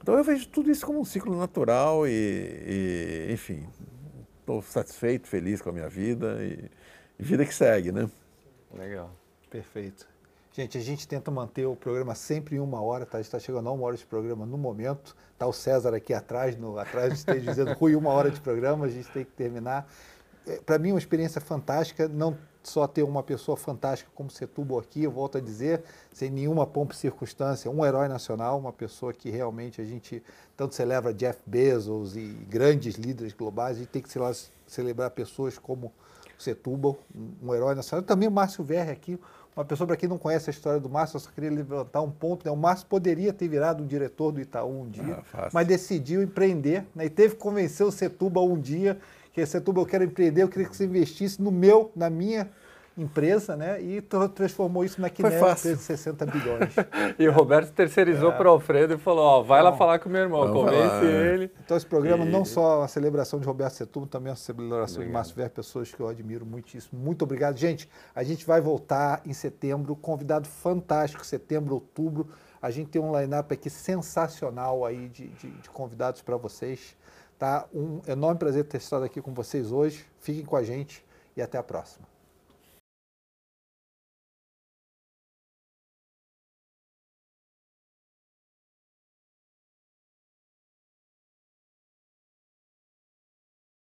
Então, 0.01 0.17
eu 0.17 0.23
vejo 0.23 0.47
tudo 0.47 0.71
isso 0.71 0.83
como 0.83 0.99
um 0.99 1.05
ciclo 1.05 1.37
natural 1.37 2.07
e, 2.07 2.11
e 2.11 3.27
enfim, 3.31 3.63
estou 4.39 4.63
satisfeito, 4.63 5.27
feliz 5.27 5.61
com 5.61 5.69
a 5.69 5.73
minha 5.73 5.87
vida 5.87 6.43
e, 6.43 6.65
e 7.19 7.23
vida 7.23 7.45
que 7.45 7.53
segue, 7.53 7.91
né? 7.91 8.09
Legal. 8.73 9.11
Perfeito. 9.47 10.10
Gente, 10.53 10.77
a 10.77 10.81
gente 10.81 11.07
tenta 11.07 11.31
manter 11.31 11.65
o 11.65 11.77
programa 11.77 12.13
sempre 12.13 12.57
em 12.57 12.59
uma 12.59 12.81
hora, 12.81 13.05
tá? 13.05 13.17
A 13.17 13.21
gente 13.21 13.27
está 13.27 13.39
chegando 13.39 13.69
a 13.69 13.71
uma 13.71 13.85
hora 13.85 13.95
de 13.95 14.05
programa 14.05 14.45
no 14.45 14.57
momento. 14.57 15.15
Está 15.31 15.47
o 15.47 15.53
César 15.53 15.95
aqui 15.95 16.13
atrás, 16.13 16.57
no, 16.57 16.77
atrás 16.77 17.13
esteja 17.13 17.49
dizendo, 17.49 17.71
Rui, 17.71 17.95
uma 17.95 18.09
hora 18.09 18.29
de 18.29 18.41
programa, 18.41 18.85
a 18.85 18.89
gente 18.89 19.09
tem 19.11 19.23
que 19.23 19.31
terminar. 19.31 19.89
É, 20.45 20.57
Para 20.57 20.77
mim, 20.77 20.91
uma 20.91 20.99
experiência 20.99 21.39
fantástica, 21.39 22.09
não 22.09 22.37
só 22.61 22.85
ter 22.85 23.01
uma 23.01 23.23
pessoa 23.23 23.55
fantástica 23.55 24.11
como 24.13 24.29
Setúbal 24.29 24.79
aqui, 24.79 25.03
eu 25.03 25.11
volto 25.11 25.37
a 25.37 25.41
dizer, 25.41 25.83
sem 26.11 26.29
nenhuma 26.29 26.67
pompa 26.67 26.93
e 26.93 26.97
circunstância, 26.97 27.71
um 27.71 27.85
herói 27.85 28.09
nacional, 28.09 28.59
uma 28.59 28.73
pessoa 28.73 29.13
que 29.13 29.29
realmente 29.29 29.81
a 29.81 29.85
gente 29.85 30.21
tanto 30.57 30.75
celebra 30.75 31.13
Jeff 31.13 31.39
Bezos 31.45 32.17
e 32.17 32.27
grandes 32.49 32.95
líderes 32.95 33.33
globais, 33.33 33.77
a 33.77 33.79
gente 33.79 33.89
tem 33.89 34.01
que 34.01 34.09
celebrar 34.67 35.09
pessoas 35.11 35.57
como 35.57 35.93
Setúbal, 36.37 36.97
um 37.41 37.53
herói 37.53 37.75
nacional. 37.75 38.03
Também 38.03 38.27
o 38.27 38.31
Márcio 38.31 38.63
Verre 38.63 38.91
aqui, 38.91 39.19
uma 39.55 39.65
pessoa, 39.65 39.85
para 39.85 39.97
quem 39.97 40.07
não 40.07 40.17
conhece 40.17 40.49
a 40.49 40.51
história 40.51 40.79
do 40.79 40.89
Márcio, 40.89 41.17
eu 41.17 41.19
só 41.19 41.29
queria 41.29 41.51
levantar 41.51 42.01
um 42.01 42.09
ponto. 42.09 42.45
Né? 42.45 42.51
O 42.51 42.55
Márcio 42.55 42.87
poderia 42.87 43.33
ter 43.33 43.47
virado 43.47 43.83
um 43.83 43.87
diretor 43.87 44.31
do 44.31 44.39
Itaú 44.39 44.83
um 44.83 44.89
dia, 44.89 45.19
ah, 45.33 45.49
mas 45.51 45.67
decidiu 45.67 46.21
empreender 46.21 46.85
né? 46.95 47.05
e 47.05 47.09
teve 47.09 47.35
que 47.35 47.41
convencer 47.41 47.85
o 47.85 47.91
Setúbal 47.91 48.49
um 48.49 48.59
dia 48.59 48.97
que 49.33 49.45
Setúbal, 49.45 49.83
eu 49.83 49.87
quero 49.87 50.03
empreender, 50.03 50.43
eu 50.43 50.49
queria 50.49 50.67
que 50.67 50.75
você 50.75 50.85
investisse 50.85 51.41
no 51.41 51.51
meu, 51.51 51.91
na 51.95 52.09
minha 52.09 52.49
empresa, 52.97 53.55
né? 53.55 53.81
E 53.81 54.01
transformou 54.01 54.83
isso 54.83 54.99
na 54.99 55.09
Kinea, 55.09 55.55
de 55.55 55.77
60 55.77 56.25
bilhões. 56.25 56.73
e 57.17 57.27
o 57.27 57.31
Roberto 57.31 57.71
terceirizou 57.71 58.31
é. 58.31 58.37
para 58.37 58.47
o 58.47 58.51
Alfredo 58.51 58.93
e 58.93 58.97
falou, 58.97 59.23
ó, 59.23 59.41
vai 59.41 59.59
então, 59.59 59.71
lá 59.71 59.77
falar 59.77 59.99
com 59.99 60.09
o 60.09 60.11
meu 60.11 60.21
irmão, 60.21 60.51
convence 60.51 61.05
ele. 61.05 61.51
Então 61.63 61.77
esse 61.77 61.85
programa 61.85 62.25
e... 62.25 62.29
não 62.29 62.43
só 62.43 62.83
a 62.83 62.87
celebração 62.87 63.39
de 63.39 63.45
Roberto 63.45 63.73
Setúbal, 63.73 64.07
também 64.07 64.31
a 64.31 64.35
celebração 64.35 64.95
obrigado. 64.95 65.07
de 65.07 65.13
Márcio 65.13 65.35
Ver, 65.35 65.49
pessoas 65.49 65.93
que 65.93 65.99
eu 65.99 66.07
admiro 66.07 66.45
muitíssimo. 66.45 66.99
Muito 66.99 67.23
obrigado. 67.23 67.57
Gente, 67.57 67.89
a 68.13 68.23
gente 68.23 68.45
vai 68.45 68.59
voltar 68.59 69.21
em 69.25 69.33
setembro, 69.33 69.95
convidado 69.95 70.47
fantástico, 70.47 71.25
setembro, 71.25 71.75
outubro. 71.75 72.27
A 72.61 72.69
gente 72.69 72.89
tem 72.89 73.01
um 73.01 73.17
line-up 73.17 73.51
aqui 73.53 73.69
sensacional 73.69 74.85
aí 74.85 75.07
de, 75.09 75.27
de, 75.29 75.49
de 75.49 75.69
convidados 75.69 76.21
para 76.21 76.37
vocês. 76.37 76.95
Tá? 77.39 77.65
Um 77.73 78.01
enorme 78.07 78.37
prazer 78.37 78.65
ter 78.65 78.77
estado 78.77 79.03
aqui 79.03 79.19
com 79.19 79.33
vocês 79.33 79.71
hoje. 79.71 80.05
Fiquem 80.19 80.45
com 80.45 80.55
a 80.55 80.63
gente 80.63 81.03
e 81.35 81.41
até 81.41 81.57
a 81.57 81.63
próxima. 81.63 82.10